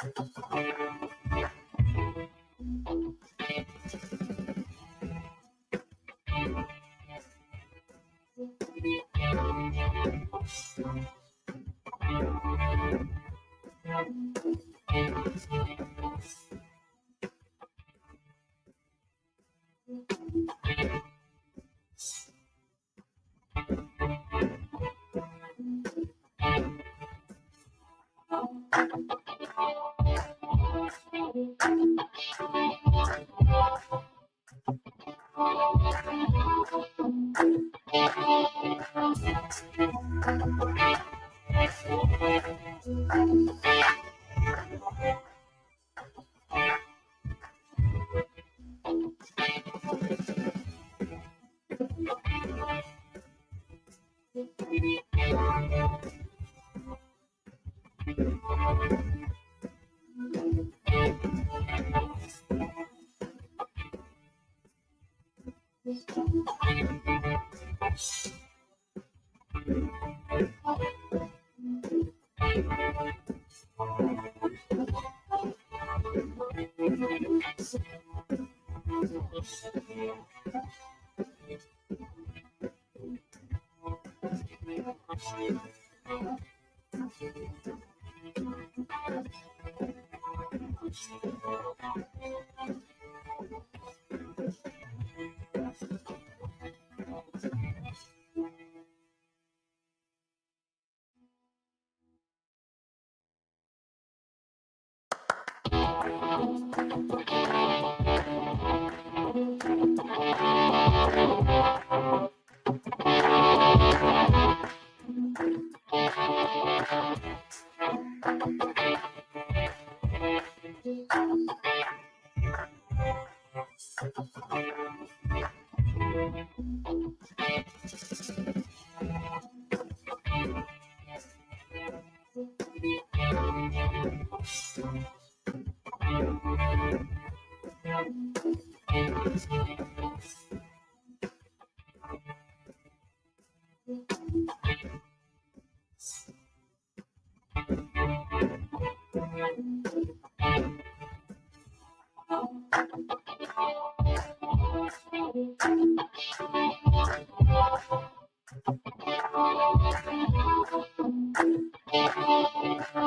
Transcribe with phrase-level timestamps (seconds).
[0.00, 1.52] thank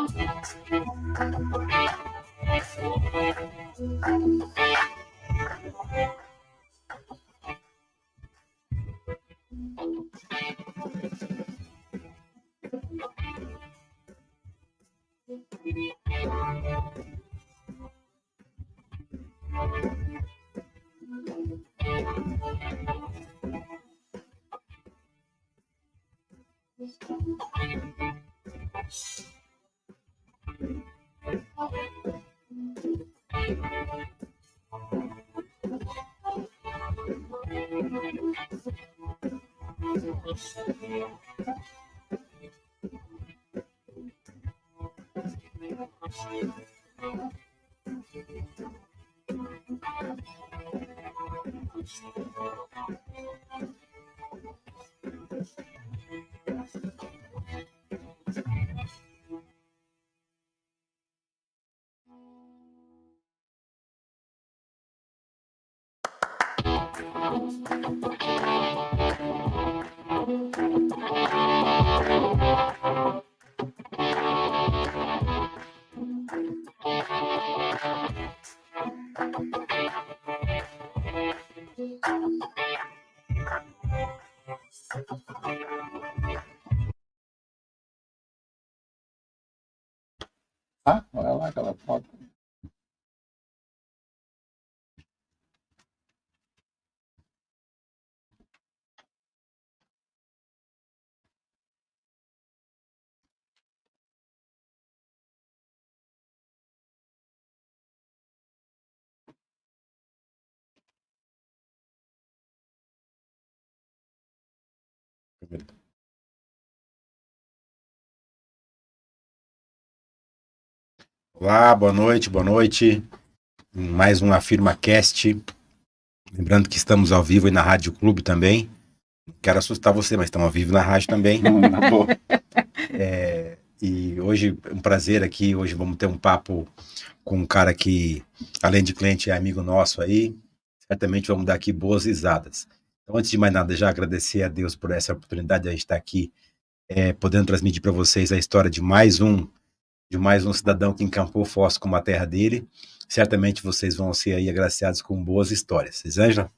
[0.08, 1.81] ちょっと待って。
[67.14, 68.51] Ah,
[121.44, 123.04] Olá, boa noite, boa noite.
[123.74, 125.36] Mais um Afirma Cast.
[126.32, 128.70] Lembrando que estamos ao vivo aí na Rádio Clube também.
[129.26, 131.42] Não quero assustar você, mas estamos ao vivo na rádio também.
[132.94, 135.56] É, E hoje é um prazer aqui.
[135.56, 136.68] Hoje vamos ter um papo
[137.24, 138.24] com um cara que,
[138.62, 140.38] além de cliente, é amigo nosso aí.
[140.88, 142.68] Certamente vamos dar aqui boas risadas.
[143.02, 145.80] Então, antes de mais nada, já agradecer a Deus por essa oportunidade de a gente
[145.80, 146.32] estar aqui,
[146.88, 149.48] é, podendo transmitir para vocês a história de mais um
[150.12, 152.68] de mais um cidadão que encampou Foz como a terra dele.
[153.08, 156.00] Certamente vocês vão ser aí agraciados com boas histórias.
[156.00, 156.52] Cisângela?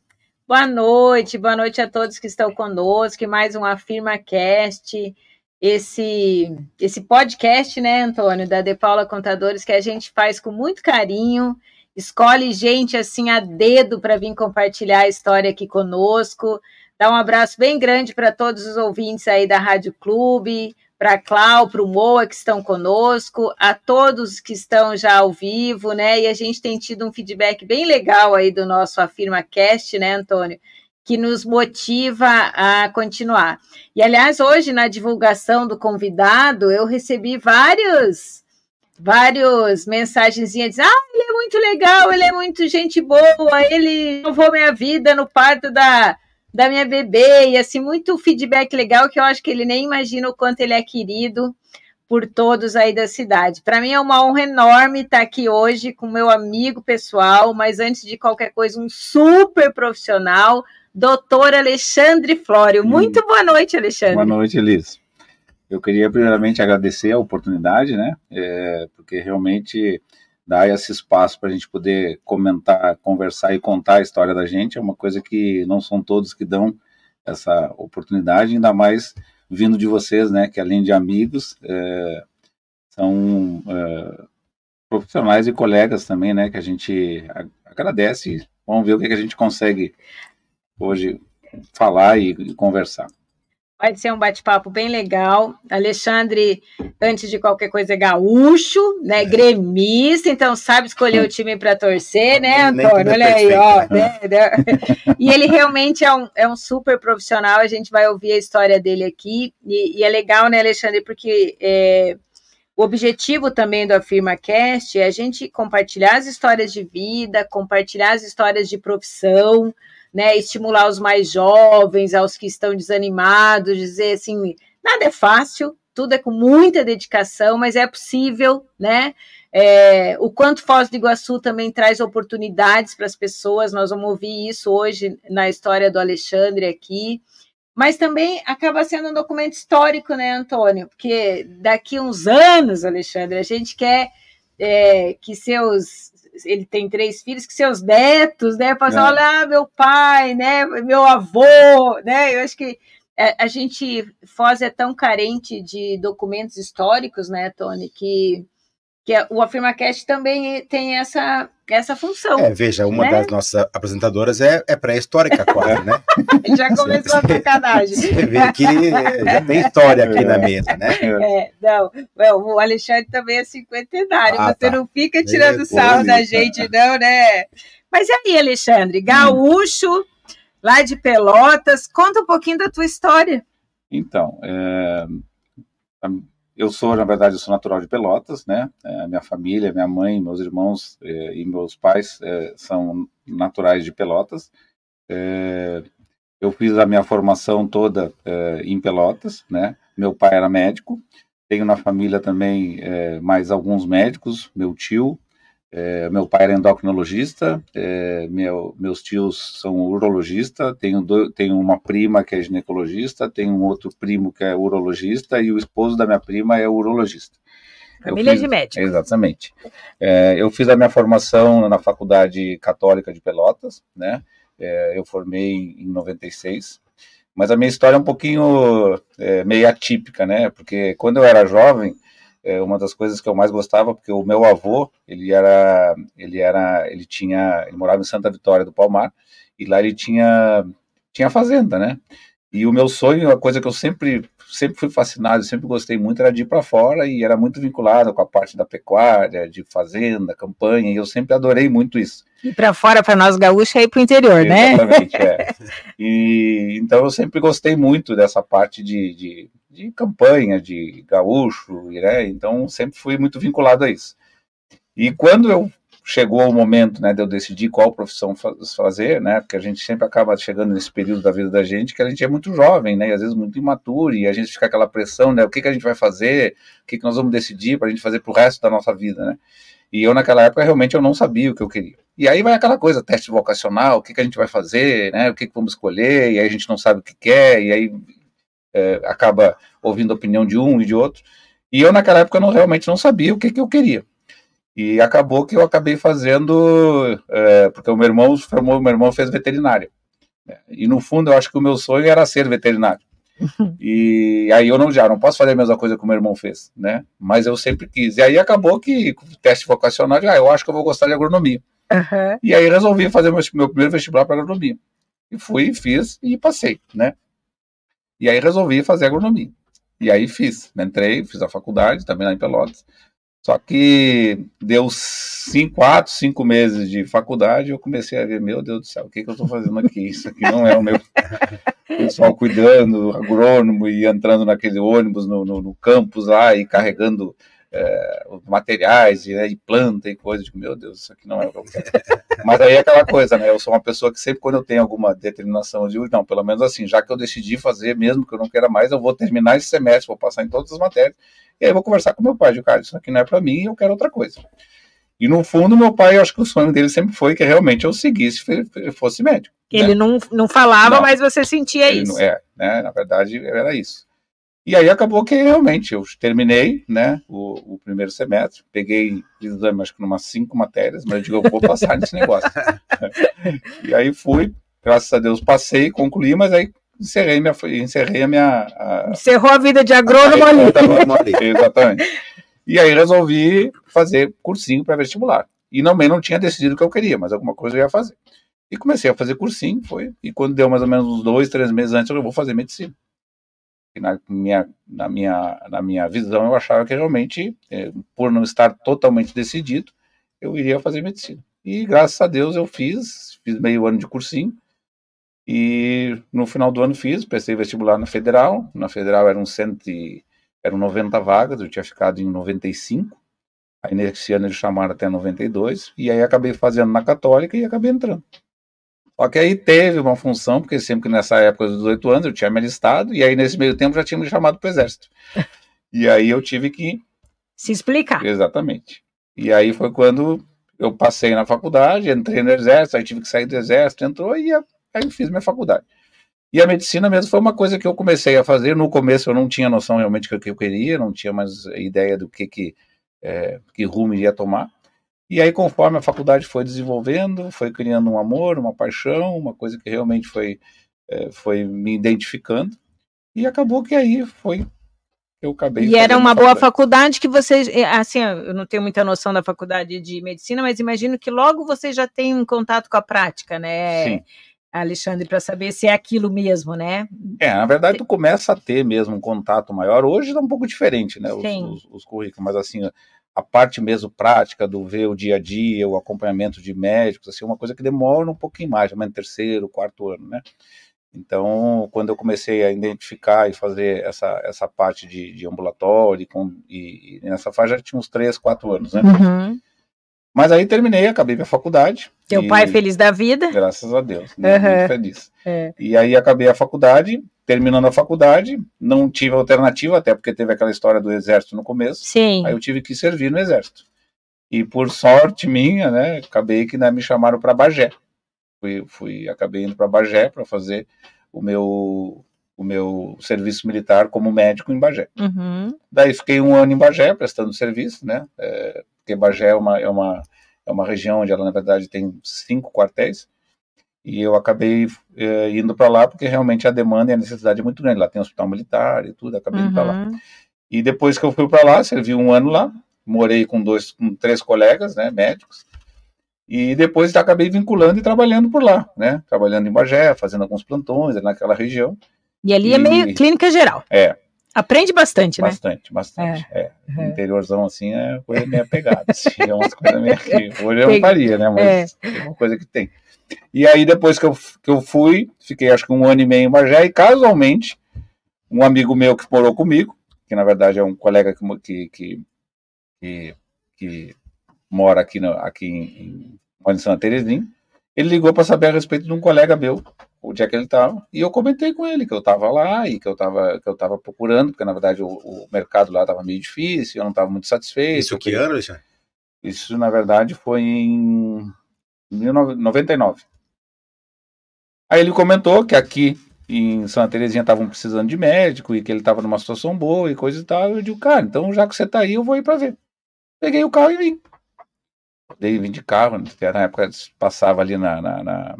[0.47, 3.27] Boa noite, boa noite a todos que estão conosco.
[3.27, 5.15] Mais um Afirma Cast,
[5.61, 6.51] esse
[6.81, 11.55] esse podcast, né, Antônio, da De Paula Contadores que a gente faz com muito carinho,
[11.95, 16.59] escolhe gente assim a dedo para vir compartilhar a história aqui conosco.
[16.97, 21.17] Dá um abraço bem grande para todos os ouvintes aí da Rádio Clube, para a
[21.17, 26.21] Clau, para o Moa que estão conosco, a todos que estão já ao vivo, né?
[26.21, 30.13] E a gente tem tido um feedback bem legal aí do nosso Afirma Cast, né,
[30.15, 30.57] Antônio?
[31.03, 33.59] Que nos motiva a continuar.
[33.93, 38.41] E, aliás, hoje, na divulgação do convidado, eu recebi vários
[38.97, 44.71] vários mensagenzinhas ah, ele é muito legal, ele é muito gente boa, ele salvou minha
[44.71, 46.15] vida no parto da
[46.53, 50.29] da minha bebê, e assim, muito feedback legal que eu acho que ele nem imagina
[50.29, 51.55] o quanto ele é querido
[52.07, 53.61] por todos aí da cidade.
[53.63, 58.03] Para mim é uma honra enorme estar aqui hoje com meu amigo pessoal, mas antes
[58.03, 60.63] de qualquer coisa, um super profissional,
[60.93, 62.83] doutor Alexandre Flório.
[62.83, 62.87] Hum.
[62.87, 64.13] Muito boa noite, Alexandre.
[64.15, 64.99] Boa noite, Elis.
[65.67, 68.13] Eu queria primeiramente agradecer a oportunidade, né?
[68.29, 69.99] É, porque realmente
[70.45, 74.77] dar esse espaço para a gente poder comentar, conversar e contar a história da gente
[74.77, 76.77] é uma coisa que não são todos que dão
[77.25, 79.15] essa oportunidade, ainda mais
[79.49, 82.23] vindo de vocês, né, que além de amigos, é,
[82.89, 84.23] são é,
[84.89, 87.23] profissionais e colegas também, né, que a gente
[87.65, 88.47] agradece.
[88.65, 89.93] Vamos ver o que, que a gente consegue
[90.79, 91.21] hoje
[91.73, 93.07] falar e, e conversar.
[93.83, 95.55] Vai ser um bate-papo bem legal.
[95.69, 96.63] Alexandre,
[97.01, 99.23] antes de qualquer coisa, é gaúcho, né?
[99.23, 99.25] É.
[99.25, 103.11] Gremista, então sabe escolher o time para torcer, né, Antônio?
[103.11, 103.81] Olha aí, ó.
[103.93, 104.51] Né, né?
[105.19, 107.59] E ele realmente é um, é um super profissional.
[107.59, 109.53] A gente vai ouvir a história dele aqui.
[109.67, 111.01] E, e é legal, né, Alexandre?
[111.01, 112.15] Porque é,
[112.77, 118.13] o objetivo também do Afirma Cast é a gente compartilhar as histórias de vida, compartilhar
[118.13, 119.75] as histórias de profissão
[120.13, 126.13] né, estimular os mais jovens, aos que estão desanimados, dizer assim, nada é fácil, tudo
[126.13, 129.13] é com muita dedicação, mas é possível, né?
[129.51, 134.49] É, o quanto Foz do Iguaçu também traz oportunidades para as pessoas, nós vamos ouvir
[134.49, 137.21] isso hoje na história do Alexandre aqui,
[137.75, 140.87] mas também acaba sendo um documento histórico, né, Antônio?
[140.87, 144.11] Porque daqui uns anos, Alexandre, a gente quer
[144.59, 146.12] é, que seus
[146.45, 149.11] ele tem três filhos, que seus netos, né, possam é.
[149.11, 152.79] olhar meu pai, né, meu avô, né, eu acho que
[153.17, 158.45] a, a gente, Foz é tão carente de documentos históricos, né, Tony, que
[159.05, 162.39] que o AfirmaCast também tem essa, essa função.
[162.39, 163.11] É, veja, uma né?
[163.11, 166.01] das nossas apresentadoras é, é pré-histórica quase, né?
[166.55, 167.95] já começou a sacanagem.
[167.95, 170.93] Você vê que já tem história aqui na mesa, né?
[171.01, 171.91] É, não,
[172.45, 174.71] o Alexandre também é cinquentenário, ah, você tá.
[174.71, 177.43] não fica tirando é, sarro da gente, não, né?
[177.91, 180.03] Mas e aí, Alexandre, gaúcho, hum.
[180.63, 183.45] lá de Pelotas, conta um pouquinho da tua história.
[183.91, 185.05] Então, é
[186.55, 188.69] eu sou, na verdade, sou natural de Pelotas, né?
[188.83, 193.91] É, minha família, minha mãe, meus irmãos é, e meus pais é, são naturais de
[193.91, 194.51] Pelotas.
[195.09, 195.83] É,
[196.39, 199.75] eu fiz a minha formação toda é, em Pelotas, né?
[199.97, 201.01] Meu pai era médico.
[201.49, 204.51] Tenho na família também é, mais alguns médicos.
[204.55, 205.17] Meu tio,
[205.75, 211.79] é, meu pai era endocrinologista, é, meu, meus tios são urologista, tenho, do, tenho uma
[211.79, 216.05] prima que é ginecologista, tenho um outro primo que é urologista e o esposo da
[216.05, 217.39] minha prima é urologista.
[218.03, 218.87] Família de médicos.
[218.87, 219.51] Exatamente.
[219.99, 224.21] É, eu fiz a minha formação na Faculdade Católica de Pelotas, né?
[224.59, 226.79] É, eu formei em 96,
[227.33, 230.51] mas a minha história é um pouquinho é, meio atípica, né?
[230.51, 231.95] Porque quando eu era jovem,
[232.43, 236.39] é uma das coisas que eu mais gostava, porque o meu avô, ele era, ele
[236.39, 239.13] era, ele tinha, ele morava em Santa Vitória do Palmar,
[239.57, 240.65] e lá ele tinha,
[241.13, 241.97] tinha fazenda, né?
[242.51, 246.21] E o meu sonho, a coisa que eu sempre, sempre fui fascinado, sempre gostei muito,
[246.21, 249.63] era de ir para fora e era muito vinculado com a parte da pecuária, de
[249.71, 252.23] fazenda, campanha, e eu sempre adorei muito isso.
[252.43, 254.73] E para fora, para nós gaúchos, é ir para o interior, né?
[254.73, 255.55] Exatamente, é.
[255.97, 262.25] E, então eu sempre gostei muito dessa parte de, de de campanha, de gaúcho, né?
[262.27, 264.15] Então sempre fui muito vinculado a isso.
[264.95, 265.71] E quando eu
[266.05, 268.35] chegou o momento, né, de eu decidir qual profissão
[268.75, 272.01] fazer, né, porque a gente sempre acaba chegando nesse período da vida da gente que
[272.01, 274.65] a gente é muito jovem, né, e às vezes muito imaturo, e a gente fica
[274.65, 277.31] aquela pressão, né, o que, que a gente vai fazer, o que, que nós vamos
[277.31, 279.37] decidir para a gente fazer para o resto da nossa vida, né.
[279.93, 281.95] E eu, naquela época, realmente eu não sabia o que eu queria.
[282.17, 285.29] E aí vai aquela coisa, teste vocacional, o que, que a gente vai fazer, né,
[285.29, 287.71] o que, que vamos escolher, e aí a gente não sabe o que quer, e
[287.71, 287.93] aí
[288.73, 291.23] é, acaba ouvindo a opinião de um e de outro.
[291.71, 294.05] E eu, naquela época, não, realmente não sabia o que, que eu queria.
[294.75, 299.29] E acabou que eu acabei fazendo, é, porque o meu irmão formou, meu irmão fez
[299.29, 299.89] veterinária.
[300.67, 303.05] E no fundo eu acho que o meu sonho era ser veterinário.
[303.79, 306.35] E aí eu não já não posso fazer a mesma coisa que o meu irmão
[306.35, 307.03] fez, né?
[307.19, 308.17] Mas eu sempre quis.
[308.17, 311.61] E aí acabou que teste vocacional, ah, eu acho que eu vou gostar de agronomia.
[311.91, 312.39] Uhum.
[312.41, 314.77] E aí resolvi fazer meu, meu primeiro vestibular para agronomia.
[315.31, 317.13] E fui, fiz e passei, né?
[318.23, 319.49] E aí resolvi fazer agronomia.
[319.99, 322.85] E aí fiz, entrei, fiz a faculdade, também lá em Pelotas.
[323.45, 328.79] Só que deu cinco, quatro, cinco meses de faculdade, eu comecei a ver, meu Deus
[328.79, 330.07] do céu, o que, que eu estou fazendo aqui?
[330.07, 330.97] Isso aqui não é o meu
[331.85, 337.35] pessoal cuidando, agrônomo, e entrando naquele ônibus no, no, no campus lá e carregando
[337.73, 341.47] é, materiais e, né, e, planta e coisa, de meu Deus, isso aqui não é
[341.47, 341.85] o que eu quero.
[342.45, 343.49] Mas aí é aquela coisa, né?
[343.49, 346.43] Eu sou uma pessoa que sempre quando eu tenho alguma determinação, eu digo, não, pelo
[346.43, 349.15] menos assim, já que eu decidi fazer, mesmo que eu não queira mais, eu vou
[349.15, 351.15] terminar esse semestre, vou passar em todas as matérias,
[351.59, 353.41] e aí eu vou conversar com meu pai, de cara, isso aqui não é para
[353.41, 354.39] mim, eu quero outra coisa.
[355.19, 357.85] E no fundo, meu pai, eu acho que o sonho dele sempre foi que realmente
[357.85, 358.43] eu seguisse,
[358.93, 359.55] fosse médico.
[359.71, 359.95] Ele né?
[359.95, 362.13] não, não falava, não, mas você sentia isso.
[362.13, 362.81] Não, é, né?
[362.83, 364.05] Na verdade, era isso.
[364.65, 369.93] E aí acabou que realmente eu terminei, né, o, o primeiro semestre, peguei exame, acho
[369.93, 372.49] que umas cinco matérias, mas eu digo, eu vou passar nesse negócio.
[373.83, 378.67] e aí fui, graças a Deus passei, concluí, mas aí encerrei, minha, encerrei a minha...
[378.77, 381.33] A, Encerrou a vida de agrônomo ali.
[381.45, 382.03] Exatamente.
[382.65, 385.45] E aí resolvi fazer cursinho para vestibular.
[385.69, 388.15] E também não tinha decidido o que eu queria, mas alguma coisa eu ia fazer.
[388.71, 390.13] E comecei a fazer cursinho, foi.
[390.23, 392.93] E quando deu mais ou menos uns dois, três meses antes, eu vou fazer medicina
[393.99, 398.73] na minha, na, minha, na minha visão, eu achava que realmente, é, por não estar
[398.73, 399.91] totalmente decidido,
[400.41, 401.43] eu iria fazer medicina.
[401.63, 404.55] E graças a Deus eu fiz, fiz meio ano de cursinho,
[405.47, 410.23] e no final do ano fiz, prestei vestibular na Federal, na Federal eram, cento e,
[410.63, 413.17] eram 90 vagas, eu tinha ficado em 95,
[413.83, 417.91] aí nesse ano eles chamaram até 92, e aí acabei fazendo na Católica e acabei
[417.91, 418.23] entrando.
[419.19, 422.33] Só que aí teve uma função, porque sempre que nessa época dos 18 anos eu
[422.33, 425.07] tinha me alistado, e aí nesse meio tempo já tinha me chamado para o exército.
[425.95, 426.99] E aí eu tive que.
[427.55, 428.25] Se explicar.
[428.25, 429.03] Exatamente.
[429.37, 430.43] E aí foi quando
[430.79, 434.51] eu passei na faculdade, entrei no exército, aí tive que sair do exército, entrou, e
[434.51, 435.85] aí fiz minha faculdade.
[436.51, 438.75] E a medicina mesmo foi uma coisa que eu comecei a fazer.
[438.75, 442.17] No começo eu não tinha noção realmente do que eu queria, não tinha mais ideia
[442.17, 442.75] do que, que,
[443.21, 444.69] é, que rumo iria tomar.
[445.33, 449.79] E aí, conforme a faculdade foi desenvolvendo, foi criando um amor, uma paixão, uma coisa
[449.79, 450.59] que realmente foi,
[451.09, 452.77] é, foi me identificando.
[453.35, 454.63] E acabou que aí foi
[455.41, 455.85] eu acabei.
[455.85, 459.41] E era uma boa faculdade que vocês, é, assim, eu não tenho muita noção da
[459.41, 463.57] faculdade de medicina, mas imagino que logo vocês já têm um contato com a prática,
[463.57, 464.03] né?
[464.03, 464.23] Sim.
[464.71, 467.07] Alexandre, para saber se é aquilo mesmo, né?
[467.39, 470.05] É, na verdade, tu começa a ter mesmo um contato maior.
[470.05, 471.33] Hoje é um pouco diferente, né?
[471.33, 472.81] Os, os, os currículos, mas assim,
[473.35, 477.43] a parte mesmo prática do ver o dia a dia, o acompanhamento de médicos, assim,
[477.43, 480.41] uma coisa que demora um pouquinho mais, no terceiro, quarto ano, né?
[481.15, 486.51] Então, quando eu comecei a identificar e fazer essa, essa parte de, de ambulatório, com,
[486.67, 489.01] e, e, nessa fase já tinha uns três, quatro anos, né?
[489.01, 489.59] Uhum.
[490.33, 492.11] Mas aí terminei, acabei minha faculdade.
[492.27, 493.51] Teu e, pai feliz da vida?
[493.51, 494.57] Graças a Deus, né?
[494.57, 494.63] uhum.
[494.63, 495.31] muito feliz.
[495.45, 495.73] É.
[495.77, 500.71] E aí acabei a faculdade, terminando a faculdade, não tive alternativa, até porque teve aquela
[500.71, 502.03] história do exército no começo.
[502.05, 502.45] Sim.
[502.45, 503.83] Aí eu tive que servir no exército.
[504.49, 507.91] E por sorte minha, né, acabei que né, me chamaram para Bagé.
[508.59, 510.87] Fui, fui, acabei indo para Bagé para fazer
[511.31, 512.23] o meu
[512.55, 515.09] o meu serviço militar como médico em Bagé.
[515.19, 515.75] Uhum.
[515.91, 518.27] Daí fiquei um ano em Bagé prestando serviço, né?
[518.37, 520.21] É, porque Bagé é uma, é uma
[520.65, 523.27] é uma região onde ela na verdade tem cinco quartéis
[524.05, 527.63] e eu acabei é, indo para lá porque realmente a demanda e a necessidade é
[527.63, 527.99] muito grande.
[527.99, 529.67] Lá tem hospital militar e tudo, acabei uhum.
[529.67, 530.11] indo para lá.
[530.69, 532.71] E depois que eu fui para lá, servi um ano lá,
[533.05, 535.65] morei com dois, com três colegas, né, médicos.
[536.47, 539.23] E depois acabei vinculando e trabalhando por lá, né?
[539.29, 541.97] Trabalhando em Bagé, fazendo alguns plantões naquela região.
[542.43, 543.83] E ali é e, é meio clínica geral.
[543.89, 544.17] É.
[544.53, 545.47] Aprende bastante, né?
[545.47, 546.45] Bastante, bastante.
[546.51, 546.59] É.
[546.59, 546.71] é.
[546.89, 547.07] Uhum.
[547.07, 549.03] Interiorzão, assim, é coisa meio pegada.
[549.07, 551.49] Assim, é umas coisas meio que hoje eu não faria, né?
[551.49, 552.17] Mas é.
[552.19, 552.89] é uma coisa que tem.
[553.53, 556.47] E aí, depois que eu, que eu fui, fiquei acho que um ano e meio
[556.47, 557.77] em Bagé, e casualmente,
[558.49, 559.95] um amigo meu que morou comigo,
[560.27, 562.21] que na verdade é um colega que, que,
[562.99, 563.35] que,
[563.77, 564.15] que
[564.69, 567.47] mora aqui, no, aqui em, em Santa Terezinha,
[567.95, 569.83] ele ligou para saber a respeito de um colega meu,
[570.21, 572.99] o dia que ele estava, e eu comentei com ele que eu estava lá e
[572.99, 576.23] que eu estava que eu estava procurando, porque na verdade o, o mercado lá estava
[576.23, 577.99] meio difícil, eu não estava muito satisfeito.
[577.99, 578.81] Isso que ano, Alexandre?
[579.43, 581.51] Isso na verdade foi em
[582.15, 583.23] 1999.
[584.89, 588.99] Aí ele comentou que aqui em Santa Terezinha estavam precisando de médico e que ele
[588.99, 590.69] estava numa situação boa e coisa e tal.
[590.69, 592.77] Eu digo, cara, então já que você está aí, eu vou ir para ver.
[593.39, 594.21] Peguei o carro e vim.
[595.39, 598.55] Dei vim de carro, na época passava ali na, na, na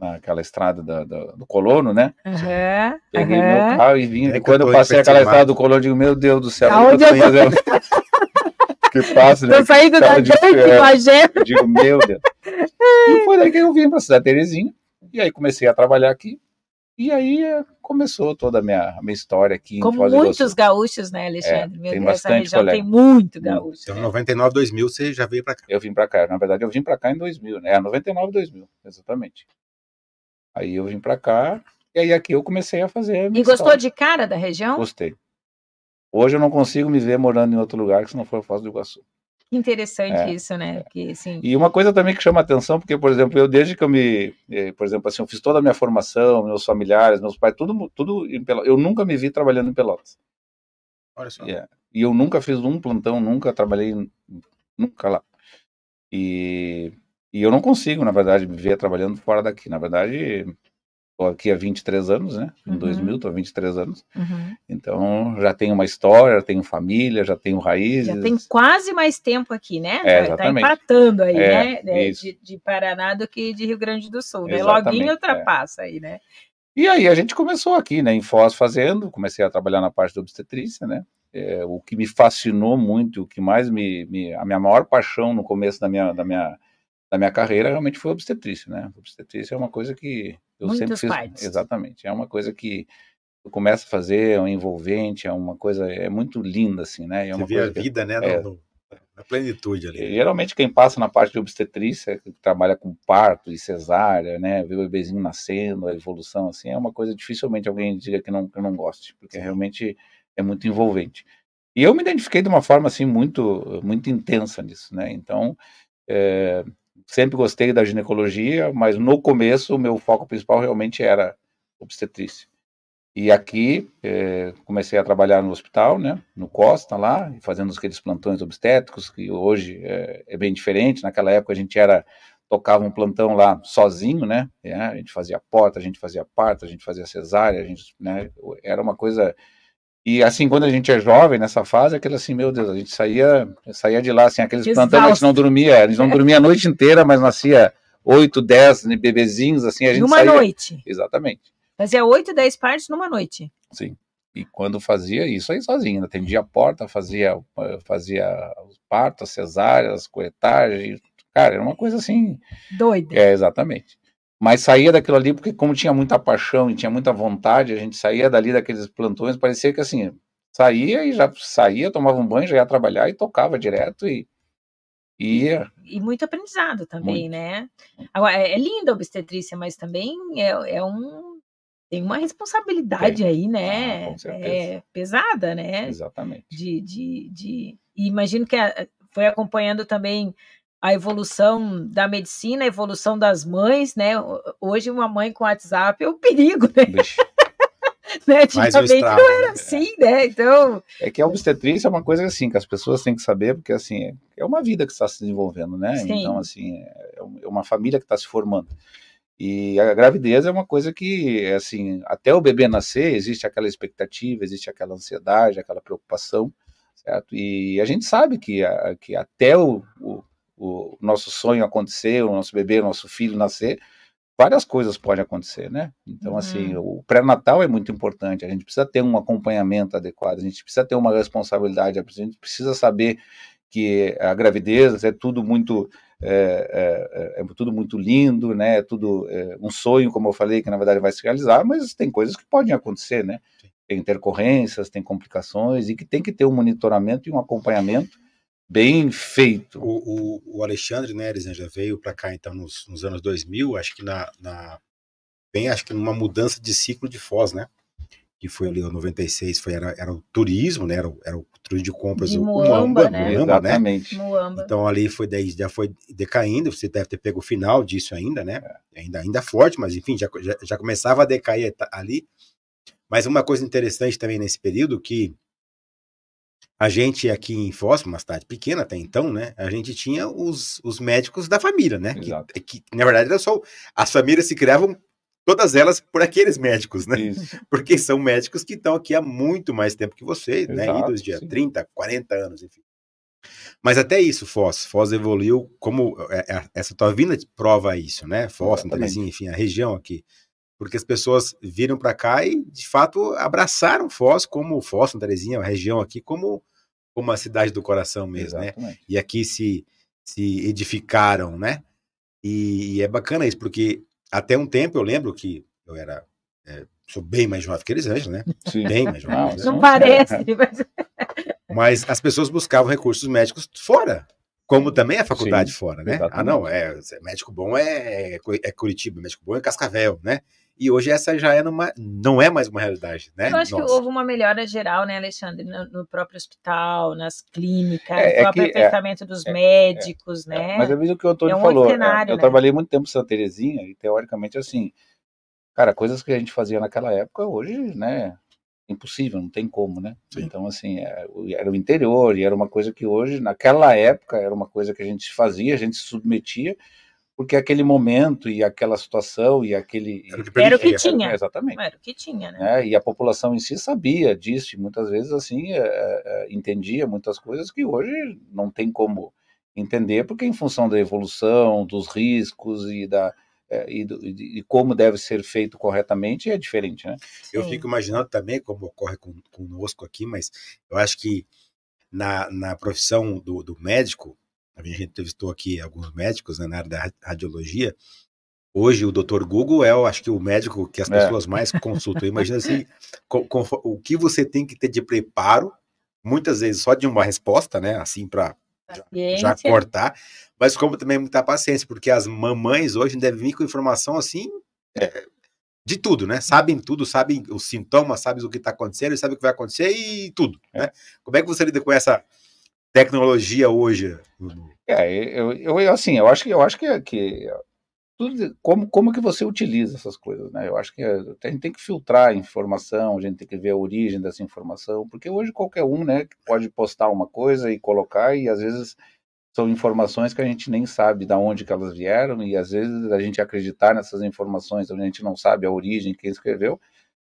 [0.00, 2.14] naquela estrada da, da, do colono, né?
[2.24, 3.68] Uhum, Peguei uhum.
[3.68, 4.30] meu carro e vim.
[4.30, 6.72] É e quando eu passei aquela estrada do colono, eu digo, meu Deus do céu,
[6.72, 7.56] Aonde eu tô fazendo?
[8.90, 9.58] Que passa, né?
[9.58, 10.30] Tô saindo da Dante,
[11.34, 12.20] Eu digo, meu Deus.
[12.46, 14.72] e foi daí que eu vim para cidade Terezinha.
[15.12, 16.40] E aí comecei a trabalhar aqui.
[16.96, 19.80] E aí eh, começou toda a minha, a minha história aqui.
[19.80, 21.78] Como muitos gaúchos, né, Alexandre?
[21.78, 23.80] É, Meu tem Deus, bastante essa região tem muito gaúcho.
[23.84, 25.64] Então, em 99, 2000, você já veio para cá?
[25.66, 26.26] Eu vim para cá.
[26.26, 27.80] Na verdade, eu vim para cá em 2000, né?
[27.80, 29.46] 99, 2000, exatamente.
[30.54, 31.62] Aí eu vim para cá
[31.94, 33.16] e aí aqui eu comecei a fazer.
[33.16, 34.76] A e gostou de cara da região?
[34.76, 35.14] Gostei.
[36.12, 38.42] Hoje eu não consigo me ver morando em outro lugar que se não for a
[38.42, 39.00] Foz do Iguaçu.
[39.50, 40.78] Que interessante é, isso, né?
[40.78, 40.90] É.
[40.90, 41.40] Que, assim...
[41.42, 44.32] E uma coisa também que chama atenção, porque, por exemplo, eu desde que eu me,
[44.48, 47.90] eh, por exemplo, assim, eu fiz toda a minha formação, meus familiares, meus pais, tudo,
[47.92, 48.68] tudo em Pelotas.
[48.68, 50.16] Eu nunca me vi trabalhando em Pelotas.
[51.16, 51.44] Olha só.
[51.44, 51.68] Yeah.
[51.92, 53.92] E eu nunca fiz um plantão, nunca trabalhei,
[54.78, 55.22] nunca lá.
[56.12, 56.92] E,
[57.32, 59.68] e eu não consigo, na verdade, me ver trabalhando fora daqui.
[59.68, 60.46] Na verdade,
[61.20, 62.50] Estou aqui há 23 anos, né?
[62.66, 62.78] Em uhum.
[62.78, 64.06] 2000, estou há 23 anos.
[64.16, 64.56] Uhum.
[64.66, 68.06] Então, já tenho uma história, já tenho família, já tenho raízes.
[68.06, 70.00] Já tem quase mais tempo aqui, né?
[70.02, 70.56] É, tá exatamente.
[70.56, 72.10] Está empatando aí, é, né?
[72.10, 74.62] De, de, Paraná do que de Rio Grande do Sul, né?
[74.62, 75.84] Loguinho ultrapassa é.
[75.84, 76.20] aí, né?
[76.74, 78.14] E aí a gente começou aqui, né?
[78.14, 81.04] Em Foz fazendo, comecei a trabalhar na parte da obstetrícia, né?
[81.34, 85.34] É, o que me fascinou muito, o que mais me, me, a minha maior paixão
[85.34, 86.56] no começo da minha, da minha,
[87.10, 88.90] da minha carreira realmente foi a obstetrícia, né?
[88.94, 91.10] A obstetrícia é uma coisa que eu Muitas sempre fiz.
[91.10, 91.42] Partes.
[91.42, 92.06] Exatamente.
[92.06, 92.86] É uma coisa que
[93.44, 97.28] eu começo a fazer, é um envolvente, é uma coisa, é muito linda, assim, né?
[97.28, 98.14] É uma Você vê a vida, né?
[98.22, 98.60] É, no,
[99.16, 99.98] na plenitude ali.
[99.98, 100.10] Né?
[100.12, 104.62] Geralmente quem passa na parte de obstetrícia, que trabalha com parto e cesárea, né?
[104.62, 108.48] Ver o bebezinho nascendo, a evolução, assim, é uma coisa dificilmente alguém diga que não,
[108.48, 109.42] que não goste, porque Sim.
[109.42, 109.96] realmente
[110.36, 111.24] é muito envolvente.
[111.74, 115.10] E eu me identifiquei de uma forma, assim, muito, muito intensa nisso, né?
[115.12, 115.56] Então,
[116.08, 116.64] é,
[117.10, 121.34] sempre gostei da ginecologia, mas no começo o meu foco principal realmente era
[121.78, 122.46] obstetrícia.
[123.16, 128.40] E aqui é, comecei a trabalhar no hospital, né, no Costa lá, fazendo aqueles plantões
[128.40, 131.02] obstétricos, que hoje é, é, bem diferente.
[131.02, 132.06] Naquela época a gente era
[132.48, 134.48] tocava um plantão lá sozinho, né?
[134.62, 137.94] É, a gente fazia porta, a gente fazia parto, a gente fazia cesárea, a gente,
[137.98, 138.30] né?
[138.62, 139.34] Era uma coisa
[140.04, 142.90] e assim, quando a gente é jovem nessa fase, aquele assim, meu Deus, a gente
[142.90, 146.38] saía, saía de lá, assim, aqueles plantões, a gente não dormia, a gente não dormia
[146.38, 150.32] a noite inteira, mas nascia oito, dez bebezinhos, assim, a gente Numa saía...
[150.32, 150.82] noite.
[150.86, 151.52] Exatamente.
[151.76, 153.52] Fazia oito, dez partes numa noite.
[153.72, 153.96] Sim.
[154.34, 157.38] E quando fazia isso aí sozinho, atendia a porta, fazia,
[157.84, 161.00] fazia os partos, as cesáreas, as coetagens,
[161.34, 162.38] cara, era uma coisa assim...
[162.78, 163.14] Doida.
[163.14, 163.99] É, exatamente
[164.40, 167.96] mas saía daquilo ali porque como tinha muita paixão e tinha muita vontade, a gente
[167.96, 170.18] saía dali daqueles plantões, parecia que assim,
[170.50, 174.26] saía e já saía, tomava um banho, já ia trabalhar e tocava direto e
[175.18, 175.70] ia.
[175.84, 177.32] E muito aprendizado também, muito.
[177.32, 177.68] né?
[178.14, 181.38] Agora, é, é linda a obstetrícia, mas também é, é um
[181.90, 184.14] tem uma responsabilidade aí, né?
[184.24, 185.88] Ah, é pesada, né?
[185.88, 186.46] Exatamente.
[186.48, 187.78] De, de, de...
[187.96, 190.32] E imagino que a, foi acompanhando também
[190.80, 194.14] a evolução da medicina, a evolução das mães, né?
[194.60, 196.86] Hoje uma mãe com WhatsApp é um perigo, né?
[198.26, 198.42] né?
[198.44, 199.52] Antigamente um não era né?
[199.52, 200.26] assim, né?
[200.26, 200.82] Então.
[201.00, 203.72] É que a obstetrícia é uma coisa assim, que as pessoas têm que saber, porque
[203.72, 205.96] assim, é uma vida que está se desenvolvendo, né?
[205.96, 206.20] Sim.
[206.20, 208.68] Então, assim, é, é uma família que está se formando.
[209.38, 214.44] E a gravidez é uma coisa que, assim, até o bebê nascer, existe aquela expectativa,
[214.44, 216.52] existe aquela ansiedade, aquela preocupação,
[216.94, 217.34] certo?
[217.34, 218.62] E a gente sabe que,
[219.00, 220.22] que até o, o
[220.60, 223.80] o nosso sonho acontecer, o nosso bebê, o nosso filho nascer,
[224.38, 225.90] várias coisas podem acontecer, né?
[226.06, 226.98] Então, assim, uhum.
[226.98, 230.84] o pré-natal é muito importante, a gente precisa ter um acompanhamento adequado, a gente precisa
[230.84, 233.18] ter uma responsabilidade, a gente precisa saber
[233.70, 235.88] que a gravidez é tudo muito
[236.22, 238.78] é, é, é, é tudo muito lindo, né?
[238.78, 241.94] É tudo é, um sonho, como eu falei, que na verdade vai se realizar, mas
[241.94, 243.40] tem coisas que podem acontecer, né?
[243.88, 248.18] Tem intercorrências, tem complicações e que tem que ter um monitoramento e um acompanhamento
[248.70, 249.80] bem feito.
[249.80, 253.76] O, o, o Alexandre Neres né, já veio para cá então nos, nos, anos 2000,
[253.76, 254.78] acho que na, na
[255.52, 257.66] bem acho que numa mudança de ciclo de Foz, né?
[258.40, 260.94] que foi ali em 96, foi, era, era o turismo, né?
[260.94, 263.32] Era, o- era o turismo de compras, De o Muamba, né?
[263.32, 263.68] Muamba, né?
[263.68, 264.16] Exatamente.
[264.16, 264.62] Muamba.
[264.64, 268.42] Então ali foi daí já foi decaindo, você deve ter pego o final disso ainda,
[268.42, 268.62] né?
[268.94, 269.00] É.
[269.02, 272.26] Ainda, ainda forte, mas enfim, já, já, já começava a decair ali.
[273.10, 275.34] Mas uma coisa interessante também nesse período que
[276.80, 279.52] a gente aqui em Foz, uma cidade pequena até então, né?
[279.58, 282.14] A gente tinha os, os médicos da família, né?
[282.16, 282.54] Exato.
[282.54, 283.60] Que, que na verdade era só
[283.94, 284.96] as famílias se criavam
[285.44, 287.20] todas elas por aqueles médicos, né?
[287.20, 287.60] Isso.
[287.68, 290.84] Porque são médicos que estão aqui há muito mais tempo que você, né?
[290.84, 291.48] Exato, Idos de sim.
[291.48, 292.80] 30, 40 anos, enfim.
[293.82, 294.86] Mas até isso, Foz.
[294.86, 296.16] Foz evoluiu como.
[296.30, 298.48] é, é, Essa tua vinda prova isso, né?
[298.48, 298.82] Foz.
[298.82, 300.24] Terezinha, enfim, a região aqui.
[300.78, 305.62] Porque as pessoas viram para cá e, de fato, abraçaram Foz como Foz, Terezinha, a
[305.62, 306.62] região aqui, como,
[307.20, 308.68] como a cidade do coração mesmo, né?
[308.68, 309.00] Exatamente.
[309.06, 309.84] e aqui se,
[310.24, 311.82] se edificaram, né?
[312.42, 314.02] E, e é bacana isso, porque
[314.32, 316.24] até um tempo eu lembro que eu era.
[316.66, 318.42] é, sou bem mais jovem que eles antes, né?
[318.64, 318.86] Sim.
[318.86, 319.38] Bem mais jovem.
[319.38, 319.80] Não, Não Sim.
[319.80, 320.84] parece, mas
[321.68, 324.26] Mas as pessoas buscavam recursos médicos fora,
[324.66, 326.14] como também a faculdade Sim, fora, né?
[326.14, 326.40] exatamente.
[326.40, 330.40] Ah, não, é, médico bom é, é Curitiba, médico bom é Cascavel, né?
[330.80, 333.50] E hoje essa já é numa, não é mais uma realidade, né?
[333.50, 333.92] eu acho que Nossa.
[333.92, 338.42] houve uma melhora geral, né, Alexandre, no, no próprio hospital, nas clínicas, É, é no
[338.44, 340.78] próprio que- é, aperfamento dos é, médicos, né?
[340.78, 341.86] Mas é mesmo o que o Antônio É um falou.
[341.86, 342.40] cenário, eu né?
[342.40, 344.90] trabalhei muito tempo em Santa Terezinha e teoricamente assim,
[345.74, 348.38] cara, coisas que a gente fazia naquela época hoje, né,
[348.88, 350.16] impossível, não tem como, né?
[350.32, 350.44] Sim.
[350.44, 354.66] Então assim, era o interior e era uma coisa que hoje, naquela época, era uma
[354.66, 356.74] coisa que a gente fazia, a gente se submetia
[357.40, 361.32] porque aquele momento e aquela situação e aquele Era o que Era o que tinha.
[361.32, 361.80] exatamente.
[361.80, 362.58] Era o que tinha, né?
[362.58, 362.86] né?
[362.86, 367.06] E a população em si sabia disso, e muitas vezes assim é, é, é, entendia
[367.06, 368.12] muitas coisas que hoje
[368.52, 369.32] não tem como
[369.74, 373.32] entender, porque em função da evolução, dos riscos e da
[373.70, 377.16] é, e, do- e como deve ser feito corretamente é diferente, né?
[377.54, 377.70] Eu Sim.
[377.70, 380.50] fico imaginando também como ocorre com, conosco aqui, mas
[380.90, 381.46] eu acho que
[382.12, 384.36] na, na profissão do, do médico,
[384.76, 387.94] a gente entrevistou aqui alguns médicos né, na área da ra- radiologia.
[388.72, 389.44] Hoje o Dr.
[389.44, 391.18] Google é, eu acho que o médico que as É.
[391.20, 392.28] pessoas mais consultam.
[392.28, 392.86] Imagina assim,
[393.28, 395.72] co- confo- o que você tem que ter de preparo,
[396.24, 397.96] muitas vezes só de uma resposta, né?
[397.96, 398.56] Assim, para
[398.92, 399.04] já
[399.50, 399.70] Paciência.
[399.70, 400.20] cortar,
[400.58, 404.50] mas como também muita paciência, porque as mamães hoje devem vir com informação assim
[404.98, 405.26] é,
[405.86, 406.40] de tudo, né?
[406.40, 409.90] Sabem tudo, sabem os sintomas, sabem o que está acontecendo, sabem o que vai acontecer
[409.90, 410.90] e tudo, né?
[411.22, 412.24] Como é que você lida com essa
[412.92, 414.18] tecnologia hoje?
[414.86, 417.48] É, eu, eu, eu, assim, eu acho que eu acho que, que
[418.18, 420.68] tudo, como, como que você utiliza essas coisas, né?
[420.68, 423.70] Eu acho que a gente tem que filtrar a informação, a gente tem que ver
[423.70, 428.36] a origem dessa informação, porque hoje qualquer um, né, pode postar uma coisa e colocar
[428.36, 428.94] e às vezes
[429.56, 433.10] são informações que a gente nem sabe de onde que elas vieram e às vezes
[433.10, 436.78] a gente acreditar nessas informações, a gente não sabe a origem quem escreveu,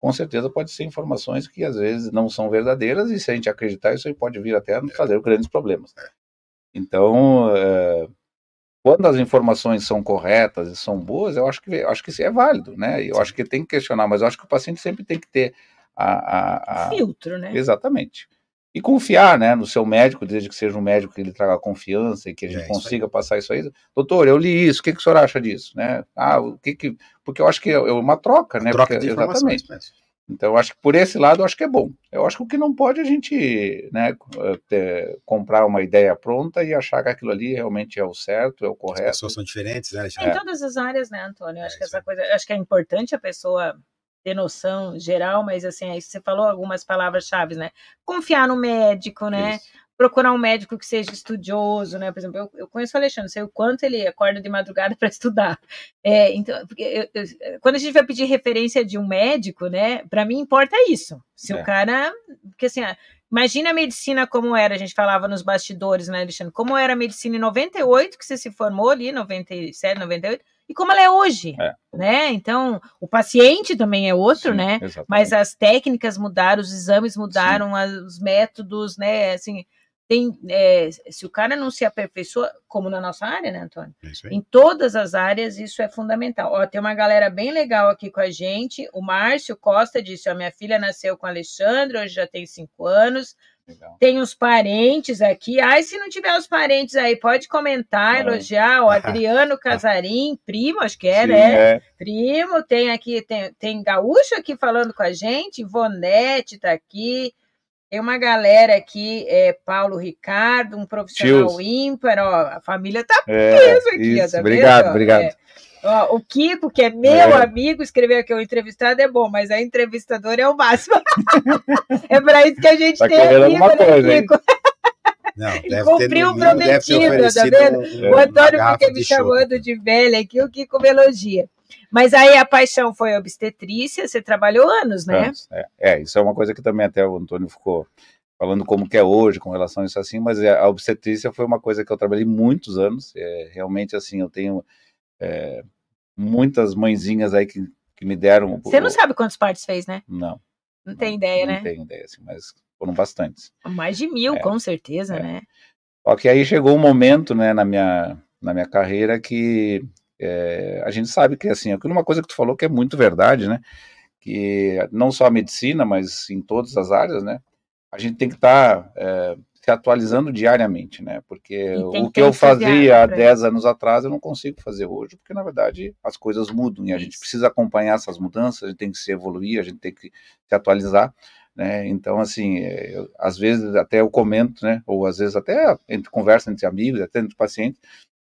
[0.00, 3.48] com certeza pode ser informações que às vezes não são verdadeiras e se a gente
[3.50, 5.94] acreditar isso aí pode vir até fazer grandes problemas.
[6.74, 8.08] Então, é,
[8.82, 12.22] quando as informações são corretas e são boas, eu acho que eu acho que isso
[12.22, 13.02] é válido, né?
[13.04, 15.28] Eu acho que tem que questionar, mas eu acho que o paciente sempre tem que
[15.28, 15.54] ter
[15.96, 16.12] a,
[16.58, 17.52] a- a- Filtro, né?
[17.56, 18.28] exatamente
[18.74, 22.28] e confiar, né, no seu médico, desde que seja um médico que ele traga confiança
[22.31, 23.68] e que a É, gente isso consiga passar isso aí.
[23.96, 26.04] Doutor, eu li isso, o que, que o senhor acha disso, né?
[26.14, 28.70] Ah, o que que porque eu acho que é uma troca, né?
[28.70, 29.92] Troca Porque- de informações mesmo.
[30.31, 31.90] então, eu acho que por esse lado, eu acho que é bom.
[32.12, 34.14] Eu acho que o que não pode é a gente né,
[34.68, 38.68] ter- comprar uma ideia pronta e achar que aquilo ali realmente é o certo, é
[38.68, 39.11] o As correto.
[39.12, 40.33] pessoas são diferentes, né, Em Alexandre?
[40.38, 41.61] todas as áreas, né, Antônio?
[41.61, 43.76] Eu acho É, que essa coisa, eu acho que é importante a pessoa
[44.24, 47.70] ter noção geral, mas assim, aí você falou algumas palavras-chave, né?
[48.04, 49.57] Confiar no médico, né?
[49.57, 49.66] Isso.
[49.96, 52.12] Procurar um médico que seja estudioso, né?
[52.12, 55.09] Por exemplo, eu, eu conheço o Alexandre, sei o quanto ele acorda de madrugada para
[55.09, 55.59] estudar.
[56.04, 60.04] É, então, eu- eu- quando a gente vai pedir referência de um médico, né?
[60.09, 61.20] Para mim importa isso.
[61.35, 61.57] Se É.
[61.61, 62.12] o cara,
[62.50, 62.96] porque assim, ah,
[63.31, 66.50] Imagina a medicina como era, a gente falava nos bastidores, né, Alexandre?
[66.50, 70.92] Como era a medicina em 98, que você se formou ali, 97, 98, e como
[70.92, 71.74] ela é hoje, É.
[71.92, 72.28] né?
[72.33, 74.74] Então, o paciente também é outro, Sim, né?
[74.83, 75.07] exatamente.
[75.09, 79.33] Mas as técnicas mudaram, os exames mudaram, as- os métodos, né?
[79.33, 79.64] Assim,
[80.07, 83.94] tem, é, se o cara não se aperfeiçoa, como na nossa área, né, Antônio?
[84.02, 84.35] É.
[84.35, 86.50] Em todas as áreas, isso é fundamental.
[86.52, 88.88] Ó, tem uma galera bem legal aqui com a gente.
[88.94, 92.87] O Márcio Costa disse: ó, minha filha nasceu com o Alexandre, hoje já tem cinco
[92.87, 93.37] anos.
[93.68, 93.96] Legal.
[94.00, 95.61] Tem os parentes aqui.
[95.61, 98.20] Ai, se não tiver os parentes aí, pode comentar, Ah.
[98.20, 98.83] elogiar.
[98.83, 101.54] O Adriano Casarim, primo, acho que é, Sim, né?
[101.74, 101.81] é.
[101.98, 107.33] Primo, tem aqui, tem, tem Gaúcho aqui falando com a gente, Ivonete tá aqui.
[107.90, 111.61] Tem uma galera aqui, é, Paulo Ricardo, um profissional Tios.
[111.61, 115.22] ímpar, ó, a família tá É, peso aqui, ó, isso, tá obrigado, vendo, obrigado.
[115.22, 115.35] É.
[115.83, 117.43] Ó, o Kiko, que é meu é.
[117.43, 120.97] amigo, escreveu que o entrevistado é bom, mas a entrevistadora é o máximo.
[122.09, 124.41] é para isso que a gente tá tem amigo, né, coisa, Kiko?
[125.37, 127.79] Não, Ele cumpriu o prometido, tá vendo?
[127.79, 131.49] Um, o Antônio fica me chamando de velha aqui, o Kiko me elogia.
[131.91, 135.31] Mas aí a paixão foi a obstetrícia, você trabalhou anos, né?
[135.51, 137.87] É, é, isso é uma coisa que também até o Antônio ficou
[138.38, 141.45] falando como que é hoje com relação a isso assim, mas é, a obstetrícia foi
[141.45, 144.64] uma coisa que eu trabalhei muitos anos, é, realmente assim, eu tenho
[145.20, 145.62] é,
[146.16, 147.64] muitas mãezinhas aí que,
[147.96, 148.61] que me deram...
[148.62, 150.02] Você não sabe quantos partes fez, né?
[150.09, 150.40] Não.
[150.85, 151.59] Não tem ideia, não né?
[151.59, 153.52] Não tenho ideia, assim, mas foram bastantes.
[153.66, 155.22] Mais de mil, é, com certeza, é.
[155.22, 155.42] né?
[156.07, 159.85] Só que aí chegou um momento, né, na minha, na minha carreira que
[160.18, 162.68] é, a gente sabe que, assim, aquilo é uma coisa que tu falou que é
[162.68, 163.61] muito verdade, né?
[164.20, 167.40] Que não só a medicina, mas em todas as áreas, né?
[167.92, 169.37] A gente tem que estar tá, é,
[169.68, 171.22] se atualizando diariamente, né?
[171.28, 175.35] Porque o que eu fazia há 10 anos atrás eu não consigo fazer hoje, porque
[175.35, 178.90] na verdade as coisas mudam e a gente precisa acompanhar essas mudanças, a gente tem
[178.90, 181.14] que se evoluir, a gente tem que se atualizar.
[181.54, 181.87] Né?
[181.88, 184.83] Então, assim, é, eu, às vezes até eu comento, né?
[184.87, 187.81] Ou às vezes até entre conversa entre amigos, até entre pacientes,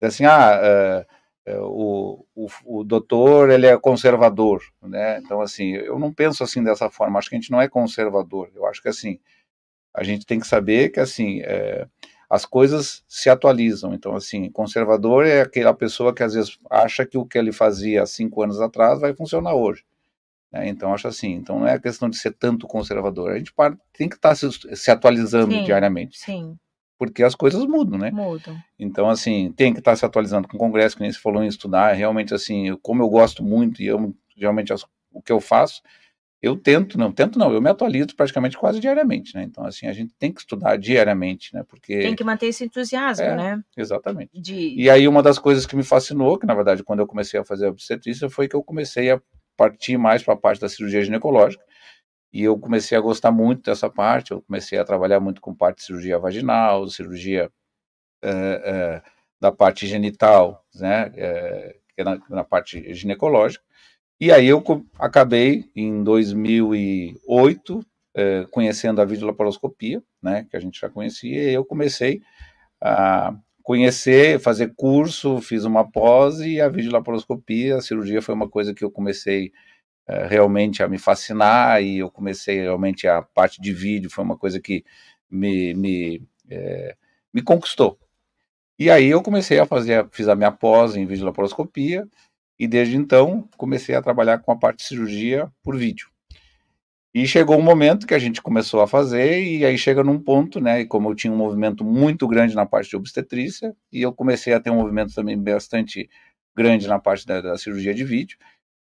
[0.02, 1.04] assim, ah,
[1.48, 5.20] uh, o, o, o, doutor, ele é conservador, né?
[5.20, 8.52] Então, assim, eu não penso assim dessa forma, acho que a gente não é conservador,
[8.54, 9.20] eu acho que, assim,
[9.94, 11.88] a gente tem que saber que, assim, é,
[12.30, 17.18] as coisas se atualizam, então, assim, conservador é aquela pessoa que às vezes acha que
[17.18, 19.86] o que ele fazia há cinco anos atrás vai funcionar hoje.
[20.52, 20.68] Né?
[20.68, 23.54] Então, acho assim, então não é questão de ser tanto conservador, a gente
[23.92, 26.20] tem que estar se, se atualizando sim, diariamente.
[26.20, 26.58] Sim.
[26.98, 28.12] Porque as coisas mudam, né?
[28.12, 28.56] Mudam.
[28.80, 31.48] Então, assim, tem que estar se atualizando com o congresso, que nem se falou em
[31.48, 35.82] estudar, realmente, assim, como eu gosto muito e amo realmente as, o que eu faço,
[36.44, 39.44] eu tento, não, tento não, eu me atualizo praticamente quase diariamente, né?
[39.44, 41.64] Então, assim, a gente tem que estudar diariamente, né?
[41.66, 42.02] Porque...
[42.02, 43.64] Tem que manter esse entusiasmo, é, né?
[43.78, 44.38] Exatamente.
[44.38, 44.76] De...
[44.76, 47.46] E aí, uma das coisas que me fascinou, que na verdade, quando eu comecei a
[47.46, 49.22] fazer obstetrícia, foi que eu comecei a
[49.56, 51.64] parti mais para a parte da cirurgia ginecológica,
[52.34, 55.78] e eu comecei a gostar muito dessa parte, eu comecei a trabalhar muito com parte
[55.78, 57.50] de cirurgia vaginal, cirurgia
[58.22, 59.02] é, é,
[59.40, 63.64] da parte genital, né, é, na, na, parte ginecológica,
[64.20, 64.64] e aí eu
[65.00, 67.86] acabei, em 2008,
[68.52, 72.22] conhecendo a videolaparoscopia, né, que a gente já conhecia, e eu comecei
[72.82, 78.74] a conhecer, fazer curso, fiz uma pós e a videolaparoscopia, a cirurgia foi uma coisa
[78.74, 79.52] que eu comecei
[80.06, 84.38] é, realmente a me fascinar e eu comecei realmente a parte de vídeo foi uma
[84.38, 84.84] coisa que
[85.32, 86.96] me, me, é,
[87.34, 87.98] me conquistou.
[88.78, 92.06] E aí eu comecei a fazer, fiz a minha pós em videolaparoscopia
[92.64, 96.08] e desde então comecei a trabalhar com a parte de cirurgia por vídeo.
[97.14, 100.62] E chegou um momento que a gente começou a fazer, e aí chega num ponto,
[100.62, 100.80] né?
[100.80, 104.54] E como eu tinha um movimento muito grande na parte de obstetrícia, e eu comecei
[104.54, 106.10] a ter um movimento também bastante
[106.56, 108.38] grande na parte da, da cirurgia de vídeo,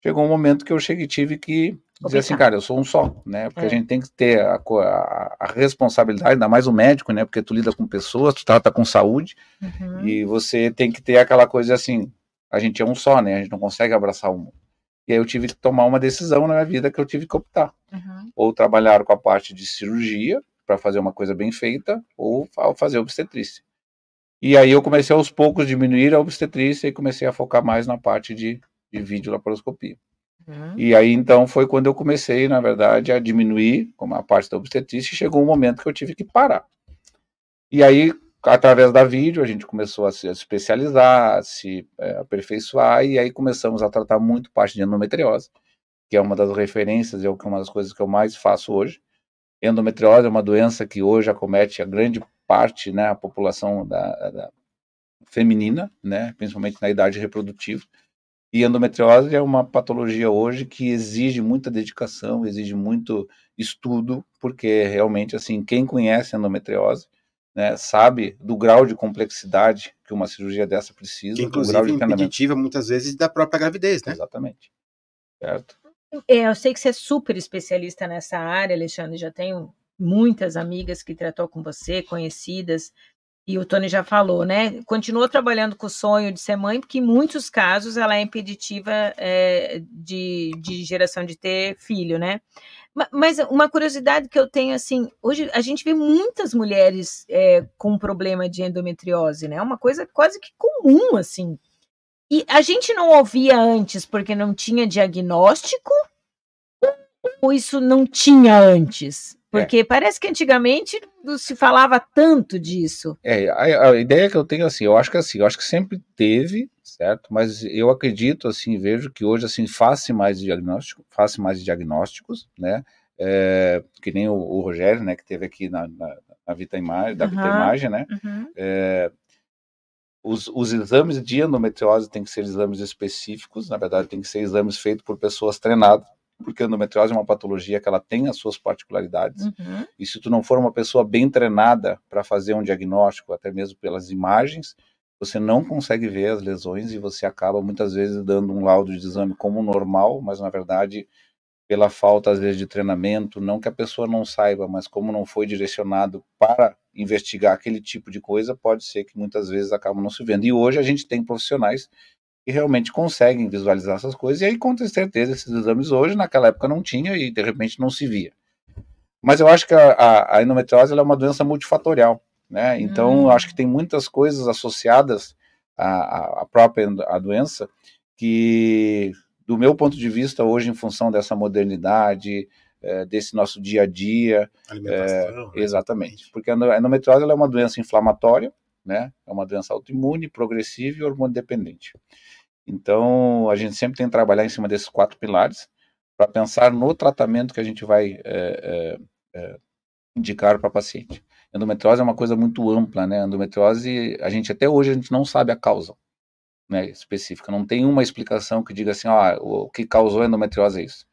[0.02, 3.22] chegou um momento que eu cheguei, tive que dizer assim, cara, eu sou um só,
[3.26, 3.50] né?
[3.50, 3.68] Porque é.
[3.68, 7.26] a gente tem que ter a, a, a, responsabilidade, ainda mais o médico, né?
[7.26, 10.08] Porque tu lida com pessoas, tu trata com saúde, uhum.
[10.08, 12.10] e você tem que ter aquela coisa assim,
[12.56, 13.36] a gente é um só, né?
[13.36, 14.54] A gente não consegue abraçar o mundo.
[15.06, 17.36] E aí eu tive que tomar uma decisão na minha vida que eu tive que
[17.36, 17.74] optar.
[17.92, 18.32] Uhum.
[18.34, 22.98] Ou trabalhar com a parte de cirurgia, para fazer uma coisa bem feita, ou fazer
[22.98, 23.62] obstetrícia.
[24.42, 27.86] E aí eu comecei aos poucos a diminuir a obstetrícia e comecei a focar mais
[27.86, 29.98] na parte de, de videolaparoscopia.
[30.48, 30.80] Uhum.
[30.80, 34.56] E aí então foi quando eu comecei, na verdade, a diminuir como a parte da
[34.56, 36.66] obstetrícia e chegou um momento que eu tive que parar.
[37.70, 38.14] E aí
[38.54, 43.32] através da vídeo, a gente começou a se especializar, a se é, aperfeiçoar, e aí
[43.32, 45.50] começamos a tratar muito parte de endometriose,
[46.10, 49.02] que é uma das referências, é uma das coisas que eu mais faço hoje.
[49.62, 54.52] Endometriose é uma doença que hoje acomete a grande parte, né, a população da, da
[55.28, 57.84] feminina, né, principalmente na idade reprodutiva.
[58.54, 63.28] E endometriose é uma patologia hoje que exige muita dedicação, exige muito
[63.58, 67.08] estudo, porque realmente, assim, quem conhece endometriose
[67.56, 71.38] né, sabe do grau de complexidade que uma cirurgia dessa precisa.
[71.38, 74.12] Que, inclusive, grau de impeditiva muitas vezes da própria gravidez, né?
[74.12, 74.72] Exatamente.
[75.40, 75.78] Certo?
[76.28, 79.18] É, eu sei que você é super especialista nessa área, Alexandre.
[79.18, 82.94] Já tenho muitas amigas que tratou com você, conhecidas.
[83.48, 84.82] E o Tony já falou, né?
[84.86, 88.92] Continua trabalhando com o sonho de ser mãe, porque em muitos casos ela é impeditiva
[89.18, 92.42] é, de, de geração de ter filho, né?
[93.12, 98.00] Mas uma curiosidade que eu tenho, assim, hoje a gente vê muitas mulheres é, com
[98.00, 99.58] problema de endometriose, né?
[99.58, 101.60] É uma coisa quase que comum, assim.
[102.32, 105.92] E a gente não ouvia antes porque não tinha diagnóstico?
[107.42, 109.38] Ou isso não tinha antes?
[109.60, 109.84] Porque é.
[109.84, 113.18] parece que antigamente não se falava tanto disso.
[113.24, 115.64] É, a, a, ideia que eu tenho assim, eu acho que assim, eu acho que
[115.64, 117.28] sempre teve, certo?
[117.32, 122.84] Mas eu acredito assim, vejo que hoje assim faz mais diagnóstico, faz mais diagnósticos, né?
[123.18, 127.16] É, que nem o, o, Rogério, né, que teve aqui na, na, na Vita Imagem,
[127.16, 128.06] da uhum, Vita Imagem, né?
[128.24, 128.52] Uhum.
[128.58, 129.12] É,
[130.22, 134.40] os, os, exames de endometriose têm que ser exames específicos, na verdade, tem que ser
[134.40, 136.08] exames feitos por pessoas treinadas,
[136.44, 139.46] porque a endometriose é uma patologia que ela tem as suas particularidades.
[139.46, 139.86] Uhum.
[139.98, 143.78] E se tu não for uma pessoa bem treinada para fazer um diagnóstico, até mesmo
[143.80, 144.76] pelas imagens,
[145.20, 149.06] você não consegue ver as lesões e você acaba muitas vezes dando um laudo de
[149.06, 151.08] exame como normal, mas na verdade
[151.68, 155.26] pela falta às vezes de treinamento, não que a pessoa não saiba, mas como não
[155.26, 160.10] foi direcionado para investigar aquele tipo de coisa, pode ser que muitas vezes acabam não
[160.10, 160.46] se vendo.
[160.46, 161.90] E hoje a gente tem profissionais
[162.46, 166.68] que realmente conseguem visualizar essas coisas, e aí com certeza esses exames hoje, naquela época
[166.68, 168.32] não tinha e de repente não se via.
[169.22, 172.80] Mas eu acho que a, a, a endometriose é uma doença multifatorial, né?
[172.80, 173.30] Então hum.
[173.30, 175.36] acho que tem muitas coisas associadas
[175.76, 177.68] à, à própria a doença
[178.16, 179.12] que
[179.46, 182.48] do meu ponto de vista, hoje, em função dessa modernidade,
[182.82, 184.50] é, desse nosso dia a dia.
[184.68, 185.52] Alimentação.
[185.56, 186.32] É, exatamente.
[186.32, 188.52] Porque a endometriose é uma doença inflamatória,
[188.86, 189.12] né?
[189.26, 191.94] É uma doença autoimune, progressiva e hormônio dependente.
[192.68, 195.68] Então, a gente sempre tem que trabalhar em cima desses quatro pilares
[196.18, 198.98] para pensar no tratamento que a gente vai é,
[199.34, 199.60] é,
[200.16, 201.24] indicar para paciente.
[201.54, 203.24] Endometriose é uma coisa muito ampla, né?
[203.24, 205.96] Endometriose, a gente até hoje a gente não sabe a causa
[206.70, 207.52] né, específica.
[207.52, 211.06] Não tem uma explicação que diga assim, ó, o que causou a endometriose é isso.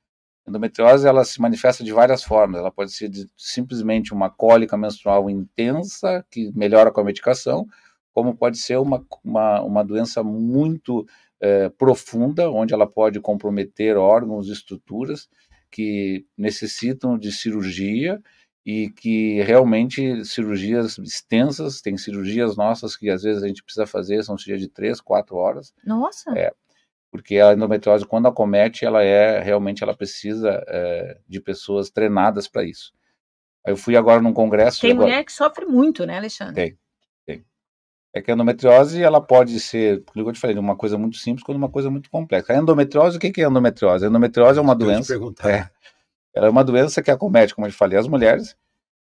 [0.46, 2.60] Endometriose ela se manifesta de várias formas.
[2.60, 7.66] Ela pode ser de, simplesmente uma cólica menstrual intensa que melhora com a medicação,
[8.12, 11.06] como pode ser uma, uma, uma doença muito
[11.40, 15.28] é, profunda, onde ela pode comprometer órgãos e estruturas
[15.70, 18.20] que necessitam de cirurgia
[18.64, 24.22] e que realmente cirurgias extensas, tem cirurgias nossas que às vezes a gente precisa fazer,
[24.22, 25.74] são cirurgias de três, quatro horas.
[25.84, 26.30] Nossa!
[26.38, 26.52] É,
[27.12, 32.64] porque a endometriose, quando acomete, ela é, realmente ela precisa é, de pessoas treinadas para
[32.64, 32.90] isso.
[33.66, 34.80] Eu fui agora num congresso...
[34.80, 35.08] Tem agora...
[35.08, 36.54] mulher que sofre muito, né, Alexandre?
[36.54, 36.78] Tem,
[37.26, 37.44] tem.
[38.14, 41.44] É que a endometriose, ela pode ser, como eu te falei, uma coisa muito simples
[41.44, 42.54] quando uma coisa muito complexa.
[42.54, 44.06] A endometriose, o que é endometriose?
[44.06, 45.14] A endometriose é uma doença...
[45.44, 45.68] É,
[46.34, 48.56] ela é uma doença que acomete, como eu falei, as mulheres,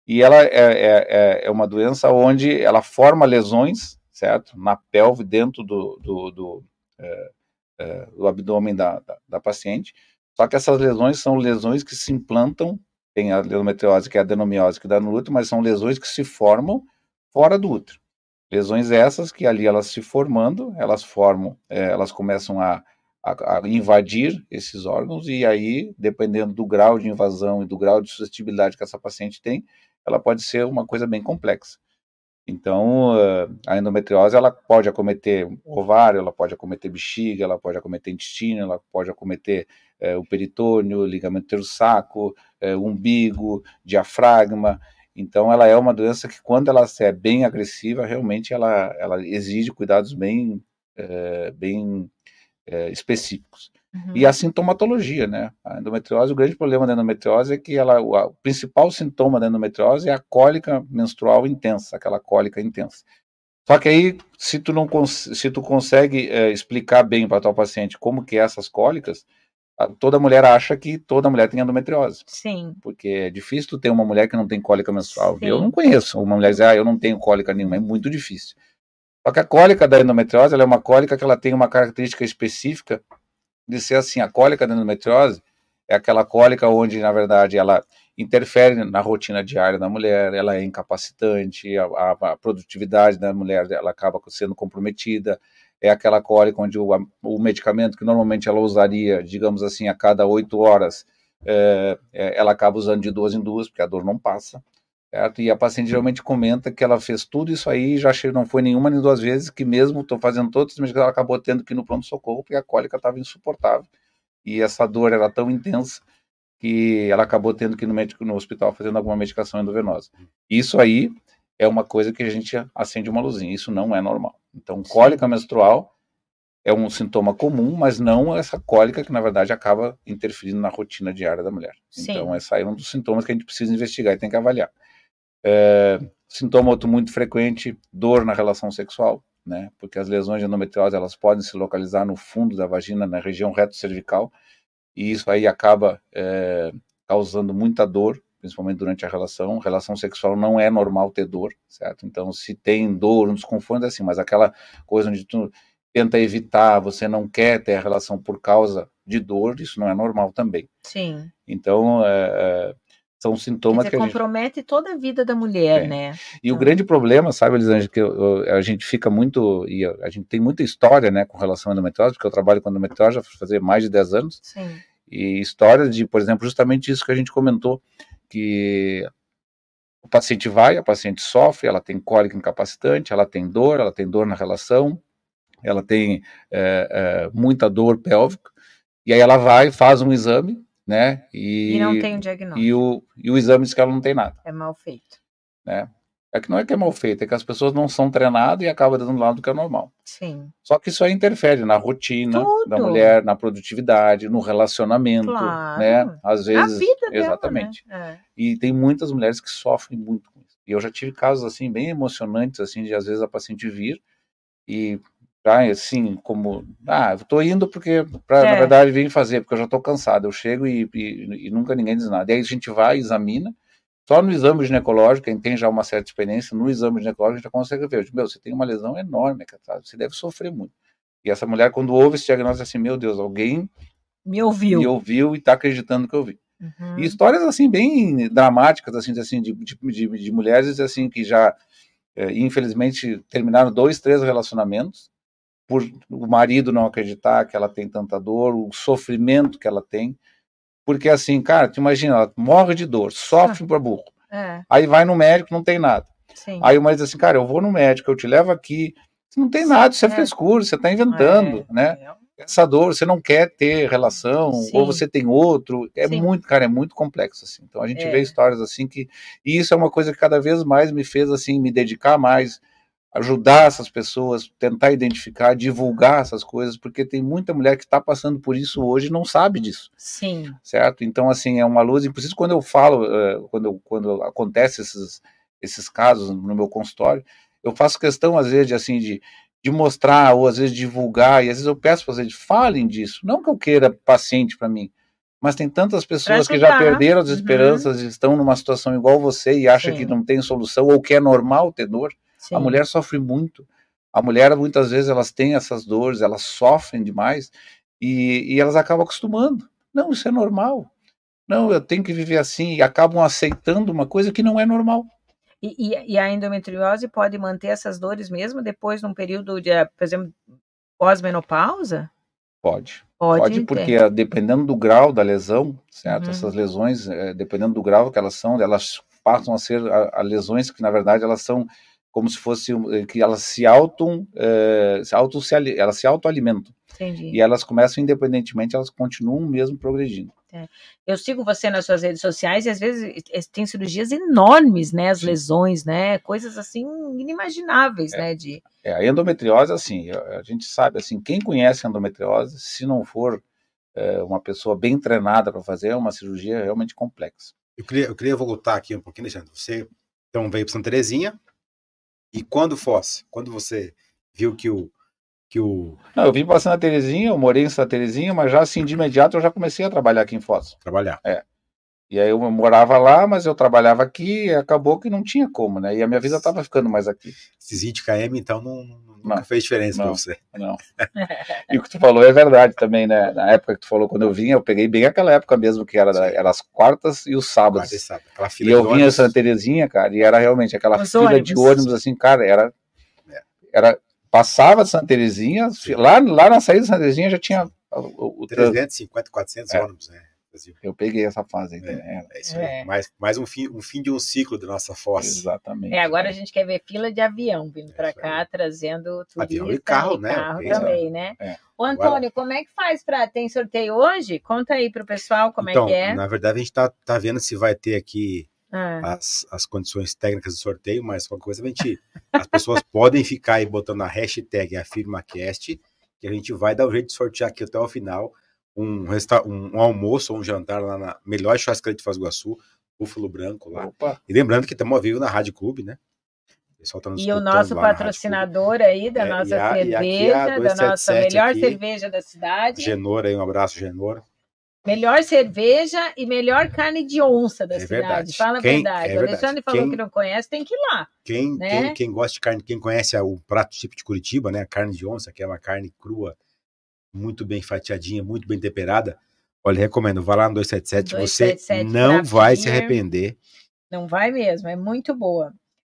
[0.04, 4.58] e ela é, é, é, é uma doença onde ela forma lesões, certo?
[4.58, 6.64] Na pelve, dentro do, do, do,
[6.98, 7.30] é,
[7.80, 9.94] é, do abdômen da, da, da, paciente.
[10.36, 12.78] Só que essas lesões são lesões que se implantam,
[13.14, 16.06] tem a endometriose, que é a adenomiose, que dá no útero, mas são lesões que
[16.06, 16.82] se formam
[17.32, 17.98] fora do útero.
[18.50, 22.82] Lesões essas que ali elas se formando, elas formam, é, elas começam a
[23.22, 28.00] a, a, invadir esses órgãos e aí, dependendo do grau de invasão e do grau
[28.00, 29.64] de suscetibilidade que essa paciente tem,
[30.06, 31.78] ela pode ser uma coisa bem complexa.
[32.50, 33.12] Então,
[33.66, 38.80] a endometriose ela pode acometer ovário, ela pode acometer bexiga, ela pode acometer intestino, ela
[38.90, 39.68] pode acometer
[40.00, 44.80] é, o peritônio, ligamento do saco, é, umbigo, diafragma.
[45.14, 49.70] Então, ela é uma doença que, quando ela é bem agressiva, realmente ela, ela exige
[49.70, 50.60] cuidados bem,
[50.96, 52.10] é, bem
[52.92, 53.72] específicos.
[53.92, 54.12] Uhum.
[54.14, 55.50] E a sintomatologia, né?
[55.64, 59.48] A endometriose, o grande problema da endometriose é que ela, o, o principal sintoma da
[59.48, 63.04] endometriose é a cólica menstrual intensa, aquela cólica intensa.
[63.66, 67.98] Só que aí, se tu não se tu consegue é, explicar bem para tua paciente
[67.98, 69.26] como que é essas cólicas,
[69.98, 72.22] toda mulher acha que toda mulher tem endometriose.
[72.26, 72.74] Sim.
[72.82, 75.38] Porque é difícil tu ter uma mulher que não tem cólica menstrual.
[75.38, 75.46] Sim.
[75.46, 78.56] Eu não conheço uma mulher dizer, ah, eu não tenho cólica nenhuma, é muito difícil.
[79.26, 83.02] Só que a cólica da endometriose é uma cólica que ela tem uma característica específica
[83.70, 84.20] de ser assim.
[84.20, 85.42] A cólica da endometriose
[85.88, 87.84] é aquela cólica onde, na verdade, ela
[88.16, 91.84] interfere na rotina diária da mulher, ela é incapacitante, a,
[92.20, 95.40] a, produtividade da mulher ela acaba sendo comprometida.
[95.80, 96.90] É aquela cólica onde o,
[97.22, 101.06] o medicamento que normalmente ela usaria, digamos assim, a cada oito horas,
[101.46, 104.62] é, é, ela acaba usando de duas em duas, porque a dor não passa.
[105.12, 105.42] Certo?
[105.42, 108.88] E a paciente geralmente comenta que ela fez tudo isso aí, já não foi nenhuma
[108.88, 111.76] nem duas vezes, que mesmo estou fazendo todos os medicamentos, ela acabou tendo que ir
[111.76, 113.86] no pronto-socorro, porque a cólica estava insuportável.
[114.44, 116.00] E essa dor era tão intensa
[116.60, 120.10] que ela acabou tendo que ir no médico no hospital fazendo alguma medicação endovenosa.
[120.48, 121.10] Isso aí
[121.58, 124.38] é uma coisa que a gente acende uma luzinha, isso não é normal.
[124.54, 125.94] Então, cólica menstrual
[126.64, 131.12] é um sintoma comum, mas não essa cólica que na verdade acaba interferindo na rotina
[131.12, 131.74] diária da mulher.
[131.90, 132.12] Sim.
[132.12, 134.36] Então, esse aí é um dos sintomas que a gente precisa investigar e tem que
[134.36, 134.70] avaliar.
[135.44, 139.70] É, sintoma outro muito frequente, dor na relação sexual, né?
[139.78, 143.52] Porque as lesões de endometriose elas podem se localizar no fundo da vagina, na região
[143.52, 144.32] reto cervical,
[144.96, 146.72] e isso aí acaba é,
[147.08, 149.58] causando muita dor principalmente durante a relação.
[149.58, 152.06] Relação sexual não é normal ter dor, certo?
[152.06, 154.52] Então, se tem dor, um desconforto, é assim, mas aquela
[154.86, 155.50] coisa onde tu
[155.92, 159.94] tenta evitar, você não quer ter a relação por causa de dor, isso não é
[159.94, 160.68] normal também.
[160.84, 161.30] Sim.
[161.46, 162.74] Então, é, é,
[163.22, 164.12] são sintomas dizer, que a gente...
[164.12, 165.86] compromete toda a vida da mulher, É.
[165.86, 166.14] né?
[166.42, 168.14] E o Então- grande problema, sabe, Elisângela, que eu-
[168.46, 171.74] eu- a gente fica muito, e a, gente tem muita história, né, com relação à
[171.74, 174.66] endometriose, porque eu trabalho com endometriose já faz mais de 10 anos, Sim.
[175.10, 177.82] e histórias de, por exemplo, justamente isso que a gente comentou,
[178.28, 179.06] que
[180.02, 184.08] o paciente vai, a paciente sofre, ela tem cólica incapacitante, ela tem dor, ela tem
[184.08, 184.98] dor na relação,
[185.62, 188.50] ela tem é, é, muita dor pélvica,
[189.04, 192.66] e aí ela vai, faz um exame, né, e, E, não tem um diagnóstico.
[192.66, 194.36] e o, e o exame diz que ela não tem nada.
[194.44, 195.18] É mal feito.
[196.32, 198.64] É que não é que é mal feito, é que as pessoas não são treinadas
[198.64, 199.92] e acabam dando lado do que é normal.
[200.04, 200.48] Sim.
[200.62, 202.68] Só que isso aí interfere na rotina Tudo.
[202.68, 205.80] da mulher, na produtividade, no relacionamento, Claro.
[205.80, 206.02] né?
[206.22, 207.84] Às a vezes, vida dela, exatamente.
[207.88, 208.20] né?
[208.36, 210.56] E tem muitas mulheres que sofrem muito com isso.
[210.64, 214.00] E eu já tive casos assim bem emocionantes assim de às vezes a paciente vir
[214.68, 215.00] e
[215.44, 218.50] ah, assim, como, ah, eu tô indo porque pra, É.
[218.52, 220.26] na verdade vim fazer, porque eu já tô cansado.
[220.26, 222.30] Eu chego e, e, e nunca ninguém diz nada.
[222.30, 223.54] E aí a gente vai, examina,
[224.08, 227.44] só no exame ginecológico, quem tem já uma certa experiência, no exame ginecológico a gente
[227.44, 230.72] já consegue ver, digo, meu, você tem uma lesão enorme, cara, você deve sofrer muito.
[231.24, 233.68] E essa mulher, quando ouve esse diagnóstico, assim, meu Deus, alguém
[234.26, 234.78] Me ouviu.
[234.80, 236.38] me ouviu e está acreditando que eu vi.
[236.60, 236.98] Uhum.
[236.98, 241.24] E histórias assim bem dramáticas assim, de- assim de, de, de, de mulheres assim que
[241.24, 241.56] já
[242.14, 245.08] eh, infelizmente terminaram dois, três relacionamentos
[245.70, 250.16] por o marido não acreditar que ela tem tanta dor, o sofrimento que ela tem,
[250.84, 254.02] porque assim, cara, tu imagina, ela morre de dor, sofre por burro,
[254.32, 256.04] É, aí vai no médico, não tem nada.
[256.34, 256.58] sim.
[256.62, 258.92] Aí o marido diz assim, cara, eu vou no médico, eu te levo aqui,
[259.36, 260.10] não tem nada, isso é É.
[260.10, 261.98] frescura, você está inventando, É, né?
[262.00, 262.20] é.
[262.42, 264.70] essa dor, você não quer ter relação, Sim.
[264.74, 266.20] ou você tem outro, é Sim.
[266.22, 267.62] muito, cara, é muito complexo, assim.
[267.68, 268.10] Então a gente É.
[268.10, 269.08] vê histórias assim que,
[269.44, 272.58] e isso é uma coisa que cada vez mais me fez, assim, me dedicar mais,
[273.14, 278.38] ajudar essas pessoas, tentar identificar, divulgar essas coisas, porque tem muita mulher que está passando
[278.38, 280.52] por isso hoje e não sabe disso, Sim.
[280.62, 281.02] certo?
[281.02, 284.80] Então, assim, é uma luz, e por isso quando eu falo, eh, quando, quando acontece
[284.80, 285.20] esses,
[285.60, 287.24] esses casos no meu consultório,
[287.64, 289.20] eu faço questão, às vezes, de, assim, de,
[289.62, 293.20] de mostrar, ou às vezes divulgar, e às vezes eu peço para vocês, falem disso,
[293.24, 294.88] não que eu queira paciente para mim,
[295.42, 297.34] mas tem tantas pessoas que já perderam as Uhum.
[297.34, 299.96] esperanças e estão numa situação igual você e acha Sim.
[299.96, 302.54] que não tem solução, ou que é normal ter dor, sim.
[302.54, 303.66] a mulher sofre muito.
[304.12, 307.50] A mulher, muitas vezes, elas têm essas dores, elas sofrem demais
[308.00, 309.68] e, e elas acabam acostumando.
[309.94, 310.90] Não, isso é normal.
[311.46, 315.04] Não, eu tenho que viver assim e acabam aceitando uma coisa que não é normal.
[315.62, 319.70] E, e- e a endometriose pode manter essas dores mesmo depois de um período de,
[319.84, 320.32] por exemplo,
[320.98, 322.10] pós-menopausa?
[322.62, 323.04] Pode.
[323.18, 323.66] Pode, Pode, ter.
[323.66, 326.24] porque ah, dependendo do grau da lesão, certo?
[326.24, 326.30] Uhum.
[326.30, 330.22] Essas lesões, eh, dependendo do grau que elas são, elas passam a ser a, a
[330.22, 331.66] lesões que, na verdade, elas são
[332.10, 336.06] como se fosse um, eh, que elas se auto, eh, se auto se, elas se
[336.06, 336.74] autoalimentam.
[336.94, 337.30] Entendi.
[337.32, 340.32] E elas começam independentemente, elas continuam mesmo progredindo.
[341.06, 345.10] Eu sigo você nas suas redes sociais e às vezes tem cirurgias enormes, né?
[345.10, 345.26] As Sim.
[345.26, 346.18] lesões, né?
[346.18, 346.84] Coisas assim
[347.18, 348.18] inimagináveis, É.
[348.18, 348.34] né?
[348.34, 352.84] De É, a endometriose, assim, a, a gente sabe, assim, quem conhece a endometriose, se
[352.84, 353.40] não for
[353.94, 357.54] é, uma pessoa bem treinada para fazer, é uma cirurgia realmente complexa.
[357.76, 359.50] Eu queria, eu queria voltar aqui um pouquinho, Alexandre.
[359.54, 359.86] Você
[360.30, 361.38] então veio para Santa Terezinha
[362.32, 363.94] e quando Foz, quando você
[364.32, 364.90] viu que o
[365.48, 368.60] que o Não, eu vim para Santa Terezinha, eu morei em Santa Terezinha, mas já
[368.60, 370.76] assim, de imediato eu já comecei a trabalhar aqui em Foz.
[370.80, 371.20] trabalhar,
[372.10, 375.78] E aí eu morava lá, mas eu trabalhava aqui e acabou que não tinha como,
[375.78, 375.94] né?
[375.96, 377.32] E a minha vida estava ficando mais aqui.
[377.60, 378.84] esses 20 km, então não,
[379.24, 380.36] não- fez diferença para você.
[380.58, 380.76] Não.
[381.70, 383.30] E o que tu falou é verdade também, né?
[383.32, 385.96] Na época que tu falou, quando eu vinha, eu peguei bem aquela época mesmo, que
[385.96, 387.90] era, era as quartas e os sábados.
[387.90, 389.14] Quarta e sábado, aquela fila E eu vinha em ônibus.
[389.14, 391.64] Santa Terezinha, cara, e era realmente aquela Os fila de ônibus.
[391.64, 392.72] ônibus, assim, cara, era.
[393.30, 393.40] É.
[393.72, 393.98] era
[394.32, 398.42] passava de Santa Terezinha, lá, lá na saída de Santa Terezinha já tinha o, o-
[398.42, 398.72] o trânsito.
[398.72, 399.80] 350, 400 É.
[399.84, 400.20] ônibus, né?
[400.50, 400.74] Brasil.
[400.82, 402.26] Eu peguei essa fase aí, né?
[402.32, 402.80] É isso É.
[402.80, 402.84] aí.
[402.84, 405.26] Mais, mais um, fim, um fim de um ciclo da nossa Foz.
[405.26, 405.94] Exatamente.
[405.94, 409.42] É, agora a gente quer ver fila de avião vindo É para cá, trazendo turista
[409.42, 410.34] Avião e carro, né?
[410.34, 411.34] carro É também, né?
[411.40, 411.56] É.
[411.78, 414.38] Ô, Antônio, como é que faz para Tem sorteio hoje?
[414.40, 416.14] Conta aí pro pessoal como então, é que é.
[416.14, 420.14] na verdade, a gente tá, tá vendo se vai ter aqui Ah, as, as condições
[420.14, 421.98] técnicas do sorteio, mas qualquer coisa a gente.
[422.32, 425.80] As pessoas podem ficar aí botando a hashtag AfirmaCast,
[426.20, 428.32] que a gente vai dar o jeito de sortear aqui até o final
[428.76, 432.22] um, resta- um, um almoço ou um jantar lá na melhor churrascaria de Foz do
[432.22, 432.56] Iguaçu,
[432.98, 433.86] Búfalo Branco lá.
[433.86, 435.98] Opa, E lembrando que estamos ao vivo na Rádio Clube, né?
[436.94, 441.12] O tá E o nosso patrocinador aí da É, nossa e a- cerveja, da nossa
[441.12, 441.60] 277 melhor aqui.
[441.60, 442.82] cerveja da cidade.
[442.82, 444.22] Genor aí, um abraço, Genor.
[444.86, 448.00] Melhor cerveja e melhor carne de onça da é cidade.
[448.00, 448.32] Verdade.
[448.36, 448.96] Fala quem, a verdade.
[448.96, 449.16] É verdade.
[449.16, 451.08] O Alexandre falou quem, que não conhece, tem que ir lá.
[451.22, 451.68] Quem, né?
[451.68, 454.60] quem, quem, gosta de carne, quem conhece o prato tipo de Curitiba, né?
[454.62, 456.34] A carne de onça, que é uma carne crua,
[457.12, 459.18] muito bem fatiadinha, muito bem temperada.
[459.62, 463.36] Olha, recomendo, vá lá no 277, 277 você não vai se arrepender.
[463.90, 465.52] Não vai mesmo, é muito boa.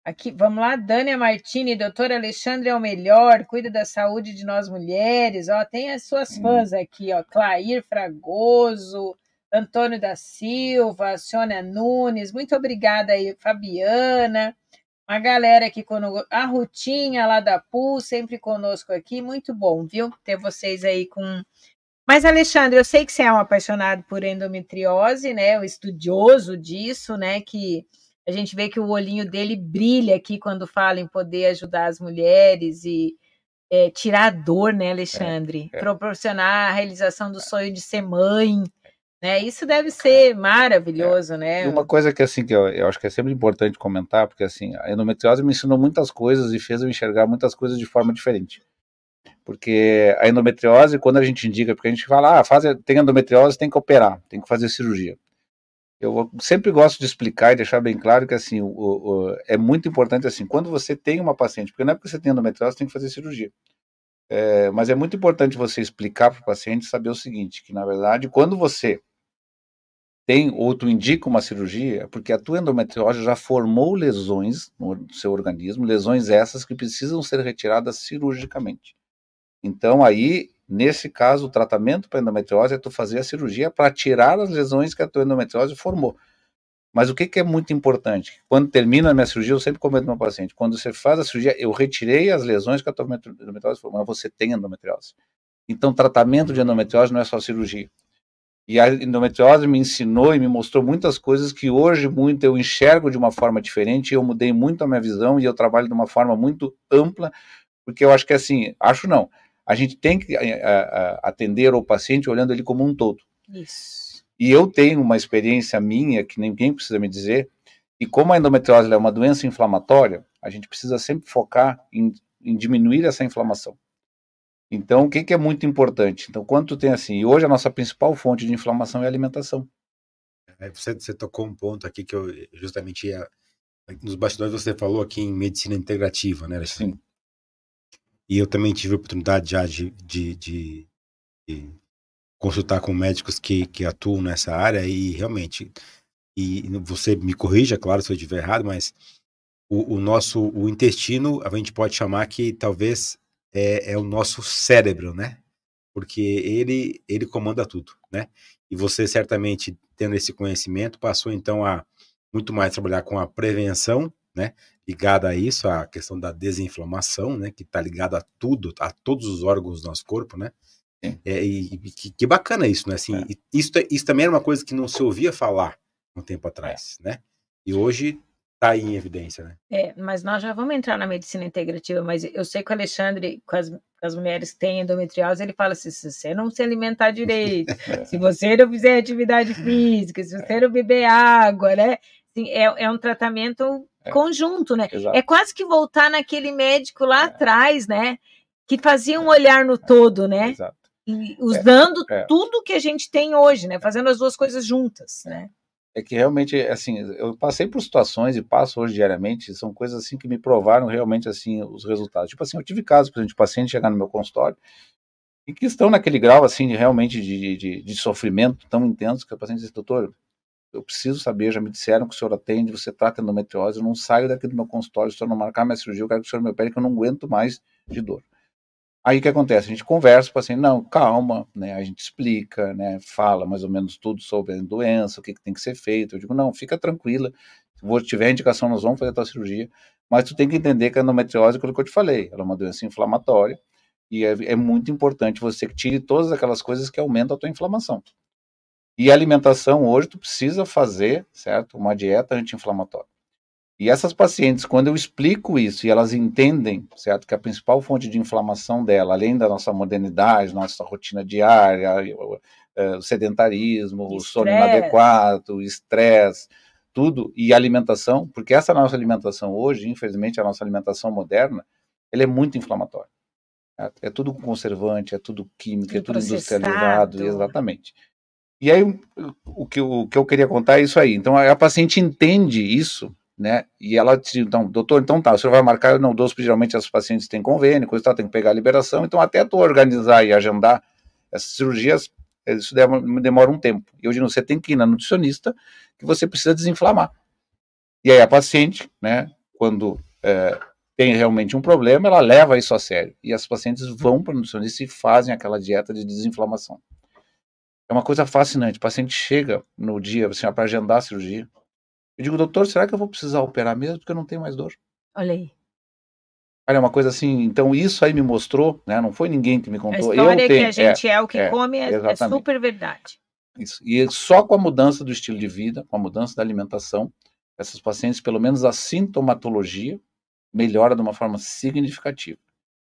[0.04, 4.68] Aqui, vamos lá, Dânia Martini, doutor Alexandre é o melhor, cuida da saúde de nós
[4.68, 5.48] mulheres.
[5.48, 6.42] Ó, tem as suas hum.
[6.42, 9.16] fãs aqui, ó, Clair Fragoso,
[9.52, 14.56] Antônio da Silva, Sônia Nunes, muito obrigada aí, Fabiana.
[15.12, 20.10] Uma galera aqui conosco, a Rutinha lá da PUL, sempre conosco aqui, muito bom, viu?
[20.24, 21.42] Ter vocês aí com.
[22.08, 25.60] Mas, Alexandre, eu sei que você é um apaixonado por endometriose, né?
[25.60, 27.42] O estudioso disso, né?
[27.42, 27.84] Que
[28.26, 32.00] a gente vê que o olhinho dele brilha aqui quando fala em poder ajudar as
[32.00, 33.14] mulheres e
[33.70, 35.68] é, tirar a dor, né, Alexandre?
[35.74, 35.80] É, é.
[35.80, 38.64] Proporcionar a realização do sonho de ser mãe.
[39.22, 39.38] Né?
[39.40, 41.38] Isso deve ser maravilhoso, é.
[41.38, 41.64] né?
[41.64, 44.42] E uma coisa que assim que eu, eu, acho que é sempre importante comentar, porque
[44.42, 48.12] assim a endometriose me ensinou muitas coisas e fez eu enxergar muitas coisas de forma
[48.12, 48.60] diferente.
[49.44, 53.58] Porque a endometriose, quando a gente indica, porque a gente fala, ah, faz, tem endometriose,
[53.58, 55.16] tem que operar, tem que fazer cirurgia
[56.02, 59.88] eu sempre gosto de explicar e deixar bem claro que assim o, o, é muito
[59.88, 62.88] importante assim quando você tem uma paciente, porque não é porque você tem endometriose tem
[62.88, 63.52] que fazer cirurgia,
[64.28, 67.86] é, mas é muito importante você explicar para o paciente saber o seguinte, que na
[67.86, 69.00] verdade quando você
[70.26, 75.32] tem ou tu indica uma cirurgia, porque a tua endometriose já formou lesões no seu
[75.32, 78.96] organismo, lesões essas que precisam ser retiradas cirurgicamente.
[79.62, 84.40] Então aí Nesse caso, o tratamento para endometriose é tu fazer a cirurgia para tirar
[84.40, 86.16] as lesões que a tua endometriose formou.
[86.94, 88.40] Mas o que, que é muito importante?
[88.48, 91.18] Quando termina a minha cirurgia, eu sempre comento para o meu paciente, quando você faz
[91.18, 95.14] a cirurgia, eu retirei as lesões que a tua endometriose formou, mas você tem endometriose.
[95.68, 97.90] Então, tratamento de endometriose não é só cirurgia.
[98.66, 103.10] E a endometriose me ensinou e me mostrou muitas coisas que hoje muito eu enxergo
[103.10, 106.06] de uma forma diferente, eu mudei muito a minha visão e eu trabalho de uma
[106.06, 107.32] forma muito ampla,
[107.84, 109.28] porque eu acho que assim, acho não,
[109.66, 112.94] a gente tem que a, eh, a, eh, atender o paciente olhando ele como um
[112.94, 113.18] todo.
[113.52, 114.24] Isso.
[114.38, 117.48] E eu tenho uma experiência minha, que ninguém precisa me dizer,
[118.00, 122.12] e como a endometriose é uma doença inflamatória, a gente precisa sempre focar em,
[122.44, 123.76] em diminuir essa inflamação.
[124.74, 126.28] Então, o que, que, é muito importante?
[126.30, 129.08] Então, quando tu tem assim, e hoje a nossa principal fonte de inflamação é a
[129.08, 129.68] alimentação.
[130.58, 133.28] É, você, você tocou um ponto aqui que eu justamente ia.
[134.02, 136.64] Nos bastidores você falou aqui em medicina integrativa, né?
[136.64, 136.98] Sim.
[138.26, 140.88] E eu também tive a oportunidade já de, de, de,
[141.46, 141.70] de
[142.38, 145.70] consultar com médicos que, que atuam nessa área e realmente,
[146.34, 148.94] e você me corrija, claro, se eu estiver errado, mas
[149.70, 153.18] o, o, nosso o intestino, a gente pode chamar que talvez
[153.52, 155.38] é, é o nosso cérebro, né?
[155.94, 158.28] Porque ele, ele comanda tudo, né?
[158.70, 161.84] E você certamente, tendo esse conhecimento, passou então a
[162.32, 164.54] muito mais trabalhar com a prevenção, né?
[164.86, 169.26] ligada a isso, a questão da desinflamação, né, que está ligada a tudo, a todos
[169.26, 170.52] os órgãos do nosso corpo, né?
[171.24, 172.94] É, e, que, que, bacana isso, né?
[172.94, 173.26] Assim, é.
[173.52, 175.76] isso, isso também era uma coisa que não se ouvia falar
[176.14, 177.08] um tempo atrás, é.
[177.08, 177.18] né?
[177.66, 178.20] E hoje
[178.62, 179.56] está aí em evidência, né?
[179.68, 183.42] É, mas nós já vamos entrar na medicina integrativa, mas eu sei que o Alexandre,
[183.44, 186.62] com as, com as mulheres que têm endometriose, ele fala assim, se você não se
[186.62, 187.74] alimentar direito,
[188.06, 191.98] se você não fizer atividade física, se você não beber água, né?
[192.30, 194.10] Assim, é, é um tratamento é.
[194.12, 194.88] conjunto, né?
[194.92, 195.16] Exato.
[195.16, 197.24] É quase que voltar naquele médico lá é.
[197.24, 198.16] atrás, né?
[198.68, 200.50] Que fazia um olhar no todo, né?
[200.50, 200.76] Exato.
[201.04, 202.24] E usando é, é.
[202.26, 203.80] tudo que a gente tem hoje, né?
[203.80, 205.50] Fazendo as duas coisas juntas, né?
[205.94, 210.16] É que realmente, assim, eu passei por situações e passo hoje diariamente, são coisas assim
[210.16, 212.30] que me provaram realmente, assim, os resultados.
[212.30, 214.56] Tipo assim, eu tive casos, por exemplo, de paciente chegar no meu consultório
[215.46, 219.34] e que estão naquele grau, assim, de, realmente de, de, de sofrimento tão intenso que
[219.34, 220.14] o paciente diz, doutor,
[220.72, 223.94] eu preciso saber, já me disseram que o senhor atende, você trata endometriose, eu não
[223.94, 226.26] saio daqui do meu consultório, se o senhor não marcar minha cirurgia, eu quero que
[226.26, 228.22] o senhor me opere, que eu não aguento mais de dor.
[229.04, 229.66] Aí o que acontece?
[229.66, 231.74] A gente conversa com paciente, não, calma, né?
[231.74, 232.98] A gente explica, né?
[233.00, 236.14] Fala mais ou menos tudo sobre a doença, o que, que tem que ser feito.
[236.14, 237.32] Eu digo, não, fica tranquila,
[237.74, 239.68] se tiver indicação, nós vamos fazer a tua cirurgia,
[240.10, 242.44] mas tu tem que entender que a endometriose, aquilo que eu te falei, ela é
[242.44, 243.58] uma doença inflamatória,
[244.10, 247.48] e é, é muito importante você que tire todas aquelas coisas que aumentam a tua
[247.48, 248.02] inflamação.
[248.98, 251.76] E alimentação hoje tu precisa fazer, certo?
[251.78, 253.11] Uma dieta anti-inflamatória.
[253.80, 258.08] E essas pacientes, quando eu explico isso e elas entendem, certo, que a principal fonte
[258.08, 261.90] de inflamação dela, além da nossa modernidade, nossa rotina diária,
[262.96, 266.48] o sedentarismo, o sono inadequado, o estresse,
[266.92, 271.64] tudo, e alimentação, porque essa nossa alimentação hoje, infelizmente, a nossa alimentação moderna,
[272.12, 273.10] ela é muito inflamatória.
[274.00, 277.94] É tudo conservante, é tudo químico, é tudo industrializado, exatamente.
[278.60, 278.82] E aí,
[279.44, 281.14] o que, o que eu queria contar é isso aí.
[281.14, 283.64] Então, a, a paciente entende isso, né?
[283.80, 286.88] E ela diz, então, doutor, então tá, o senhor vai marcar, não dou, geralmente as
[286.88, 290.32] pacientes têm convênio, coisa tal, tem que pegar a liberação, então até tu organizar e
[290.32, 290.82] agendar
[291.30, 292.10] essas cirurgias,
[292.46, 293.90] isso demora, um tempo.
[294.02, 295.54] E hoje você tem que ir na nutricionista,
[295.98, 297.10] que você precisa desinflamar.
[298.04, 300.58] E aí a paciente, né, quando é,
[300.96, 303.14] tem realmente um problema, ela leva isso a sério.
[303.22, 306.80] E as pacientes vão para o nutricionista e fazem aquela dieta de desinflamação.
[307.88, 308.78] É uma coisa fascinante.
[308.78, 311.48] O paciente chega no dia assim, para agendar a cirurgia.
[312.16, 313.98] Eu digo, doutor, será que eu vou precisar operar mesmo?
[313.98, 314.72] Porque eu não tenho mais dor.
[315.14, 315.50] Olha aí.
[316.68, 319.00] Olha, é uma coisa assim, então isso aí me mostrou, né?
[319.00, 320.12] Não foi ninguém que me contou.
[320.12, 322.16] A história eu tenho, que a gente é, é o que é, come é, é,
[322.16, 323.20] super verdade.
[323.58, 323.82] Isso.
[323.84, 327.12] E só com a mudança do estilo de vida, com a mudança da alimentação,
[327.58, 330.00] essas pacientes, pelo menos a sintomatologia,
[330.52, 332.38] melhora de uma forma significativa.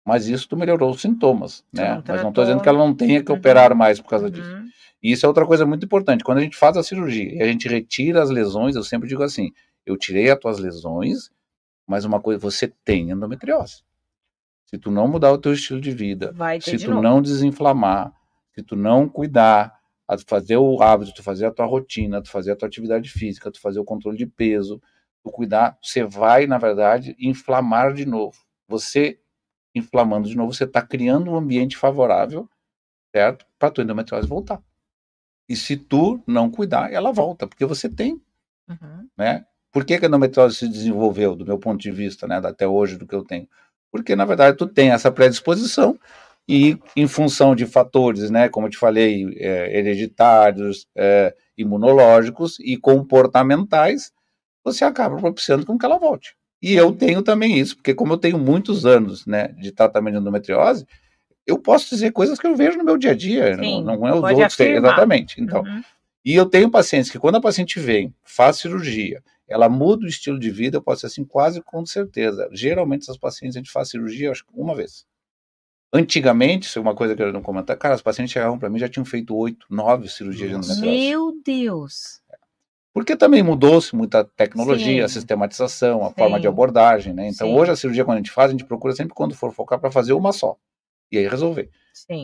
[0.04, 1.96] Mas isso tu melhorou os sintomas, né?
[1.96, 3.38] Não Mas não estou dizendo que ela não tenha que uhum.
[3.38, 4.30] operar mais por causa uhum.
[4.30, 4.56] disso.
[5.02, 6.24] E isso é outra coisa muito importante.
[6.24, 9.22] Quando a gente faz a cirurgia e a gente retira as lesões, eu sempre digo
[9.22, 9.50] assim:
[9.86, 11.30] eu tirei as tuas lesões,
[11.86, 13.82] mas uma coisa, você tem endometriose.
[14.66, 17.02] Se tu não mudar o teu estilo de vida, de se tu novo.
[17.02, 18.12] não desinflamar,
[18.54, 19.80] se tu não cuidar,
[20.26, 23.60] fazer o hábito, tu fazer a tua rotina, tu fazer a tua atividade física, tu
[23.60, 24.80] fazer o controle de peso,
[25.24, 28.36] tu cuidar, você vai, na verdade, inflamar de novo.
[28.68, 29.18] Você
[29.74, 32.48] inflamando de novo, você está criando um ambiente favorável,
[33.14, 33.46] certo?
[33.58, 34.62] Para a tua endometriose voltar.
[35.48, 38.20] E se tu não cuidar, ela volta, porque você tem,
[38.68, 39.08] uhum.
[39.16, 39.44] né?
[39.72, 42.96] Por que, que a endometriose se desenvolveu, do meu ponto de vista, né, até hoje,
[42.96, 43.48] do que eu tenho?
[43.90, 45.98] Porque, na verdade, tu tem essa predisposição
[46.48, 52.76] e, em função de fatores, né, como eu te falei, é, hereditários, é, imunológicos e
[52.76, 54.12] comportamentais,
[54.64, 56.36] você acaba propiciando com que ela volte.
[56.62, 60.20] E eu tenho também isso, porque como eu tenho muitos anos né, de tratamento de
[60.20, 60.86] endometriose,
[61.46, 64.06] eu posso dizer coisas que eu vejo no meu dia a dia, Sim, não, não
[64.06, 64.54] é os outros.
[64.54, 64.76] Afirmar.
[64.78, 65.40] Exatamente.
[65.40, 65.82] Então, uhum.
[66.24, 70.38] E eu tenho pacientes que quando a paciente vem, faz cirurgia, ela muda o estilo
[70.38, 72.48] de vida, eu posso dizer assim, quase com certeza.
[72.52, 75.06] Geralmente essas pacientes a gente faz cirurgia, acho que uma vez.
[75.92, 78.78] Antigamente, isso é uma coisa que eu não comentar, cara, as pacientes chegavam para mim
[78.78, 80.74] já tinham feito oito, nove cirurgias Nossa.
[80.74, 81.08] de endometriose.
[81.08, 82.20] Meu Deus!
[82.92, 85.04] Porque também mudou-se muita tecnologia, Sim.
[85.04, 86.14] a sistematização, a Sim.
[86.16, 87.28] forma de abordagem, né?
[87.28, 87.54] Então, Sim.
[87.54, 89.90] hoje a cirurgia, quando a gente faz, a gente procura sempre, quando for focar, para
[89.90, 90.56] fazer uma só.
[91.10, 91.70] E aí resolver.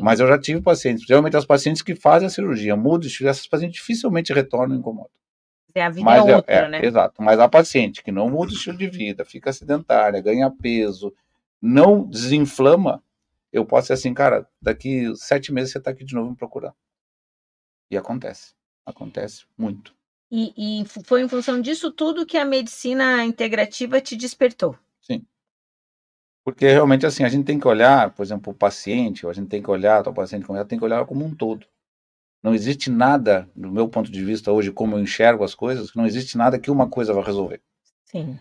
[0.00, 3.78] Mas eu já tive pacientes, geralmente as pacientes que fazem a cirurgia, mudam, essas pacientes
[3.78, 5.10] dificilmente retornam incômodo.
[5.74, 6.80] É a vida mas é outra, é, né?
[6.84, 7.22] Exato.
[7.22, 11.12] Mas a paciente que não muda o estilo de vida, fica sedentária, ganha peso,
[11.60, 13.02] não desinflama,
[13.52, 16.74] eu posso ser assim, cara, daqui sete meses você está aqui de novo me procurando.
[17.90, 18.54] E acontece.
[18.84, 19.95] Acontece muito.
[20.30, 24.76] E, e foi em função disso tudo que a medicina integrativa te despertou.
[25.00, 25.24] Sim.
[26.44, 29.48] Porque realmente assim, a gente tem que olhar, por exemplo, o paciente, ou a gente
[29.48, 31.66] tem que olhar, o paciente tem que olhar como um todo.
[32.42, 36.06] Não existe nada, do meu ponto de vista hoje, como eu enxergo as coisas, não
[36.06, 37.60] existe nada que uma coisa vai resolver.
[38.04, 38.38] Sim.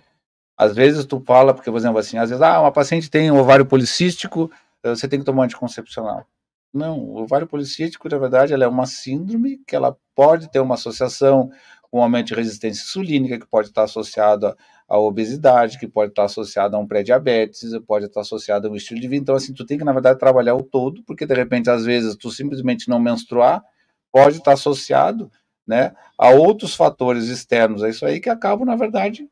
[0.57, 3.39] Às vezes tu fala, porque, por exemplo, assim, às vezes, ah, uma paciente tem um
[3.39, 4.51] ovário policístico,
[4.83, 6.25] eh, você tem que tomar anticoncepcional.
[6.73, 10.75] Não, o ovário policístico, na verdade, ela é uma síndrome que ela pode ter uma
[10.75, 11.49] associação
[11.95, 14.53] com aumento de resistência insulínica, que pode estar associado
[14.85, 18.99] à obesidade, que pode estar associado a um pré-diabetes, pode estar associado a um estilo
[18.99, 19.21] de vida.
[19.21, 22.17] Então, assim, tu tem que, na verdade, trabalhar o todo, porque, de repente, às vezes,
[22.17, 23.63] tu simplesmente não menstruar
[24.11, 25.31] pode estar associado
[25.65, 29.29] né, a outros fatores externos a isso aí que acabam, na verdade,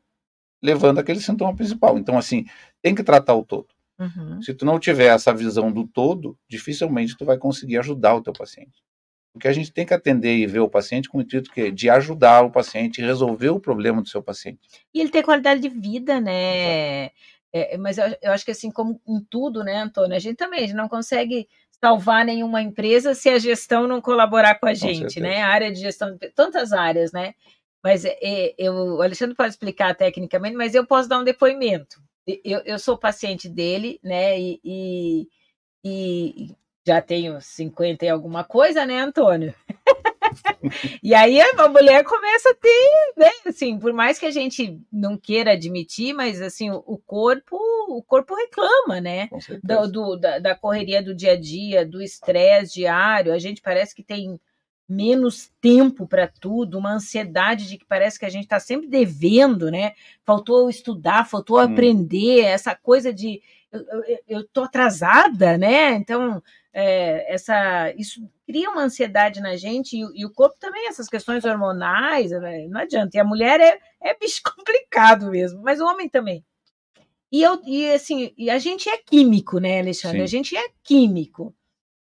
[0.62, 1.98] levando aquele sintoma principal.
[1.98, 2.46] Então, assim,
[2.80, 3.68] tem que tratar o todo.
[3.98, 4.40] Uhum.
[4.40, 8.32] Se tu não tiver essa visão do todo, dificilmente tu vai conseguir ajudar o teu
[8.32, 8.82] paciente.
[9.34, 11.90] Porque a gente tem que atender e ver o paciente com o intuito que, de
[11.90, 14.60] ajudar o paciente e resolver o problema do seu paciente.
[14.94, 17.06] E ele ter qualidade de vida, né?
[17.52, 20.60] É, mas eu, eu, acho que assim, como em tudo, né, Antônio, a gente também
[20.60, 21.48] a gente não consegue
[21.80, 25.42] salvar nenhuma empresa se a gestão não colaborar com a gente, com né?
[25.42, 27.34] A área de gestão, tantas áreas, né?
[27.82, 32.00] Mas é, é, eu, o Alexandre pode explicar tecnicamente, mas eu posso dar um depoimento.
[32.44, 34.40] Eu, eu sou paciente dele, né?
[34.40, 35.28] E, e,
[35.84, 36.54] e
[36.86, 39.54] já tenho 50 e alguma coisa, né, Antônio?
[41.02, 45.16] e aí a mulher começa a ter, né, assim, por mais que a gente não
[45.16, 47.56] queira admitir, mas assim, o corpo,
[47.88, 49.28] o corpo reclama, né?
[49.62, 53.94] Do, do da, da, correria do dia a dia, do estresse diário, a gente parece
[53.94, 54.38] que tem
[54.86, 59.70] menos tempo para tudo, uma ansiedade de que parece que a gente está sempre devendo,
[59.70, 59.92] né?
[60.24, 61.60] Faltou estudar, faltou hum.
[61.60, 63.40] aprender, essa coisa de
[64.28, 65.92] eu, tô atrasada, né?
[65.92, 71.08] Então é, essa, isso cria uma ansiedade na gente e, e, o corpo também, essas
[71.08, 73.16] questões hormonais, né, não adianta.
[73.16, 76.44] E a mulher é, é bicho complicado mesmo, mas o homem também.
[77.30, 80.18] E, eu, e assim, e a gente é químico, né, Alexandre?
[80.18, 80.24] Sim.
[80.24, 81.54] A gente é químico.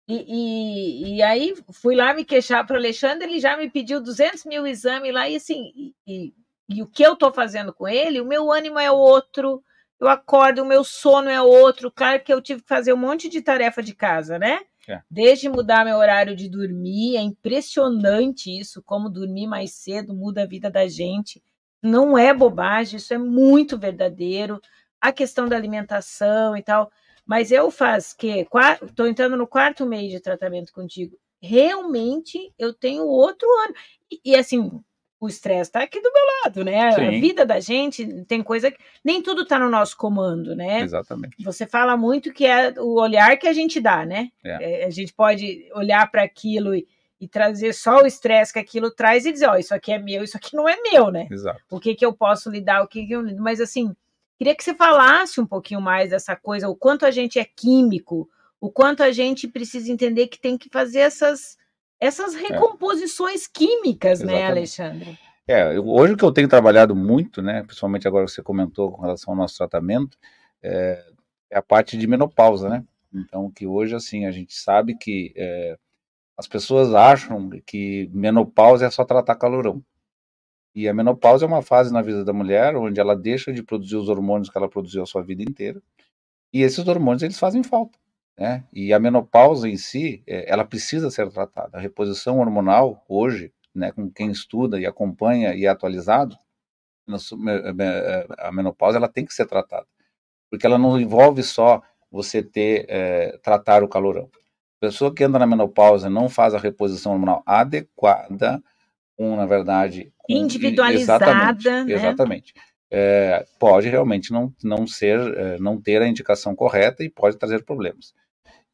[0.08, 4.00] E, e, e, aí fui lá me queixar para o Alexandre, ele já me pediu
[4.00, 6.34] 200 mil exames lá, e assim, e,
[6.68, 9.62] e o que eu estou fazendo com ele, o meu ânimo é outro,
[10.00, 11.90] eu acordo, o meu sono é outro.
[11.90, 14.60] Claro que eu tive que fazer um monte de tarefa de casa, né?
[14.88, 15.02] É.
[15.10, 20.46] Desde mudar meu horário de dormir, é impressionante isso, como dormir mais cedo muda a
[20.46, 21.42] vida da gente.
[21.82, 24.60] Não é bobagem, isso é muito verdadeiro.
[25.00, 26.90] A questão da alimentação e tal.
[27.26, 28.46] Mas eu faço que
[28.82, 31.16] estou entrando no quarto mês de tratamento contigo.
[31.42, 33.74] Realmente eu tenho outro ano.
[34.10, 34.82] E, e assim,
[35.20, 36.92] o estresse está aqui do meu lado, né?
[36.92, 37.06] Sim.
[37.06, 40.80] A vida da gente tem coisa que nem tudo está no nosso comando, né?
[40.80, 41.36] Exatamente.
[41.44, 44.30] Você fala muito que é o olhar que a gente dá, né?
[44.42, 44.82] É.
[44.82, 46.88] É, a gente pode olhar para aquilo e,
[47.20, 49.98] e, trazer só o estresse que aquilo traz e dizer, ó, oh, isso aqui é
[49.98, 51.28] meu, isso aqui não é meu, né?
[51.30, 51.60] Exato.
[51.70, 53.22] O que que eu posso lidar, o que que eu...
[53.36, 53.94] Mas assim,
[54.38, 58.26] queria que você falasse um pouquinho mais dessa coisa, o quanto a gente é químico,
[58.58, 61.59] o quanto a gente precisa entender que tem que fazer essas
[62.00, 62.38] essas é.
[62.38, 63.48] recomposições é.
[63.52, 64.42] químicas, né, Exatamente.
[64.42, 65.18] né, Alexandre?
[65.46, 69.02] É, hoje o que eu tenho trabalhado muito, né, principalmente agora que você comentou com
[69.02, 70.16] relação ao nosso tratamento,
[70.62, 71.04] é,
[71.50, 72.84] é a parte de menopausa, né?
[73.12, 75.76] Então, que hoje, assim, a gente sabe que é,
[76.36, 79.84] as pessoas acham que menopausa é só tratar calorão.
[80.74, 83.96] E a menopausa é uma fase na vida da mulher onde ela deixa de produzir
[83.96, 85.82] os hormônios que ela produziu a sua vida inteira.
[86.52, 87.98] E esses hormônios, eles fazem falta.
[88.38, 88.64] Né?
[88.72, 91.76] E a menopausa em si, é, ela precisa ser tratada.
[91.76, 96.36] A reposição hormonal, hoje, né, com quem estuda e acompanha e é atualizado,
[98.38, 99.86] a menopausa ela tem que ser tratada.
[100.50, 104.30] Porque ela não envolve só você ter, é, tratar o calorão.
[104.82, 108.62] A pessoa que anda na menopausa não faz a reposição hormonal adequada,
[109.16, 110.12] com, na verdade...
[110.16, 111.92] Com, Individualizada, exatamente, né?
[111.92, 112.54] Exatamente.
[112.90, 117.64] É, pode realmente não, não ser, é, não ter a indicação correta e pode trazer
[117.64, 118.12] problemas.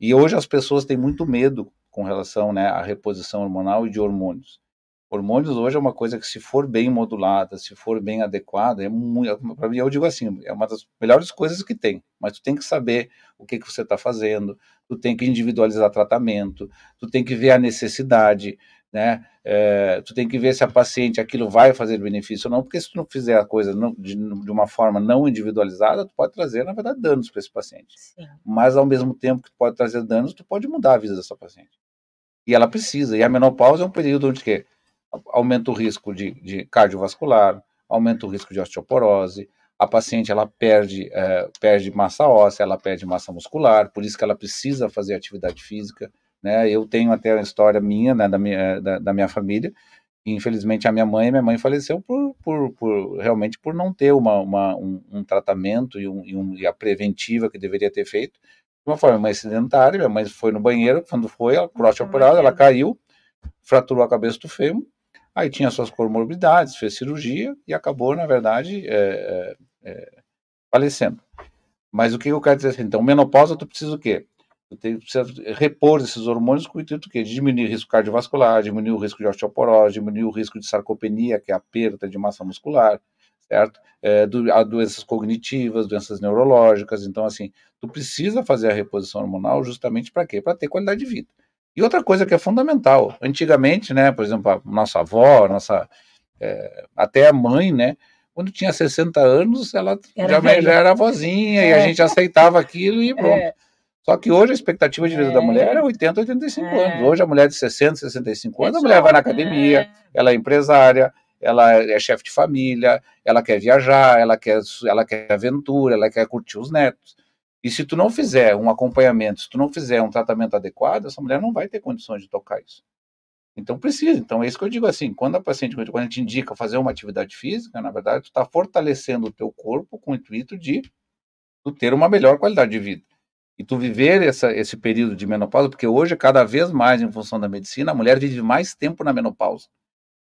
[0.01, 4.01] E hoje as pessoas têm muito medo com relação né, à reposição hormonal e de
[4.01, 4.61] hormônios.
[5.09, 8.89] Hormônios hoje é uma coisa que, se for bem modulada, se for bem adequada, é
[8.89, 9.55] muito.
[9.55, 12.03] Para mim, eu digo assim, é uma das melhores coisas que tem.
[12.21, 13.09] Mas tu tem que saber
[13.39, 14.59] o que, que você está fazendo,
[14.89, 18.59] tu tem que individualizar tratamento, tu tem que ver a necessidade
[18.97, 19.26] né?
[19.44, 22.80] É, tu tem que ver se a paciente aquilo vai fazer benefício ou não, porque
[22.80, 26.32] se tu não fizer a coisa não, de, de, uma forma não individualizada, tu pode
[26.32, 27.94] trazer, na verdade, danos para esse paciente.
[27.94, 28.26] Sim.
[28.42, 31.36] Mas, ao mesmo tempo que tu pode trazer danos, tu pode mudar a vida dessa
[31.36, 31.78] paciente.
[32.47, 33.18] E ela precisa.
[33.18, 34.64] E a menopausa é um período onde que
[35.26, 39.47] aumenta o risco de, de cardiovascular, aumenta o risco de osteoporose,
[39.78, 44.24] a paciente ela perde, é, perde massa óssea, ela perde massa muscular, por isso que
[44.24, 46.11] ela precisa fazer atividade física.
[46.43, 46.70] Né?
[46.70, 49.72] Eu tenho até uma história minha, né, da, minha, da, da minha família,
[50.24, 54.41] infelizmente a minha mãe, minha mãe faleceu por, por, por realmente por não ter uma,
[54.41, 58.41] uma um, um, tratamento e, um, e, um, e, a preventiva que deveria ter feito.
[58.41, 62.53] De uma forma mais sedentária, minha mãe foi no banheiro, quando foi, ela osteoporose, ela
[62.53, 62.99] caiu,
[63.62, 64.84] fraturou a cabeça do fêmur,
[65.34, 70.22] aí tinha suas comorbidades, fez cirurgia e acabou, na verdade, é, é, é,
[70.70, 71.20] falecendo.
[71.93, 74.26] Mas o que eu quero dizer assim, então, menopausa, tu precisa o quê?
[74.71, 78.99] Você precisa repor esses hormônios com o intuito que diminuir o risco cardiovascular, diminuir o
[78.99, 83.01] risco de osteoporose, diminuir o risco de sarcopenia, que é a perda de massa muscular,
[83.49, 83.81] certo?
[84.03, 87.07] É, do, a doenças cognitivas, doenças neurológicas.
[87.07, 90.43] Então, assim, tu precisa fazer a reposição hormonal justamente para quê?
[90.43, 91.29] Para ter qualidade de vida.
[91.77, 95.89] E outra coisa que é fundamental, antigamente, né, por exemplo, a nossa avó, nossa,
[96.41, 97.97] é, até a mãe, né,
[98.35, 101.69] quando tinha 60 anos, ela já, já, era vozinha é.
[101.69, 103.29] e a gente aceitava aquilo e pronto.
[103.29, 103.55] É.
[104.09, 105.33] Só que hoje a expectativa de vida é.
[105.33, 106.85] da mulher é 80, 85 é.
[106.85, 107.09] anos.
[107.09, 109.91] Hoje a mulher de 60, 65 anos, a mulher vai na academia, é.
[110.15, 115.31] ela é empresária, ela é chefe de família, ela quer viajar, ela quer, ela quer
[115.33, 117.17] aventura, ela quer curtir os netos.
[117.65, 121.21] E se tu não fizer um acompanhamento, se tu não fizer um tratamento adequado, essa
[121.21, 122.85] mulher não vai ter condições de tocar isso.
[123.57, 124.21] Então precisa.
[124.21, 126.77] Então é isso que eu digo assim, quando a paciente, quando a gente indica fazer
[126.77, 130.83] uma atividade física, na verdade, tu está fortalecendo o teu corpo com o intuito de
[131.65, 133.16] tu ter uma melhor qualidade de vida
[133.59, 137.41] e tu viver essa, esse período de menopausa, porque hoje, cada vez mais, em função
[137.41, 139.67] da medicina, a mulher vive mais tempo na menopausa.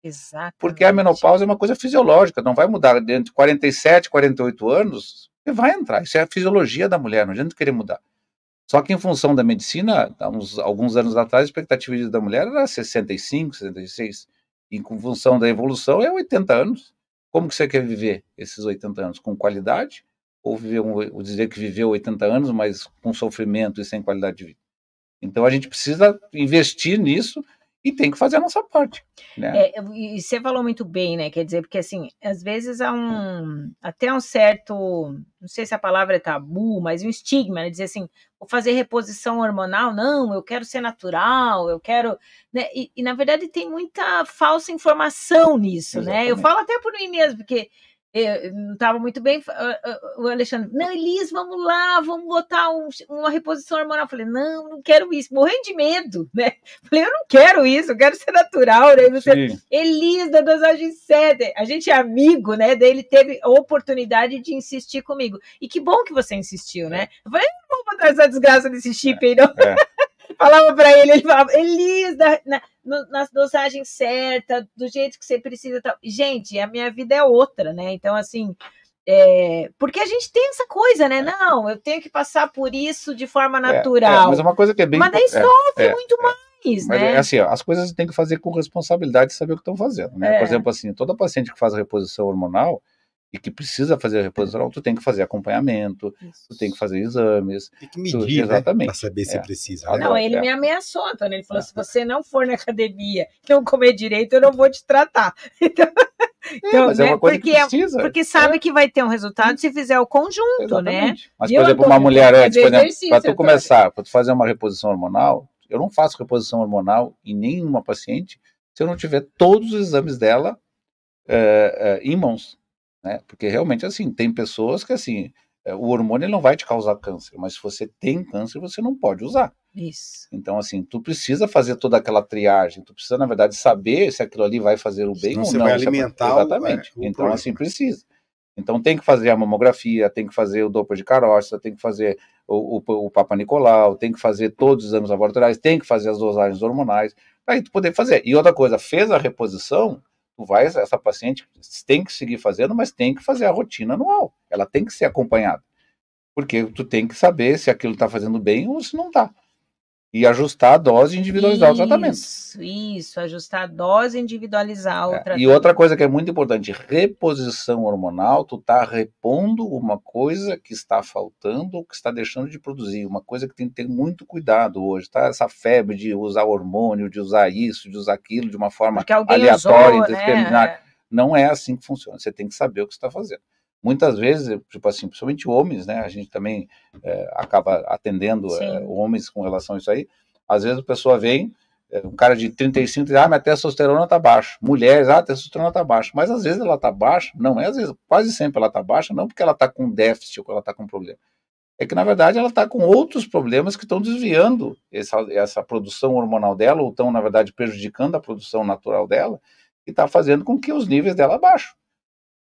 [0.03, 0.55] Exato.
[0.57, 5.29] Porque a menopausa é uma coisa fisiológica, não vai mudar dentro de 47, 48 anos,
[5.45, 6.01] vai entrar.
[6.01, 7.99] Isso é a fisiologia da mulher, não adianta querer mudar.
[8.69, 12.21] Só que em função da medicina, uns, alguns anos atrás, a expectativa de vida da
[12.21, 14.27] mulher era 65, 66.
[14.71, 16.93] E em função da evolução, é 80 anos.
[17.31, 19.19] Como que você quer viver esses 80 anos?
[19.19, 20.05] Com qualidade
[20.43, 24.45] ou, viver um, dizer que viveu 80 anos, mas com sofrimento e sem qualidade de
[24.45, 24.59] vida.
[25.21, 27.43] Então a gente precisa investir nisso
[27.83, 29.03] e tem que fazer a nossa parte.
[29.37, 29.71] Né?
[29.73, 31.29] É, e você falou muito bem, né?
[31.29, 34.73] Quer dizer, porque assim, às vezes há um até um certo,
[35.39, 37.69] não sei se a palavra é tabu, mas um estigma, né?
[37.69, 42.17] Dizer assim, vou fazer reposição hormonal, não, eu quero ser natural, eu quero.
[42.51, 42.67] Né?
[42.75, 46.25] E, e na verdade tem muita falsa informação nisso, Exatamente.
[46.25, 46.31] né?
[46.31, 47.69] Eu falo até por mim mesmo, porque
[48.13, 49.43] eu não estava muito bem.
[50.17, 54.05] O Alexandre, não, Elis, vamos lá, vamos botar um, uma reposição hormonal.
[54.05, 56.53] Eu falei, não, não quero isso, morrendo de medo, né?
[56.83, 59.09] Eu falei, eu não quero isso, eu quero ser natural, né?
[59.09, 61.51] Você, Elis, da dosagem certa.
[61.55, 62.75] A gente é amigo, né?
[62.75, 65.39] Daí ele teve a oportunidade de insistir comigo.
[65.61, 67.07] E que bom que você insistiu, né?
[67.23, 69.45] Eu falei, não vou botar essa desgraça desse chip aí, não.
[69.45, 69.75] É.
[70.39, 75.37] falava para ele, ele falava, Elis, na, na, nas dosagens certas, do jeito que você
[75.39, 75.81] precisa.
[75.81, 75.95] Tal.
[76.01, 77.91] Gente, a minha vida é outra, né?
[77.91, 78.55] Então, assim,
[79.05, 81.21] é, porque a gente tem essa coisa, né?
[81.21, 84.21] Não, eu tenho que passar por isso de forma natural.
[84.21, 84.99] É, é, mas é uma coisa que é bem.
[84.99, 86.39] Mas daí sofre é, muito mais.
[86.87, 87.13] Né?
[87.13, 89.77] é assim, ó, as coisas tem que fazer com responsabilidade e saber o que estão
[89.77, 90.17] fazendo.
[90.17, 90.37] Né?
[90.37, 92.81] Por exemplo, assim, toda paciente que faz a reposição hormonal,
[93.31, 96.47] e que precisa fazer a reposição, tu tem que fazer acompanhamento, Isso.
[96.49, 97.69] tu tem que fazer exames.
[97.79, 98.87] Tem que medir, tu, né, exatamente.
[98.87, 99.41] Para saber se é.
[99.41, 99.91] precisa.
[99.91, 99.97] Né?
[99.99, 100.41] Não, ele é.
[100.41, 101.35] me ameaçou, Antônio.
[101.35, 101.63] Ele falou: é.
[101.63, 105.33] se você não for na academia não comer direito, eu não vou te tratar.
[106.51, 108.01] Então, então mas né, é uma coisa porque, que precisa.
[108.01, 108.59] Porque sabe é.
[108.59, 110.93] que vai ter um resultado se fizer o conjunto, né?
[110.93, 111.27] exatamente.
[111.27, 111.31] né?
[111.37, 114.47] Mas, por exemplo, uma mulher antes, por exemplo, para tu começar, para tu fazer uma
[114.47, 118.39] reposição hormonal, eu não faço reposição hormonal em nenhuma paciente
[118.73, 120.57] se eu não tiver todos os exames dela
[121.27, 122.57] é, em mãos
[123.03, 123.19] né?
[123.27, 125.31] Porque realmente assim, tem pessoas que assim,
[125.65, 128.95] eh, o hormônio não vai te causar câncer, mas se você tem câncer, você não
[128.95, 129.53] pode usar.
[129.75, 130.27] Isso.
[130.31, 134.43] Então, assim, tu precisa fazer toda aquela triagem, tu precisa, na verdade, saber se aquilo
[134.43, 135.65] ali vai fazer o bem Senão ou você não.
[135.65, 136.91] Vai alimentar Exatamente.
[136.95, 137.35] O, é, o então, problema.
[137.35, 138.03] assim, precisa.
[138.57, 141.81] Então, tem que fazer a mamografia, tem que fazer o Doppler de carótida, tem que
[141.81, 145.85] fazer o, o, o Papa Nicolau, tem que fazer todos os exames laboratoriais, tem que
[145.85, 148.21] fazer as dosagens hormonais, para tu poder fazer.
[148.25, 150.01] E outra coisa, fez a reposição,
[150.45, 151.47] vai, essa paciente
[151.85, 154.33] tem que seguir fazendo, mas tem que fazer a rotina anual.
[154.49, 155.63] Ela tem que ser acompanhada.
[156.35, 159.33] Porque tu tem que saber se aquilo está fazendo bem ou se não está
[160.11, 162.13] e ajustar a dose e individualizar isso, o tratamento.
[162.13, 165.41] Isso, isso, ajustar a dose e individualizar o é, tratamento.
[165.41, 170.73] E outra coisa que é muito importante, reposição hormonal, tu tá repondo uma coisa que
[170.73, 174.25] está faltando ou que está deixando de produzir, uma coisa que tem que ter muito
[174.25, 175.27] cuidado hoje, tá?
[175.27, 180.01] Essa febre de usar hormônio, de usar isso, de usar aquilo de uma forma aleatória,
[180.01, 180.51] usou.
[180.51, 180.79] Né?
[181.09, 183.41] Não é assim que funciona, você tem que saber o que está fazendo
[183.81, 185.99] muitas vezes, tipo assim, principalmente homens, né?
[185.99, 186.67] A gente também
[187.03, 190.07] é, acaba atendendo é, homens com relação a isso aí.
[190.47, 191.53] Às vezes a pessoa vem,
[191.91, 194.57] é, um cara de 35 diz, ah, minha testosterona tá baixa.
[194.61, 196.11] Mulheres, ah, a testosterona tá baixa.
[196.13, 199.13] Mas às vezes ela tá baixa, não é às vezes, quase sempre ela tá baixa,
[199.13, 201.17] não porque ela tá com déficit ou ela tá com problema.
[201.81, 206.15] É que, na verdade, ela está com outros problemas que estão desviando essa, essa produção
[206.15, 209.39] hormonal dela, ou estão, na verdade, prejudicando a produção natural dela,
[209.87, 211.78] e está fazendo com que os níveis dela baixem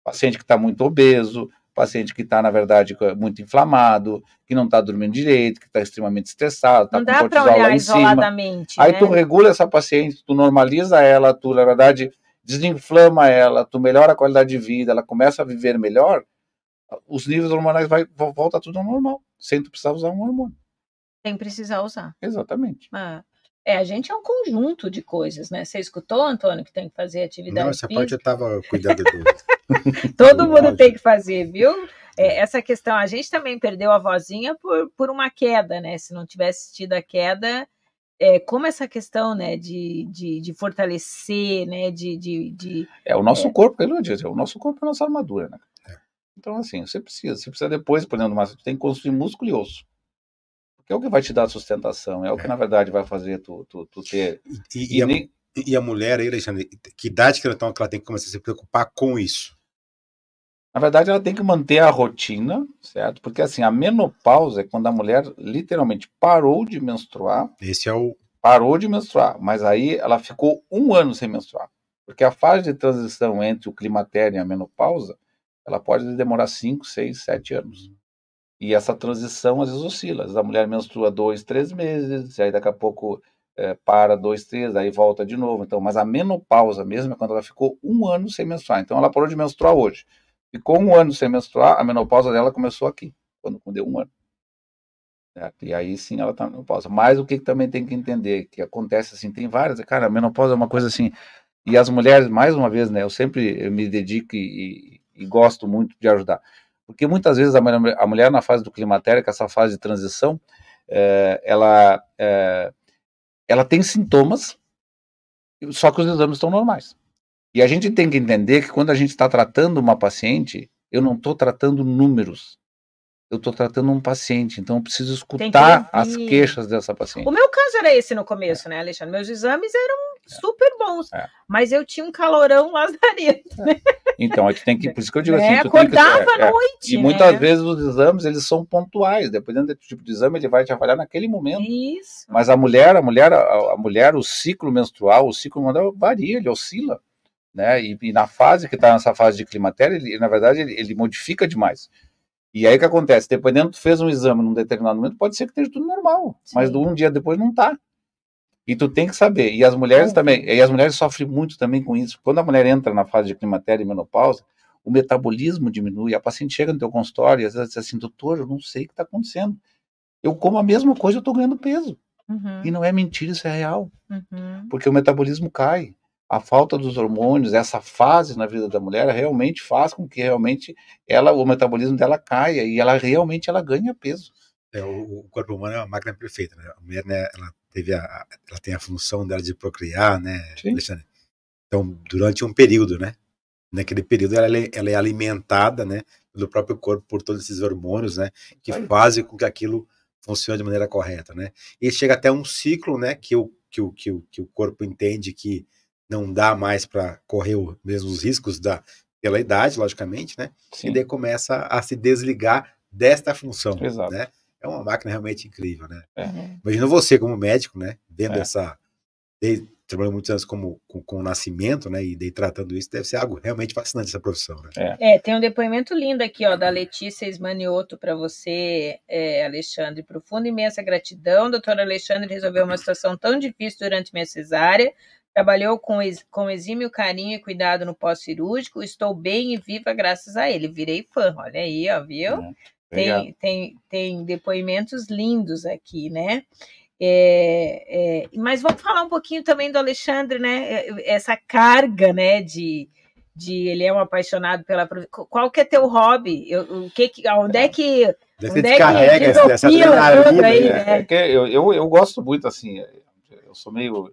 [0.05, 4.80] paciente que está muito obeso, paciente que está, na verdade, muito inflamado, que não está
[4.80, 8.28] dormindo direito, que está extremamente estressado, está com cortisol lá em cima.
[8.78, 8.99] Aí né?
[8.99, 12.11] tu regula essa paciente, tu normaliza ela, tu, na verdade,
[12.42, 16.24] desinflama ela, tu melhora a qualidade de vida, ela começa a viver melhor,
[17.07, 20.57] os níveis hormonais vai, volta tudo ao normal, sem tu precisar usar um hormônio.
[21.24, 22.16] Sem precisar usar.
[22.20, 22.88] Exatamente.
[22.92, 23.22] Ah.
[23.68, 25.62] É, a gente é um conjunto de coisas, né?
[25.62, 28.00] Você escutou, Antônio, que tem que fazer atividade Não, essa física?
[28.00, 29.24] parte eu estava cuidando do...
[30.16, 31.70] Todo mundo tem que fazer, viu?
[32.16, 35.98] É, essa questão, a gente também perdeu a vozinha por, por uma queda, né?
[35.98, 37.68] Se não tivesse tido a queda,
[38.18, 43.22] é, como essa questão, né, de, de, de fortalecer, né, de, de, de, É, o
[43.22, 43.52] nosso é...
[43.52, 45.58] corpo, ele diz, o nosso corpo é a nossa armadura, né?
[45.86, 45.96] É.
[46.38, 49.52] Então, assim, você precisa, você precisa depois, por exemplo, mas tem que construir músculo e
[49.52, 49.84] osso.
[50.89, 52.49] Porque é o que vai te dar sustentação, é o que, é.
[52.49, 54.41] na verdade, vai fazer tu, tu, tu ter...
[54.74, 55.30] E, e, e, e, nem...
[55.55, 56.66] a, e, a, mulher aí, Alexandre,
[56.97, 59.55] que idade que ela, então, que ela tem que começar a se preocupar com isso?
[60.74, 63.20] Na verdade, ela tem que manter a rotina, certo?
[63.20, 67.51] Porque assim, a menopausa é quando a mulher literalmente parou de menstruar.
[67.61, 68.16] Esse é o.
[68.41, 71.68] Parou de menstruar, mas aí ela ficou um ano sem menstruar.
[72.07, 75.18] Porque a fase de transição entre o climatério e a menopausa,
[75.66, 77.93] ela pode demorar 5, 6, 7 anos.
[78.61, 80.22] E essa transição às vezes oscila.
[80.24, 83.22] Às vezes a mulher menstrua dois, três meses, aí daqui a pouco
[83.56, 85.64] é, para dois, três, aí volta de novo.
[85.64, 88.80] Então, mas a menopausa mesmo é quando ela ficou um ano sem menstruar.
[88.80, 90.04] Então ela parou de menstruar hoje.
[90.50, 94.11] Ficou um ano sem menstruar, a menopausa dela começou aqui, quando deu um ano.
[95.36, 95.64] Certo?
[95.64, 96.88] E aí sim ela está na menopausa.
[96.88, 100.11] Mas o que, que também tem que entender, que acontece assim, tem várias, cara, a
[100.11, 101.12] menopausa é uma coisa assim,
[101.66, 105.68] e as mulheres, mais uma vez, né, eu sempre me dedico e, e, e gosto
[105.68, 106.40] muito de ajudar.
[106.89, 109.74] Porque muitas vezes a mulher, a mulher na fase do climatério, que é essa fase
[109.74, 110.41] de transição,
[110.89, 112.72] é, ela, é,
[113.47, 114.59] ela tem sintomas,
[115.70, 116.97] Só que os exames estão normais.
[117.55, 121.03] E a gente tem que entender que quando a gente está tratando uma paciente, eu
[121.03, 122.59] não estou tratando números.
[123.30, 127.28] Eu estou tratando um paciente, então eu preciso escutar as queixas dessa paciente.
[127.28, 129.12] O meu caso era esse no começo, né, Alexandre?
[129.12, 131.26] Meus exames eram super bons, é.
[131.47, 133.57] mas eu tinha um calorão lazareto.
[133.59, 133.81] Né?
[134.18, 136.51] Então, a gente tem que, por isso que eu digo assim, é, acordava que, à
[136.51, 136.95] noite.
[136.95, 137.03] E né?
[137.03, 140.72] muitas vezes os exames, eles são pontuais, dependendo do tipo de exame, ele vai te
[140.72, 141.62] avaliar naquele momento.
[141.62, 142.26] Isso.
[142.29, 146.39] Mas a mulher, a mulher, a, a mulher, o ciclo menstrual, o ciclo menstrual varia,
[146.39, 147.01] ele oscila
[147.59, 147.83] né?
[147.83, 150.95] E, e na fase que está nessa fase de climatério, ele, na verdade, ele, ele,
[150.95, 151.91] modifica demais.
[152.55, 153.29] E aí o que acontece?
[153.29, 156.55] Dependendo, tu fez um exame num determinado momento, pode ser que esteja tudo normal, Sim.
[156.55, 157.76] mas um dia depois não está.
[158.68, 159.54] E tu tem que saber.
[159.54, 162.20] E as mulheres também, e as mulheres sofrem muito também com isso.
[162.22, 164.44] Quando a mulher entra na fase de climatério e menopausa,
[164.84, 166.14] o metabolismo diminui.
[166.14, 168.84] A paciente chega no teu consultório e às vezes diz assim, doutor, eu não sei
[168.84, 169.56] o que está acontecendo.
[170.22, 171.98] Eu como a mesma coisa, eu estou ganhando peso.
[172.28, 172.62] Uhum.
[172.62, 173.90] E não é mentira, isso é real.
[174.10, 174.68] Uhum.
[174.68, 175.94] Porque o metabolismo cai
[176.28, 180.76] a falta dos hormônios, essa fase na vida da mulher realmente faz com que realmente
[181.08, 184.30] ela, o metabolismo dela caia e ela realmente ela ganha peso.
[184.74, 186.70] É, o, o, corpo humano é uma máquina perfeita, né?
[186.76, 190.72] A mulher, né, ela teve a, ela tem a função dela de procriar, né, Sim.
[190.72, 191.07] Alexandre?
[191.66, 193.14] Então, durante um período, né?
[193.70, 196.03] Naquele período ela, é, ela é alimentada, né,
[196.33, 198.31] pelo próprio corpo por todos esses hormônios, né,
[198.62, 199.87] que fazem com que aquilo
[200.20, 201.53] funcione de maneira correta, né?
[201.81, 204.83] E chega até um ciclo, né, que o que o, que o, que o corpo
[204.83, 205.66] entende que
[206.09, 208.83] não dá mais para correr os mesmos riscos da,
[209.20, 210.51] pela idade, logicamente, né?
[210.74, 210.89] Sim.
[210.89, 214.11] E daí começa a se desligar desta função, Exato.
[214.11, 214.29] né?
[214.62, 216.02] É uma máquina realmente incrível, né?
[216.16, 216.24] É.
[216.64, 217.96] Imagina você como médico, né?
[218.09, 218.40] Vendo é.
[218.40, 218.76] essa...
[219.86, 222.04] trabalhando muitos anos como, com, com, o nascimento, né?
[222.04, 224.70] E daí tratando isso, deve ser algo realmente fascinante essa profissão, né?
[224.76, 230.02] É, é tem um depoimento lindo aqui, ó, da Letícia Esmanioto para você, é, Alexandre.
[230.02, 231.50] Profunda e imensa gratidão.
[231.50, 234.92] Doutor Alexandre resolveu uma situação tão difícil durante minha cesárea
[235.38, 236.00] Trabalhou com,
[236.32, 238.82] com exímio carinho e cuidado no pós-cirúrgico.
[238.82, 240.66] Estou bem e viva graças a ele.
[240.66, 241.32] Virei fã.
[241.38, 242.42] Olha aí, ó, viu?
[242.42, 242.54] É,
[242.91, 246.45] tem, tem, tem depoimentos lindos aqui, né?
[247.01, 250.72] É, é, mas vamos falar um pouquinho também do Alexandre, né?
[250.72, 252.43] É, essa carga, né?
[252.43, 252.89] De,
[253.34, 256.51] de ele é um apaixonado pela qual que é teu hobby?
[256.51, 260.84] Eu, o que, onde é que onde é que essa aí, né?
[260.84, 261.07] né?
[261.09, 262.82] É eu, eu, eu gosto muito assim.
[263.47, 264.12] Eu sou meio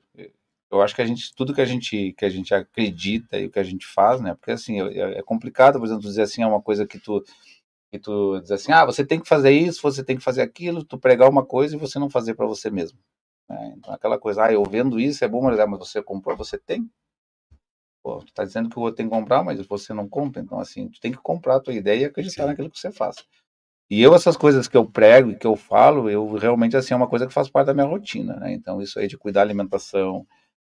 [0.71, 3.51] eu acho que a gente, tudo que a gente, que a gente acredita e o
[3.51, 4.33] que a gente faz, né?
[4.33, 7.23] Porque assim, é, é complicado, por exemplo, dizer assim, é uma coisa que tu,
[7.91, 10.83] que tu diz assim, ah, você tem que fazer isso, você tem que fazer aquilo,
[10.83, 12.99] tu pregar uma coisa e você não fazer para você mesmo.
[13.49, 13.75] Né?
[13.77, 16.57] Então, aquela coisa, ah, eu vendo isso é bom, mas, ah, mas você comprou, você
[16.57, 16.89] tem.
[18.03, 20.41] Pô, tu tá dizendo que o outro tem que comprar, mas você não compra.
[20.41, 22.49] Então, assim, tu tem que comprar a tua ideia e acreditar Sim.
[22.49, 23.15] naquilo que você faz.
[23.89, 26.97] E eu, essas coisas que eu prego e que eu falo, eu realmente, assim, é
[26.97, 28.53] uma coisa que faz parte da minha rotina, né?
[28.53, 30.25] Então, isso aí de cuidar da alimentação,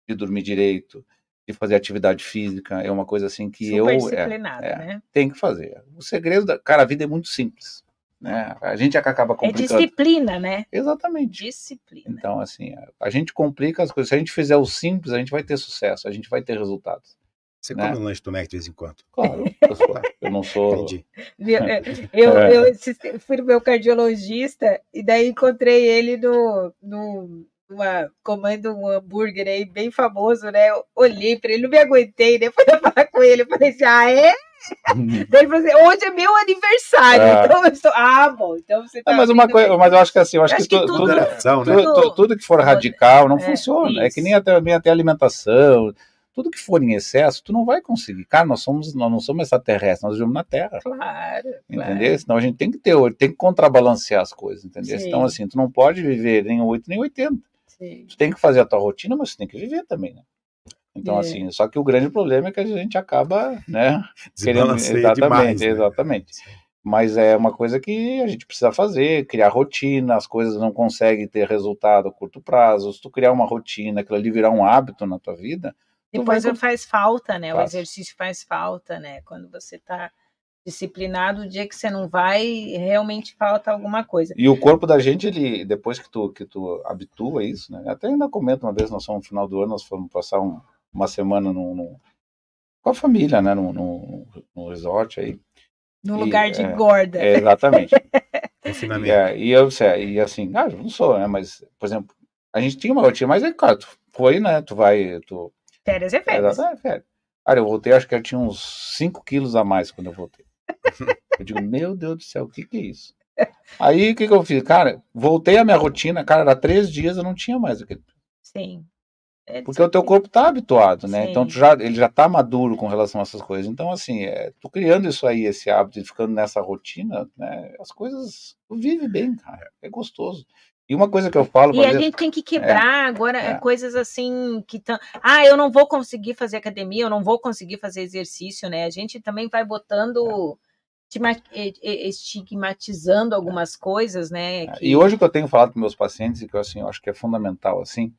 [0.08, 1.04] de dormir direito,
[1.52, 5.02] de fazer atividade física, é uma coisa assim que Super eu é, é, né?
[5.12, 5.82] tem que fazer.
[5.96, 7.84] O segredo da, cara, a vida é muito simples,
[8.20, 8.56] né?
[8.60, 9.74] A gente é que acaba é complicando.
[9.74, 10.64] É disciplina, né?
[10.70, 11.44] Exatamente.
[11.44, 12.06] Disciplina.
[12.08, 14.08] Então, assim, a gente complica as coisas.
[14.08, 16.58] Se a gente fizer o simples, a gente vai ter sucesso, a gente vai ter
[16.58, 17.18] resultados.
[17.60, 17.88] Você né?
[17.88, 18.96] come um lanche do Mac de vez em quando?
[19.12, 19.44] Claro,
[20.20, 20.76] eu não sou.
[20.76, 21.04] Entendi.
[22.12, 28.72] Eu, eu, eu, fui no meu cardiologista e daí encontrei ele no, no, uma comanda
[28.72, 30.70] um hambúrguer aí bem famoso, né?
[30.70, 32.50] Eu olhei para ele, não me aguentei, né?
[32.54, 34.32] Fui falar com ele, eu falei assim, ah, é?
[35.28, 37.44] Daí ele falou assim, hoje é meu aniversário, ah.
[37.44, 37.92] então eu estou.
[37.94, 39.12] Ah, bom, então você tá.
[39.12, 40.98] É, mas uma coisa, mas eu acho que assim, eu acho, acho que, que, tudo,
[40.98, 41.82] tudo, é tudo, né?
[41.82, 43.90] tudo, tudo, que for radical não é, funciona.
[43.90, 44.00] Isso.
[44.00, 45.94] É que nem até, até alimentação.
[46.32, 48.24] Tudo que for em excesso, tu não vai conseguir.
[48.24, 50.78] Cara, nós somos, nós não somos extraterrestres, nós vivemos na Terra.
[50.80, 51.48] Claro.
[51.68, 51.96] Entendeu?
[51.96, 52.18] Claro.
[52.18, 54.98] Senão a gente tem que ter, tem que contrabalancear as coisas, entendeu?
[54.98, 55.08] Sim.
[55.08, 57.49] Então, assim, tu não pode viver nem 8 nem 80.
[57.80, 58.04] Sim.
[58.06, 60.22] Tu tem que fazer a tua rotina, mas você tem que viver também, né?
[60.94, 61.20] Então, é.
[61.20, 64.04] assim, só que o grande problema é que a gente acaba, né?
[64.36, 65.66] querendo, exatamente, demais, né?
[65.66, 66.32] exatamente.
[66.82, 71.26] Mas é uma coisa que a gente precisa fazer, criar rotina, as coisas não conseguem
[71.26, 72.92] ter resultado a curto prazo.
[72.92, 75.74] Se tu criar uma rotina, aquilo ali virar um hábito na tua vida.
[76.12, 76.54] Depois vai...
[76.54, 77.52] faz falta, né?
[77.52, 77.72] Faz.
[77.72, 79.22] O exercício faz falta, né?
[79.22, 80.10] Quando você tá
[80.64, 82.44] disciplinado, o dia que você não vai,
[82.76, 84.34] realmente falta alguma coisa.
[84.36, 87.82] E o corpo da gente, ele, depois que tu, que tu habitua isso, né?
[87.86, 90.60] Até ainda comento uma vez, nós fomos no final do ano, nós fomos passar um,
[90.92, 92.00] uma semana no, no,
[92.82, 93.54] com a família, né?
[93.54, 95.38] No, no, no resort aí.
[96.04, 97.18] No e, lugar de é, gorda.
[97.18, 97.94] É, exatamente.
[99.04, 101.26] e, é, e eu, e assim, ah, eu não sou, né?
[101.26, 102.14] Mas, por exemplo,
[102.52, 104.60] a gente tinha uma rotina, mas é claro, tu foi, né?
[104.62, 105.20] Tu vai.
[105.26, 105.52] Tu,
[105.84, 106.58] férias é férias.
[106.58, 107.04] É, férias.
[107.46, 110.44] Cara, eu voltei, acho que eu tinha uns 5 quilos a mais quando eu voltei.
[111.38, 113.14] Eu digo, meu Deus do céu, o que, que é isso?
[113.78, 114.62] Aí o que, que eu fiz?
[114.62, 118.02] Cara, voltei à minha rotina, cara, era três dias eu não tinha mais aquele.
[118.42, 118.84] Sim.
[119.46, 121.24] É Porque o teu corpo está habituado, né?
[121.24, 121.30] Sim.
[121.30, 123.70] Então já, ele já está maduro com relação a essas coisas.
[123.70, 127.74] Então, assim, é, tu criando isso aí, esse hábito e ficando nessa rotina, né?
[127.80, 128.56] As coisas.
[128.68, 129.70] Tu vive bem, cara.
[129.82, 130.46] É gostoso.
[130.90, 131.72] E uma coisa que eu falo.
[131.72, 133.54] E a gente tem que quebrar é, agora é.
[133.54, 134.98] coisas assim que estão.
[135.22, 138.86] Ah, eu não vou conseguir fazer academia, eu não vou conseguir fazer exercício, né?
[138.86, 140.58] A gente também vai botando.
[141.54, 144.66] estigmatizando algumas coisas, né?
[144.66, 144.88] Que...
[144.88, 146.88] E hoje o que eu tenho falado com meus pacientes, e que eu, assim, eu
[146.88, 148.12] acho que é fundamental, assim,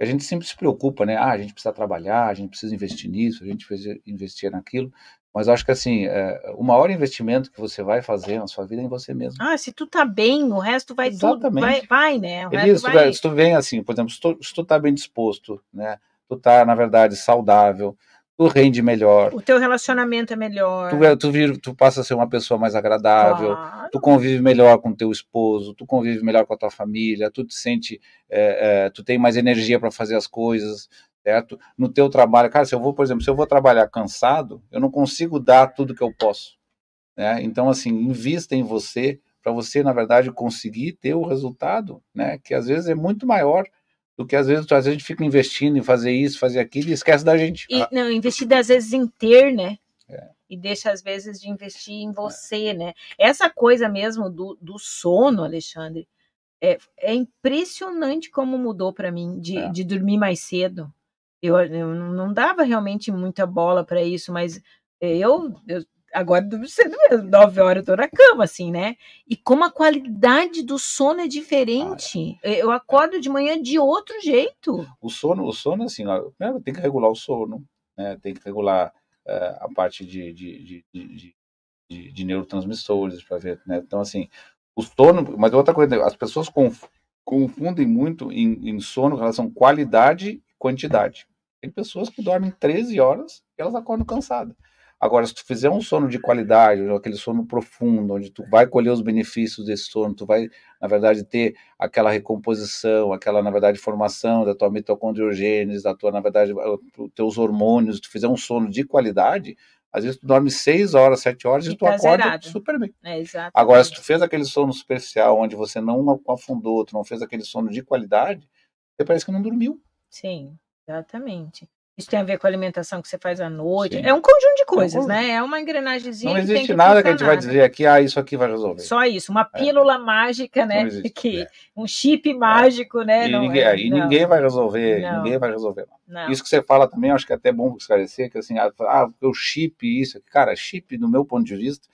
[0.00, 1.16] a gente sempre se preocupa, né?
[1.16, 4.92] Ah, a gente precisa trabalhar, a gente precisa investir nisso, a gente precisa investir naquilo.
[5.34, 8.82] Mas acho que assim, é, o maior investimento que você vai fazer na sua vida
[8.82, 9.36] é em você mesmo.
[9.40, 11.42] Ah, se tu tá bem, o resto vai Exatamente.
[11.42, 12.48] tudo, vai, vai né?
[12.48, 13.12] O Elias, vai...
[13.12, 15.98] se tu vem assim, por exemplo, se tu, se tu tá bem disposto, né?
[16.28, 17.96] Tu tá, na verdade, saudável,
[18.38, 19.34] tu rende melhor.
[19.34, 20.90] O teu relacionamento é melhor.
[20.90, 23.88] Tu, é, tu, vir, tu passa a ser uma pessoa mais agradável, claro.
[23.90, 27.54] tu convive melhor com teu esposo, tu convive melhor com a tua família, tu te
[27.54, 28.00] sente,
[28.30, 30.88] é, é, tu tem mais energia para fazer as coisas,
[31.28, 31.60] certo?
[31.76, 34.80] No teu trabalho, cara, se eu vou, por exemplo, se eu vou trabalhar cansado, eu
[34.80, 36.56] não consigo dar tudo que eu posso,
[37.14, 37.42] né?
[37.42, 42.38] Então, assim, invista em você para você, na verdade, conseguir ter o resultado, né?
[42.38, 43.66] Que às vezes é muito maior
[44.16, 46.88] do que às vezes, às vezes a gente fica investindo em fazer isso, fazer aquilo
[46.88, 47.66] e esquece da gente.
[47.68, 49.76] E, não, investir às vezes em ter, né?
[50.08, 50.30] É.
[50.48, 52.74] E deixa às vezes de investir em você, é.
[52.74, 52.94] né?
[53.18, 56.08] Essa coisa mesmo do, do sono, Alexandre,
[56.58, 59.68] é, é impressionante como mudou para mim de, é.
[59.68, 60.90] de dormir mais cedo.
[61.42, 64.60] Eu, eu não dava realmente muita bola para isso, mas
[65.00, 68.96] eu, eu agora cedo mesmo, nove horas eu tô na cama, assim, né?
[69.26, 72.38] E como a qualidade do sono é diferente.
[72.42, 72.62] Ah, é.
[72.62, 74.86] Eu acordo de manhã de outro jeito.
[75.00, 76.30] O sono, o sono, assim, ó,
[76.64, 77.64] tem que regular o sono,
[77.96, 78.18] né?
[78.20, 78.92] Tem que regular
[79.26, 81.34] uh, a parte de, de, de,
[81.88, 83.78] de, de neurotransmissores para ver, né?
[83.78, 84.28] Então, assim,
[84.74, 86.50] o sono, mas outra coisa, as pessoas
[87.24, 91.26] confundem muito em, em sono em relação a qualidade quantidade.
[91.60, 94.56] Tem pessoas que dormem 13 horas e elas acordam cansadas.
[95.00, 98.90] Agora, se tu fizer um sono de qualidade, aquele sono profundo, onde tu vai colher
[98.90, 100.48] os benefícios desse sono, tu vai,
[100.80, 106.20] na verdade, ter aquela recomposição, aquela, na verdade, formação da tua mitocondriogênese, da tua, na
[106.20, 109.56] verdade, os teus hormônios, se tu fizer um sono de qualidade,
[109.92, 112.46] às vezes tu dorme 6 horas, 7 horas e, e tu tá acorda zerado.
[112.48, 112.92] super bem.
[113.04, 113.22] É,
[113.54, 117.44] Agora, se tu fez aquele sono superficial, onde você não afundou, tu não fez aquele
[117.44, 118.48] sono de qualidade,
[118.96, 119.80] você parece que não dormiu.
[120.10, 120.56] Sim.
[120.86, 121.68] Exatamente.
[121.98, 123.96] Isso tem a ver com a alimentação que você faz à noite.
[123.96, 124.06] Sim.
[124.06, 125.30] É um conjunto de coisas, é um né?
[125.32, 126.32] É uma engrenagemzinha.
[126.32, 128.82] Não existe que nada que a gente vai dizer aqui, ah, isso aqui vai resolver.
[128.82, 129.58] Só isso, uma é.
[129.58, 129.98] pílula é.
[129.98, 130.84] mágica, né?
[130.84, 131.48] Existe, que, é.
[131.76, 133.26] Um chip mágico, né?
[133.26, 135.24] E, não, ninguém, é, e ninguém vai resolver, não.
[135.24, 135.86] ninguém vai resolver.
[136.06, 136.30] Não.
[136.30, 139.08] Isso que você fala também, acho que é até bom esclarecer, que assim, ah, ah
[139.20, 141.88] o chip, isso, cara, chip, do meu ponto de vista,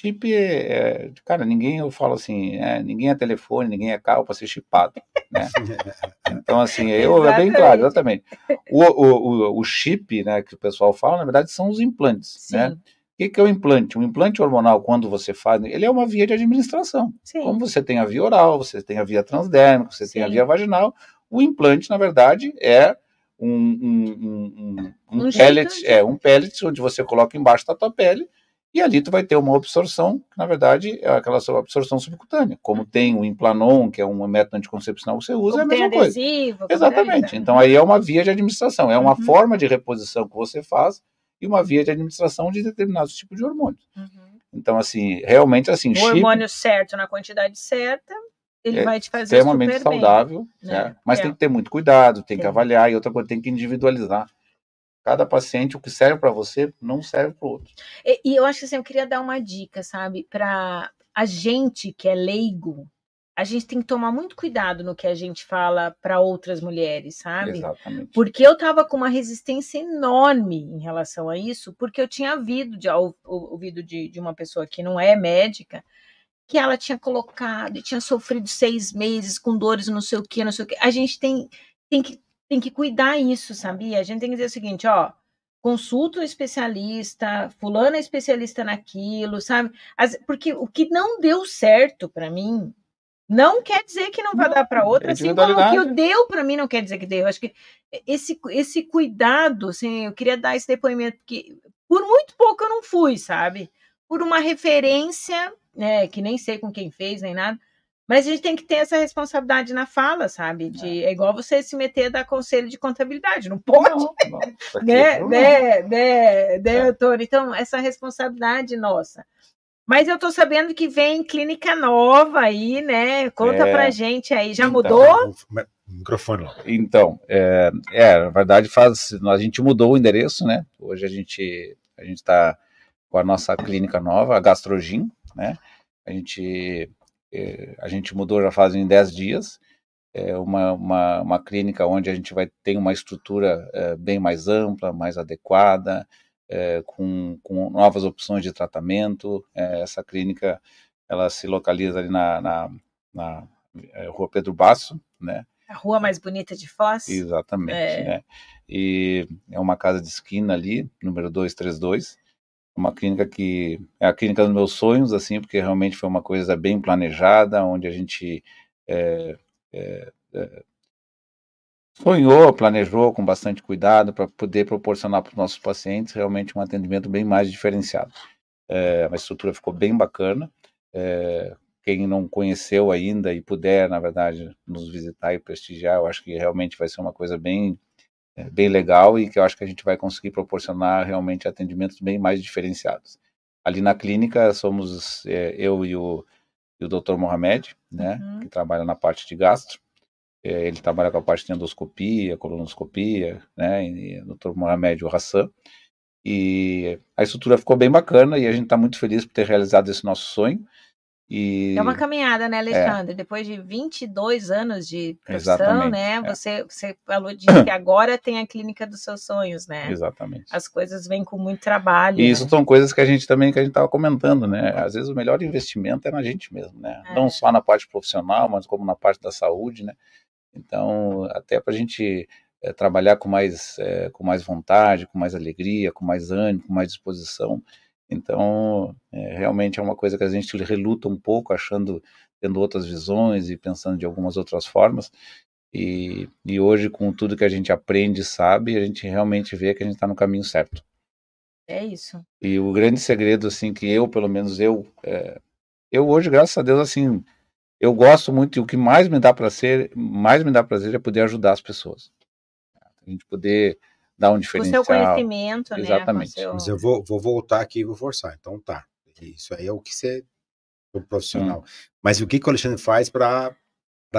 [0.00, 4.24] Chip é, é, cara, ninguém, eu falo assim, é, ninguém é telefone, ninguém é carro
[4.24, 4.94] para ser chipado,
[5.30, 5.46] né?
[6.42, 8.24] Então, assim, eu, é bem claro, exatamente.
[8.70, 12.56] O, o, o, chip, né, que o pessoal fala, na verdade, são os implantes, Sim.
[12.56, 12.68] né?
[12.70, 12.78] O
[13.18, 13.98] que, que é o implante?
[13.98, 17.12] O implante hormonal, quando você faz, ele é uma via de administração.
[17.22, 17.42] Sim.
[17.42, 20.12] Como você tem a via oral, você tem a via transdérmica, você Sim.
[20.14, 20.94] tem a via vaginal,
[21.28, 22.96] o implante, na verdade, é
[23.38, 27.92] um, um, um, um, um pellet, é um pellet onde você coloca embaixo da tua
[27.92, 28.26] pele
[28.72, 32.58] e ali tu vai ter uma absorção, que na verdade é aquela absorção subcutânea.
[32.62, 35.78] Como tem o implanon, que é um método anticoncepcional que você usa, como é a
[35.78, 36.74] mesma adesivo, coisa.
[36.74, 37.36] Exatamente.
[37.36, 39.24] Então aí é uma via de administração, é uma uhum.
[39.24, 41.02] forma de reposição que você faz
[41.40, 43.88] e uma via de administração de determinados tipos de hormônios.
[43.96, 44.30] Uhum.
[44.52, 45.92] Então, assim, realmente assim.
[45.92, 48.14] O chip, hormônio certo na quantidade certa,
[48.64, 50.96] ele é vai te fazer extremamente saudável, bem, né?
[51.04, 51.22] mas é.
[51.22, 52.42] tem que ter muito cuidado, tem Sim.
[52.42, 54.26] que avaliar e outra coisa, tem que individualizar
[55.04, 57.72] cada paciente, o que serve para você não serve para o outro.
[58.04, 61.92] E, e, eu acho que assim, eu queria dar uma dica, sabe, para a gente
[61.92, 62.86] que é leigo,
[63.36, 67.16] a gente tem que tomar muito cuidado no que a gente fala para outras mulheres,
[67.16, 67.58] sabe?
[67.58, 68.12] Exatamente.
[68.12, 72.76] Porque eu tava com uma resistência enorme em relação a isso, porque eu tinha ouvido
[72.76, 72.88] de,
[73.24, 75.82] ouvido de, de uma pessoa que não é médica,
[76.46, 80.44] que ela tinha colocado e tinha sofrido seis meses com dores, não sei o que,
[80.44, 80.76] não sei o que.
[80.78, 81.48] A gente tem,
[81.88, 82.20] tem que
[82.50, 84.00] tem que cuidar isso, sabia?
[84.00, 85.12] A gente tem que dizer o seguinte, ó,
[85.62, 89.70] consulta um especialista, fulano é especialista naquilo, sabe?
[89.96, 92.74] As, porque o que não deu certo para mim
[93.28, 95.94] não quer dizer que não vai dar para outra, é assim como o que o
[95.94, 97.20] deu para mim não quer dizer que deu.
[97.20, 97.54] Eu acho que
[98.04, 101.56] esse, esse cuidado, assim, eu queria dar esse depoimento, porque
[101.88, 103.70] por muito pouco eu não fui, sabe?
[104.08, 107.56] Por uma referência, né, que nem sei com quem fez, nem nada,
[108.10, 110.68] mas a gente tem que ter essa responsabilidade na fala, sabe?
[110.68, 111.10] De, é.
[111.10, 113.88] é igual você se meter a dar conselho de contabilidade, não pode.
[113.88, 114.40] Não, não,
[114.82, 116.84] né, né, né, né, é.
[116.86, 117.20] doutor?
[117.20, 119.24] Então, essa responsabilidade nossa.
[119.86, 123.30] Mas eu tô sabendo que vem clínica nova aí, né?
[123.30, 123.70] Conta É.
[123.72, 124.54] pra gente aí.
[124.54, 125.30] Já Então, mudou?
[125.52, 126.56] O microfone lá.
[126.66, 130.66] Então, é, é, na verdade, faz, a gente mudou o endereço, né?
[130.80, 132.58] Hoje a gente a gente está
[133.08, 135.56] com a nossa clínica nova, a Gastrogin, né?
[136.04, 136.90] A gente
[137.32, 139.60] é, a gente mudou já fazem 10 dias.
[140.12, 144.48] É uma, uma, uma clínica onde a gente vai ter uma estrutura é, bem mais
[144.48, 146.06] ampla, mais adequada,
[146.48, 149.44] é, com, com novas opções de tratamento.
[149.54, 150.60] É, essa clínica
[151.08, 152.70] ela se localiza ali na, na,
[153.14, 153.48] na
[153.94, 155.46] é, Rua Pedro Basso, né?
[155.68, 157.08] A rua mais bonita de Foz?
[157.08, 157.76] Exatamente.
[157.76, 158.04] É.
[158.04, 158.24] né?
[158.68, 162.18] E é uma casa de esquina ali, número 232.
[162.76, 166.56] Uma clínica que é a clínica dos meus sonhos, assim, porque realmente foi uma coisa
[166.56, 168.42] bem planejada, onde a gente
[168.86, 169.36] é,
[169.72, 170.64] é, é,
[171.94, 177.08] sonhou, planejou com bastante cuidado para poder proporcionar para os nossos pacientes realmente um atendimento
[177.08, 178.12] bem mais diferenciado.
[178.68, 180.50] É, a estrutura ficou bem bacana.
[180.92, 186.22] É, quem não conheceu ainda e puder, na verdade, nos visitar e prestigiar, eu acho
[186.22, 187.78] que realmente vai ser uma coisa bem,
[188.52, 192.18] bem legal e que eu acho que a gente vai conseguir proporcionar realmente atendimentos bem
[192.18, 193.18] mais diferenciados.
[193.64, 196.24] Ali na clínica somos é, eu e o,
[196.80, 197.16] e o Dr.
[197.16, 198.40] Mohamed, né, Uhum.
[198.40, 199.78] que trabalha na parte de gastro.
[200.42, 204.54] É, ele trabalha com a parte de endoscopia, colonoscopia, né, e o Dr.
[204.56, 205.50] Mohamed o Hassan.
[206.24, 209.90] E a estrutura ficou bem bacana e a gente está muito feliz por ter realizado
[209.90, 210.64] esse nosso sonho.
[211.30, 213.14] E É uma caminhada, né, Alexandre?
[213.14, 216.14] Depois de 22 anos de profissão, Exatamente, né?
[216.14, 216.22] é.
[216.22, 219.92] Você, você falou de que agora tem a clínica dos seus sonhos, né?
[219.92, 220.46] Exatamente.
[220.50, 222.18] As coisas vêm com muito trabalho.
[222.18, 222.50] E isso né?
[222.50, 224.74] são coisas que a gente também que a gente estava comentando, né?
[224.76, 227.00] Às vezes o melhor investimento é na gente mesmo, né?
[227.06, 227.14] É.
[227.14, 229.94] Não só na parte profissional, mas como na parte da saúde, né?
[230.52, 232.28] Então, até para a gente
[232.60, 236.72] eh, trabalhar com mais, eh, com mais vontade, com mais alegria, com mais ânimo, com
[236.72, 237.62] mais disposição.
[238.10, 242.02] Então, eh, realmente é uma coisa que a gente reluta um pouco, achando,
[242.40, 245.10] tendo outras visões e pensando de algumas outras formas.
[245.72, 249.72] E, e hoje, com tudo que a gente aprende e sabe, a gente realmente vê
[249.72, 250.82] que a gente está no caminho certo.
[251.68, 252.20] É isso.
[252.42, 255.40] E o grande segredo, assim, que eu, pelo menos eu, é,
[255.92, 257.22] eu hoje, graças a Deus, assim,
[257.78, 260.98] eu gosto muito e o que mais me dá prazer, mais me dá prazer é
[260.98, 262.10] poder ajudar as pessoas.
[263.06, 263.78] A gente poder
[264.20, 264.84] dar um Com o diferencial.
[264.84, 265.80] seu conhecimento, né?
[265.80, 266.28] Exatamente.
[266.28, 266.52] O seu...
[266.52, 268.36] Mas eu vou, vou voltar aqui e vou forçar.
[268.38, 268.84] Então tá.
[269.20, 270.22] Isso aí é o que você.
[270.92, 271.64] O profissional.
[272.02, 273.54] Mas o que, que o Alexandre faz para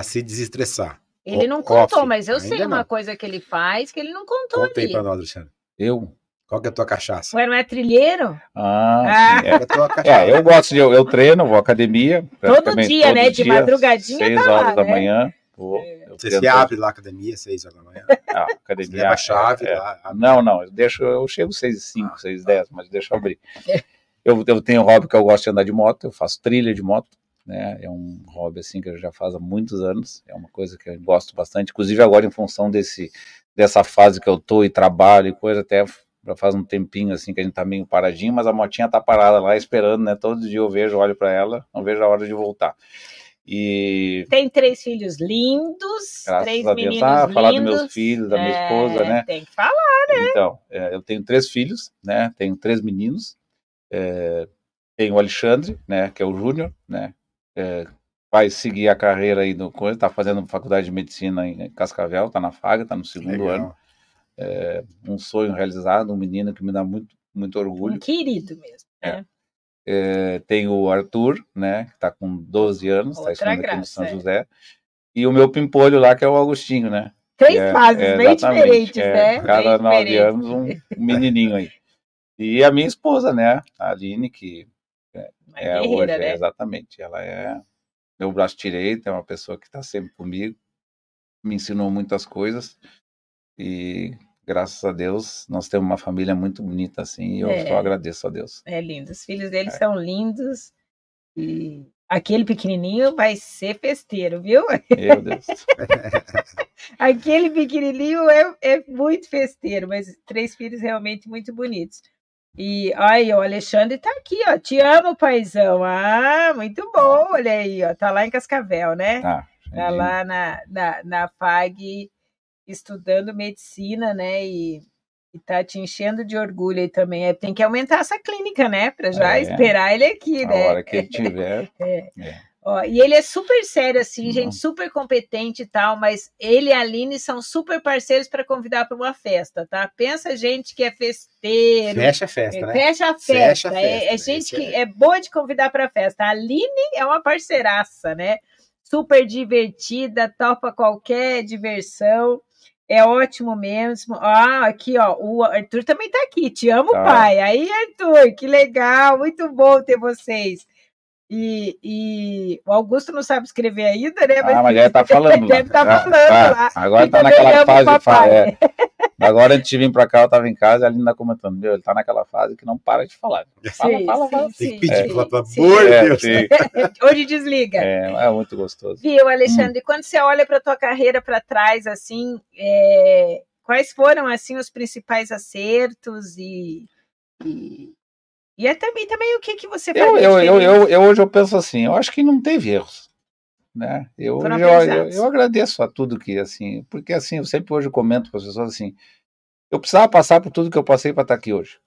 [0.04, 1.02] se desestressar?
[1.26, 2.84] Ele O não contou, coffee, mas eu sei uma não.
[2.86, 4.92] coisa que ele faz que ele não contou ali.
[4.92, 5.50] para nós, Alexandre.
[5.78, 6.16] Eu?
[6.48, 7.36] Qual que é a tua cachaça?
[7.38, 8.40] Ué, não é trilheiro?
[8.56, 9.42] Ah, Ah.
[9.42, 10.08] sim, é a tua cachaça?
[10.26, 10.30] é.
[10.30, 12.28] É, eu gosto de, eu, eu treino, vou à academia.
[12.40, 13.30] praticamente dia, todo né?
[13.30, 14.90] De dia, madrugadinha Seis tá lá, horas da né?
[14.92, 15.34] manhã.
[15.56, 18.06] Vou, eu Você treino se abre lá a academia, seis horas da manhã.
[18.34, 19.02] Ah, Você academia.
[19.02, 20.00] leva a chave é, lá.
[20.04, 20.20] abre.
[20.20, 22.54] Não, não, eu deixo, eu chego 6 e 5, Ah, 6 e tá.
[22.54, 23.38] 10, mas deixa eu abrir.
[24.24, 26.74] Eu, eu tenho um hobby que eu gosto de andar de moto, eu faço trilha
[26.74, 27.10] de moto,
[27.46, 27.78] né?
[27.82, 30.90] É um hobby assim que eu já faço há muitos anos, é uma coisa que
[30.90, 33.12] eu gosto bastante, inclusive agora em função desse
[33.56, 35.84] dessa fase que eu tô e trabalho e coisa até
[36.26, 39.02] já faz um tempinho assim que a gente tá meio paradinho, mas a motinha tá
[39.02, 40.16] parada lá esperando, né?
[40.16, 42.76] Todo dia eu vejo, olho para ela, não vejo a hora de voltar.
[43.54, 46.88] E Tem três filhos lindos, Graças três a Deus.
[46.88, 47.34] meninos Ah, lindos.
[47.34, 49.24] falar dos meus filhos, da minha É, esposa, né?
[49.24, 49.72] Tem que falar.
[50.30, 52.34] Então, é, eu tenho três filhos, né?
[52.38, 53.36] Tenho três meninos.
[53.92, 54.48] É,
[54.96, 56.10] tenho o Alexandre, né?
[56.12, 57.14] Que é o Júnior, né?
[57.54, 57.86] É,
[58.32, 62.40] vai seguir a carreira aí no coisa, tá fazendo faculdade de medicina em Cascavel, tá
[62.40, 63.50] na faga, tá no segundo Legal.
[63.50, 63.76] ano.
[65.06, 67.96] Um sonho realizado, um menino que me dá muito, muito orgulho.
[67.96, 68.88] Um querido mesmo.
[69.04, 69.26] né?
[69.86, 71.86] É, tenho o Arthur, né?
[71.86, 74.10] Que tá com 12 anos, tá Outra estudando aqui no São é.
[74.10, 74.48] José.
[75.16, 77.12] E o meu pimpolho lá, que é o Augustinho, né?
[77.36, 79.40] Três É, fases é, bem diferentes, é, né?
[79.42, 80.46] Cada Bem nove diferentes.
[80.46, 81.72] anos, um, menininho aí.
[82.38, 83.62] E a minha esposa, né?
[83.80, 84.68] A Aline, que
[85.48, 86.34] Uma é hoje, é, né?
[86.34, 87.02] exatamente.
[87.02, 87.60] Ela é
[88.20, 90.56] meu braço direito, é uma pessoa que está sempre comigo,
[91.44, 92.78] me ensinou muitas coisas.
[93.58, 94.16] E
[94.54, 97.66] graças a Deus, nós temos uma família muito bonita assim, e eu É.
[97.68, 98.62] só agradeço a Deus.
[98.66, 99.12] É lindo.
[99.12, 99.72] Os filhos dele É.
[99.72, 100.74] são lindos.
[101.38, 104.64] E aquele pequenininho vai ser festeiro, viu?
[104.98, 105.46] Meu Deus.
[107.00, 112.02] Aquele pequenininho é, é muito festeiro, mas três filhos realmente muito bonitos.
[112.58, 114.58] E olha, o Alexandre tá aqui, ó.
[114.60, 115.84] Te amo, paizão.
[115.86, 117.28] Ah, muito bom.
[117.32, 117.96] Olha aí, ó.
[117.96, 119.22] Tá lá em Cascavel, né?
[119.24, 122.12] Ah, Tá lá na, na, na FAG
[122.72, 124.46] estudando medicina, né?
[124.46, 124.82] E,
[125.34, 127.26] e tá te enchendo de orgulho aí também.
[127.26, 128.92] É, tem que aumentar essa clínica, né?
[128.92, 129.42] Para já É.
[129.42, 130.68] esperar ele aqui, a né?
[130.68, 131.72] hora que ele tiver.
[132.64, 136.74] Ó, e ele é super sério, assim, gente, super competente e tal, mas ele e
[136.74, 139.92] a Aline são super parceiros para convidar para uma festa, tá?
[139.98, 142.00] Pensa gente que é festeiro.
[142.00, 142.74] Fecha a festa, né?
[142.74, 143.34] Fecha a festa.
[143.34, 143.88] Fecha a festa.
[143.88, 144.82] É, é gente que é...
[144.82, 146.24] é boa de convidar para festa.
[146.24, 148.38] A Aline é uma parceiraça, né?
[148.84, 152.40] Super divertida, topa qualquer diversão.
[152.92, 154.16] É ótimo mesmo.
[154.16, 156.50] Ah, aqui, ó, o Arthur também tá aqui.
[156.50, 157.02] Te amo, tá.
[157.06, 157.40] pai.
[157.40, 160.68] Aí, Arthur, que legal, muito bom ter vocês.
[161.30, 164.42] E, e, o Augusto não sabe escrever ainda, né?
[164.42, 165.48] Mas, ah, mas já está falando.
[165.48, 166.72] Deve estar tá falando ah, lá.
[166.76, 168.30] Agora está naquela fase.
[168.30, 168.58] É.
[169.22, 171.72] Agora, antes de vir para cá, eu estava em casa e a Aline comentando: Meu,
[171.72, 173.46] ele está naquela fase que não para de falar.
[173.74, 174.50] Fala, sim, fala, sim, fala.
[174.58, 176.22] Tem que pedir, pelo amor de é, Deus.
[177.04, 177.80] Hoje desliga.
[177.80, 179.02] É, é muito gostoso.
[179.02, 179.80] Viu, Alexandre?
[179.80, 179.84] Hum.
[179.86, 185.32] Quando você olha para tua carreira para trás, assim, é, quais foram assim os principais
[185.32, 186.86] acertos e,
[187.44, 187.94] e
[188.58, 191.28] e é também, também o que, que você eu, eu, eu, eu, eu, hoje eu
[191.28, 193.10] penso assim, eu acho que não teve erros.
[193.74, 194.10] Né?
[194.18, 198.30] Eu, eu, eu, eu, agradeço a tudo que, assim, porque assim, eu sempre hoje comento
[198.30, 198.94] para as pessoas assim,
[199.72, 201.80] eu precisava passar por tudo que eu passei para estar aqui hoje.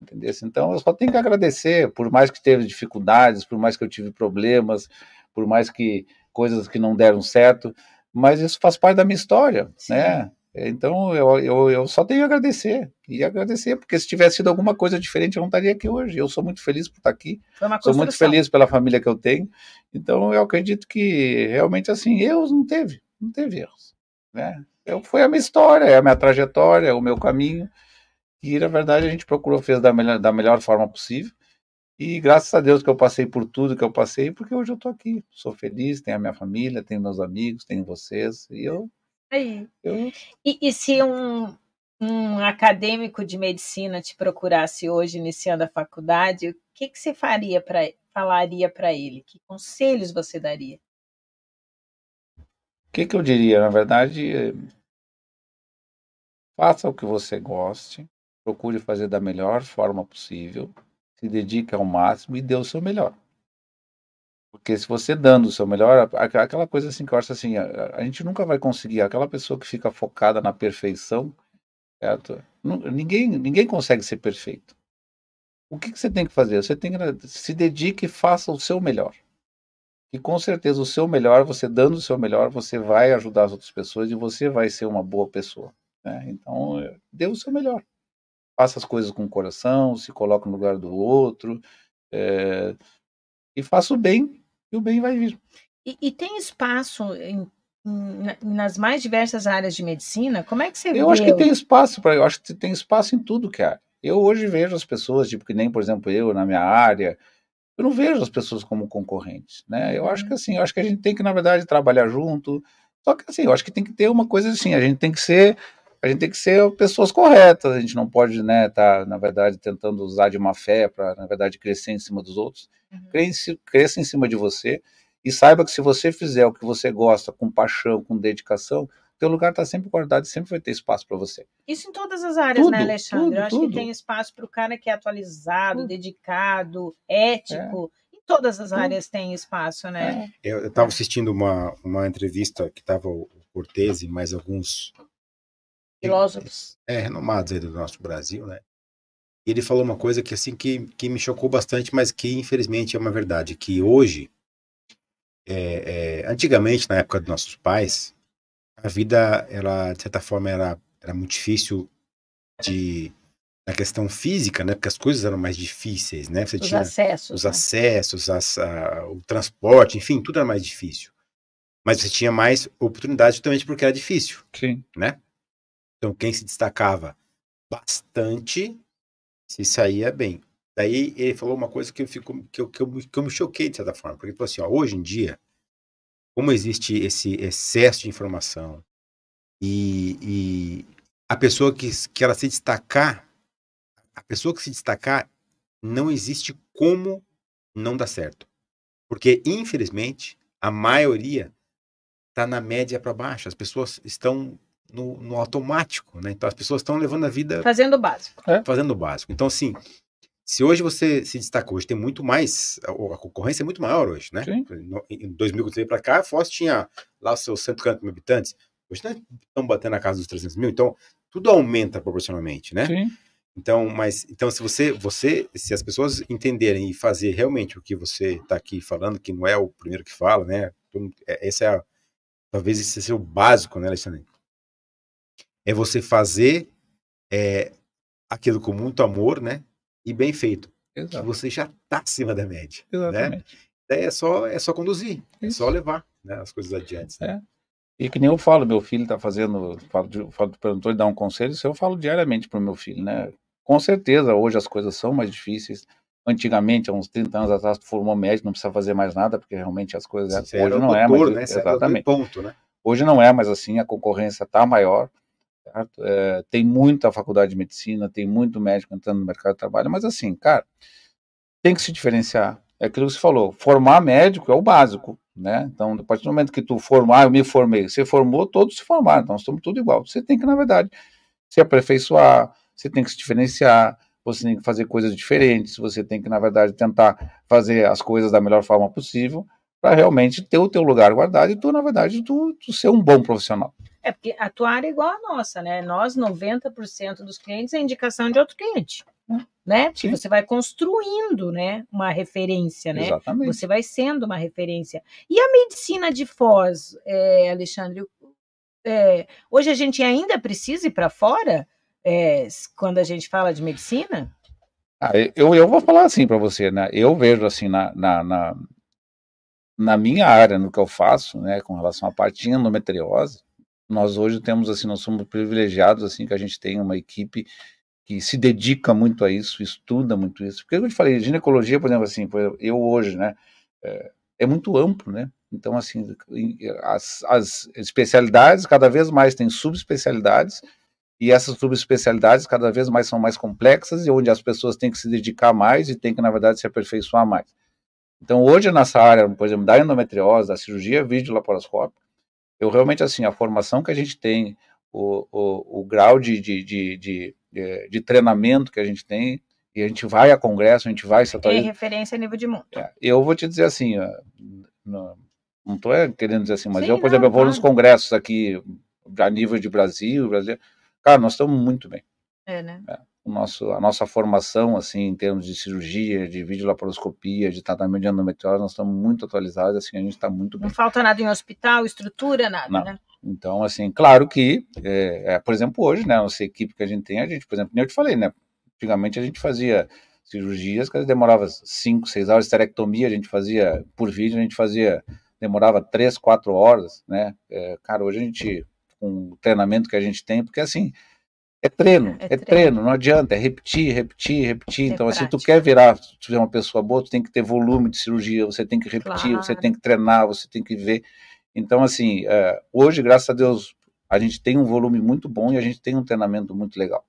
[0.00, 0.32] Entendeu?
[0.42, 3.88] Então eu só tenho que agradecer, por mais que teve dificuldades, por mais que eu
[3.88, 4.88] tive problemas,
[5.34, 7.74] por mais que coisas que não deram certo,
[8.12, 9.94] mas isso faz parte da minha história, Sim.
[9.94, 10.30] né?
[10.54, 12.92] Então eu, eu, eu, só tenho a agradecer.
[13.08, 16.16] E agradecer, porque se tivesse sido alguma coisa diferente, eu não estaria aqui hoje.
[16.16, 17.40] Eu sou muito feliz por estar aqui.
[17.82, 19.50] sou muito feliz pela família que eu tenho.
[19.92, 23.96] Então eu acredito que realmente assim, erros não teve, não teve erros.
[24.32, 24.64] Né?
[24.86, 27.68] Eu, foi a minha história, é a minha trajetória, é o meu caminho.
[28.40, 31.32] E na verdade a gente procurou fez da melhor, da melhor forma possível.
[31.98, 34.76] E graças a Deus que eu passei por tudo que eu passei, porque hoje eu
[34.76, 35.24] estou aqui.
[35.30, 38.48] Sou feliz, tenho a minha família, tenho meus amigos, tenho vocês.
[38.50, 38.88] E eu
[39.34, 39.68] Aí.
[39.82, 40.12] Eu...
[40.44, 41.56] E, e se um,
[42.00, 47.60] um acadêmico de medicina te procurasse hoje, iniciando a faculdade, o que, que você faria
[47.60, 49.24] para falaria para ele?
[49.26, 50.78] Que conselhos você daria?
[52.38, 53.58] O que, que eu diria?
[53.58, 54.54] Na verdade,
[56.56, 58.08] faça o que você goste,
[58.44, 60.72] procure fazer da melhor forma possível,
[61.16, 63.12] se dedique ao máximo e dê o seu melhor.
[64.64, 67.96] Porque se você dando o seu melhor, aquela coisa assim que eu acho assim, a,
[67.96, 71.36] a gente nunca vai conseguir, aquela pessoa que fica focada na perfeição,
[72.02, 72.42] certo?
[72.62, 74.74] Ninguém, ninguém consegue ser perfeito.
[75.68, 76.62] O que, que você tem que fazer?
[76.62, 79.14] Você tem que se dedique e faça o seu melhor.
[80.10, 83.52] E com certeza o seu melhor, você dando o seu melhor, você vai ajudar as
[83.52, 85.74] outras pessoas e você vai ser uma boa pessoa.
[86.02, 86.30] Né?
[86.30, 86.76] Então,
[87.12, 87.84] dê o seu melhor.
[88.58, 91.60] Faça as coisas com o coração, se coloque no lugar do outro.
[92.10, 92.74] É,
[93.54, 94.43] e faça o bem
[94.74, 95.38] e o bem vai vir.
[95.86, 97.46] E, e tem espaço em,
[97.86, 100.42] em, nas mais diversas áreas de medicina?
[100.42, 101.00] Como é que você vê?
[101.00, 103.78] Eu acho que tem espaço para, eu acho que tem espaço em tudo que há.
[104.02, 107.16] Eu hoje vejo as pessoas, tipo que nem, por exemplo, eu na minha área,
[107.78, 109.96] eu não vejo as pessoas como concorrentes, né?
[109.96, 110.34] Eu acho que uhum.
[110.34, 112.62] assim, eu acho que a gente tem que na verdade trabalhar junto.
[113.02, 115.12] Só que assim, eu acho que tem que ter uma coisa assim, a gente tem
[115.12, 115.56] que ser
[116.04, 119.56] a gente tem que ser pessoas corretas, a gente não pode, né, tá, na verdade,
[119.56, 122.68] tentando usar de má fé para, na verdade, crescer em cima dos outros.
[122.92, 123.30] Uhum.
[123.64, 124.82] Cresça, em cima de você
[125.24, 128.86] e saiba que se você fizer o que você gosta, com paixão, com dedicação,
[129.18, 131.46] teu lugar está sempre guardado e sempre vai ter espaço para você.
[131.66, 133.24] Isso em todas as áreas, né, tudo, né, Alexandre?
[133.24, 133.68] Tudo, Eu acho tudo.
[133.68, 137.90] que tem espaço para o cara que é atualizado, dedicado, ético.
[138.12, 138.16] É.
[138.18, 140.30] Em todas as áreas tem espaço, né?
[140.42, 140.50] É.
[140.50, 144.92] Eu estava assistindo uma, uma entrevista que estava o Cortez e mais alguns
[146.04, 146.78] filósofos.
[146.88, 148.60] É, renomados aí do nosso Brasil, né?
[149.46, 152.96] E ele falou uma coisa que assim que, que me chocou bastante, mas que infelizmente
[152.96, 154.30] é uma verdade, que hoje,
[155.46, 158.14] é, é, antigamente na época dos nossos pais,
[158.78, 161.88] a vida, ela de certa forma era, era muito difícil
[162.62, 163.12] de
[163.66, 164.74] na questão física, né?
[164.74, 166.44] Porque as coisas eram mais difíceis, né?
[166.44, 167.50] Você os tinha acessos, os né?
[167.50, 171.10] acessos, as, a, o transporte, enfim, tudo era mais difícil.
[171.84, 174.84] Mas você tinha mais oportunidade justamente porque era difícil, Sim.
[174.96, 175.18] né?
[176.04, 177.16] Então, quem se destacava
[177.72, 178.78] bastante
[179.48, 180.42] se saía bem.
[180.76, 183.30] Daí ele falou uma coisa que eu, fico, que eu, que eu, que eu me
[183.30, 185.40] choquei de certa forma, porque ele falou assim: ó, hoje em dia,
[186.36, 188.84] como existe esse excesso de informação
[189.62, 190.84] e, e
[191.26, 193.26] a pessoa que, que ela se destacar,
[194.14, 195.30] a pessoa que se destacar,
[195.82, 197.24] não existe como
[197.74, 198.46] não dar certo.
[199.08, 201.50] Porque, infelizmente, a maioria
[202.28, 203.48] está na média para baixo.
[203.48, 204.58] As pessoas estão
[204.92, 206.30] no, no automático, né?
[206.30, 208.42] Então as pessoas estão levando a vida fazendo o básico.
[208.50, 208.62] É.
[208.64, 209.32] Fazendo o básico.
[209.32, 209.74] Então assim,
[210.44, 214.28] se hoje você se destacou, hoje tem muito mais, a, concorrência é muito maior hoje,
[214.32, 214.44] né?
[214.44, 214.64] Sim.
[215.08, 216.88] em 2000 que para cá, a Foz tinha
[217.20, 218.54] lá os seus 140 mil habitantes.
[218.90, 219.16] Hoje nós
[219.46, 220.94] estamos batendo na casa dos 300 mil, então
[221.30, 222.86] tudo aumenta proporcionalmente, né?
[222.86, 223.10] Sim.
[223.56, 227.96] Então, mas então se você, você, se as pessoas entenderem e fazer realmente o que
[227.96, 230.72] você está aqui falando, que não é o primeiro que fala, né?
[231.26, 231.82] É, esse é a,
[232.50, 234.24] talvez esse seja o básico, né, Alexandre?
[235.66, 236.68] É você fazer
[237.32, 237.72] é,
[238.28, 239.62] aquilo com muito amor, né?
[240.04, 240.70] E bem feito.
[240.94, 241.18] Exato.
[241.18, 242.84] Que você já está acima da média.
[242.92, 242.98] Né?
[242.98, 243.56] Exatamente.
[243.90, 244.04] Né?
[244.04, 245.62] É só é só conduzir, Isso.
[245.62, 247.16] é só levar né, as coisas adiante.
[247.20, 247.42] Né?
[247.42, 247.54] É.
[248.04, 251.14] E que nem eu falo, meu filho está fazendo, falo, falo, perguntou e dar um
[251.14, 253.32] conselho, isso eu falo diariamente para o meu filho, né?
[253.62, 255.86] Com certeza, hoje as coisas são mais difíceis.
[256.26, 259.54] Antigamente, há uns 30 anos atrás, tu formou médico, não precisa fazer mais nada, porque
[259.54, 260.32] realmente as coisas.
[260.48, 261.54] Você hoje não é doutor, é mais.
[261.54, 261.60] Né?
[261.60, 262.04] Exatamente.
[262.04, 262.54] Ponto, né?
[262.82, 265.08] Hoje não é mais assim, a concorrência está maior.
[266.00, 270.04] É, tem muita faculdade de medicina, tem muito médico entrando no mercado de trabalho, mas
[270.04, 270.64] assim, cara,
[271.62, 272.62] tem que se diferenciar.
[272.78, 275.70] É aquilo que você falou, formar médico é o básico, né?
[275.72, 278.84] Então, a partir do momento que tu formar, eu me formei, você formou, todos se
[278.84, 280.06] formaram, então estamos tudo igual.
[280.06, 280.90] Você tem que, na verdade,
[281.48, 286.20] se aperfeiçoar, você tem que se diferenciar, você tem que fazer coisas diferentes, você tem
[286.20, 289.46] que, na verdade, tentar fazer as coisas da melhor forma possível
[289.80, 293.02] para realmente ter o teu lugar guardado e tu, na verdade, tu, tu ser um
[293.02, 293.74] bom profissional.
[294.04, 295.82] É porque a tua área é igual a nossa, né?
[295.82, 299.04] Nós, 90% dos clientes é indicação de outro cliente.
[299.64, 299.90] Né?
[299.90, 303.06] Porque você vai construindo, né, uma referência, né?
[303.06, 303.46] Exatamente.
[303.46, 305.02] Você vai sendo uma referência.
[305.30, 308.04] E a medicina de Foz, é, Alexandre,
[308.84, 311.66] é, hoje a gente ainda precisa ir para fora?
[312.04, 314.30] é, quando a gente fala de medicina?
[315.00, 316.88] Ah, eu, eu vou falar assim para você, né?
[316.92, 318.56] Eu vejo assim na, na, na,
[319.76, 323.42] na, minha área, no que eu faço, né, com relação à parte de endometriose,
[323.88, 327.46] nós hoje temos assim, nós somos privilegiados assim que a gente tem uma equipe
[328.04, 330.62] que se dedica muito a isso, estuda muito isso.
[330.62, 332.28] Porque eu te falei, ginecologia, por exemplo, assim,
[332.60, 333.34] eu hoje, né,
[333.82, 335.30] é, é muito amplo, né?
[335.52, 336.14] Então, assim,
[336.82, 340.60] as, as especialidades cada vez mais têm subespecialidades
[341.20, 344.98] e essas subespecialidades cada vez mais são mais complexas e onde as pessoas têm que
[344.98, 347.46] se dedicar mais e têm que, na verdade, se aperfeiçoar mais.
[348.20, 352.03] Então, hoje, nessa área, por exemplo, da endometriose, da cirurgia vídeo laparoscópica,
[352.58, 354.56] eu realmente, assim, a formação que a gente tem,
[354.92, 357.34] o, o, o grau de, de, de, de,
[357.90, 359.42] de treinamento que a gente tem,
[359.74, 361.62] e a gente vai a congresso, a gente vai se atualizar.
[361.62, 362.64] Tem referência a nível de mundo.
[362.76, 363.96] É, eu vou te dizer assim,
[364.84, 365.16] não
[365.74, 368.62] estou querendo dizer assim, mas Sim, eu, por não, exemplo, eu vou nos congressos aqui,
[369.18, 370.58] a nível de Brasil, Brasil
[371.04, 372.02] Cara, nós estamos muito bem.
[372.46, 372.82] É, né?
[372.88, 372.98] É.
[373.26, 378.58] Nosso, a nossa formação, assim, em termos de cirurgia, de videolaparoscopia, de tratamento de endometriose,
[378.58, 380.68] nós estamos muito atualizados, assim, a gente está muito bem.
[380.68, 382.84] Não falta nada em hospital, estrutura, nada, Não.
[382.84, 382.98] né?
[383.24, 387.04] Então, assim, claro que, é, é, por exemplo, hoje, né, nossa equipe que a gente
[387.04, 388.30] tem, a gente, por exemplo, nem eu te falei, né,
[388.76, 389.88] antigamente a gente fazia
[390.22, 395.02] cirurgias que demorava 5, 6 horas, esterectomia a gente fazia por vídeo, a gente fazia,
[395.40, 398.66] demorava 3, 4 horas, né, é, cara, hoje a gente
[399.00, 400.92] com o treinamento que a gente tem, porque assim,
[401.64, 402.44] é treino, é, é treino.
[402.44, 402.82] treino.
[402.82, 404.84] não adianta, é repetir, repetir, repetir.
[404.84, 405.24] É então, prática.
[405.24, 407.96] assim, tu quer virar, se tu uma pessoa boa, tu tem que ter volume de
[407.96, 409.42] cirurgia, você tem que repetir, claro.
[409.42, 411.02] você tem que treinar, você tem que ver.
[411.54, 413.74] Então, assim, é, hoje, graças a Deus,
[414.10, 417.02] a gente tem um volume muito bom e a gente tem um treinamento muito legal.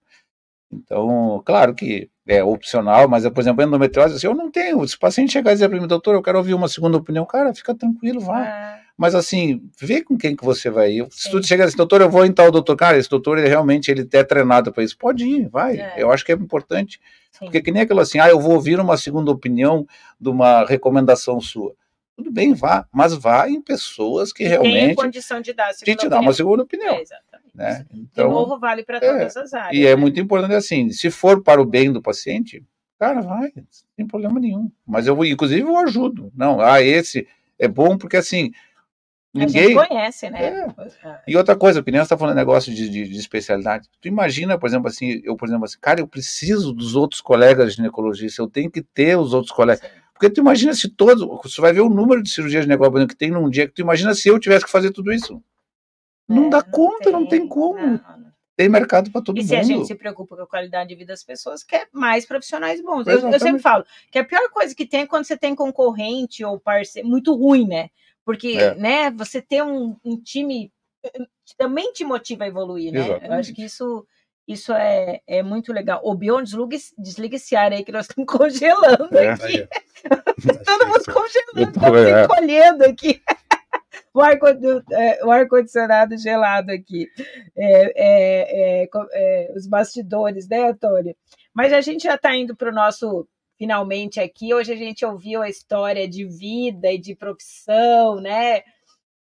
[0.71, 4.87] Então, claro que é opcional, mas, por exemplo, endometriose, assim, eu não tenho.
[4.87, 7.25] Se o paciente chegar e dizer para mim, doutor, eu quero ouvir uma segunda opinião,
[7.25, 8.47] cara, fica tranquilo, vai.
[8.47, 8.84] É.
[8.97, 11.07] Mas assim, vê com quem que você vai ir.
[11.11, 13.91] Se tu chegar assim, doutor, eu vou em tal doutor, cara, esse doutor, ele realmente
[13.91, 14.97] ele é treinado para isso.
[14.97, 15.77] Pode ir, vai.
[15.77, 15.95] É.
[15.97, 17.01] Eu acho que é importante.
[17.31, 17.45] Sim.
[17.45, 19.85] Porque que nem aquilo assim, ah, eu vou ouvir uma segunda opinião
[20.19, 21.75] de uma recomendação sua.
[22.15, 24.85] Tudo bem, vá, mas vá em pessoas que, realmente.
[24.85, 26.95] Tem condição de dar, de te dar uma segunda opinião.
[26.95, 27.45] É, exatamente.
[27.53, 27.85] Né?
[27.93, 29.73] Então, de novo, vale para é, todas as áreas.
[29.75, 29.91] E é né?
[29.91, 32.63] é muito importante assim, se for para o bem do paciente,
[32.97, 33.63] cara, vai, não
[33.97, 34.71] tem problema nenhum.
[34.87, 36.31] Mas eu, inclusive, eu ajudo.
[36.33, 37.27] Não, ah, esse
[37.59, 38.53] é bom porque assim
[39.35, 40.73] Ninguém conhece, né?
[41.03, 41.21] É.
[41.27, 43.89] E outra coisa, que nem você está falando negócio de, de, de, especialidade.
[43.99, 47.73] Tu imagina, por exemplo, assim, eu, por exemplo, assim, cara, eu preciso dos outros colegas
[47.73, 49.81] ginecologistas, eu tenho que ter os outros colegas.
[49.81, 50.05] Sim.
[50.13, 53.29] Porque tu imagina se todos, você vai ver o número de cirurgias ginecológicas que tem
[53.29, 55.43] num dia, que tu imagina se eu tivesse que fazer tudo isso.
[56.27, 57.85] Não é, dá não conta, tem, não tem como.
[57.85, 58.25] Não.
[58.55, 59.45] Tem mercado para todo e mundo.
[59.45, 62.25] E se a gente se preocupa com a qualidade de vida das pessoas, quer mais
[62.25, 63.05] profissionais bons.
[63.05, 66.45] Eu, eu, sempre falo que a pior coisa que tem é quando você tem concorrente
[66.45, 67.89] ou parceiro muito ruim, né?
[68.25, 68.75] Porque, é.
[68.75, 70.71] né, você ter um, um, time
[71.57, 72.99] também te motiva a evoluir, né?
[72.99, 73.27] Exatamente.
[73.27, 74.07] Eu acho que isso,
[74.47, 76.01] isso é, é muito legal.
[76.03, 79.29] O Bion, desliga, desliga esse ar aí que nós estamos congelando é.
[79.29, 79.67] aqui.
[80.65, 82.23] Todo mundo congelando, estamos é.
[82.23, 83.21] encolhendo aqui.
[84.13, 87.07] o ar-condicionado é, gelado aqui.
[87.55, 91.15] É, é, é, os bastidores, né, Antônio?
[91.53, 93.27] Mas a gente já está indo para o nosso
[93.57, 94.53] finalmente aqui.
[94.53, 98.63] Hoje a gente ouviu a história de vida e de profissão, né?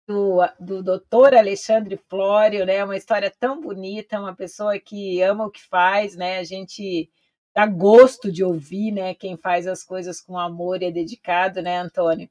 [0.07, 2.85] do, do doutor Alexandre Flório, né?
[2.85, 6.39] Uma história tão bonita, uma pessoa que ama o que faz, né?
[6.39, 7.11] A gente
[7.55, 9.15] dá gosto de ouvir, né?
[9.15, 12.29] Quem faz as coisas com amor e é dedicado, né, Antônio?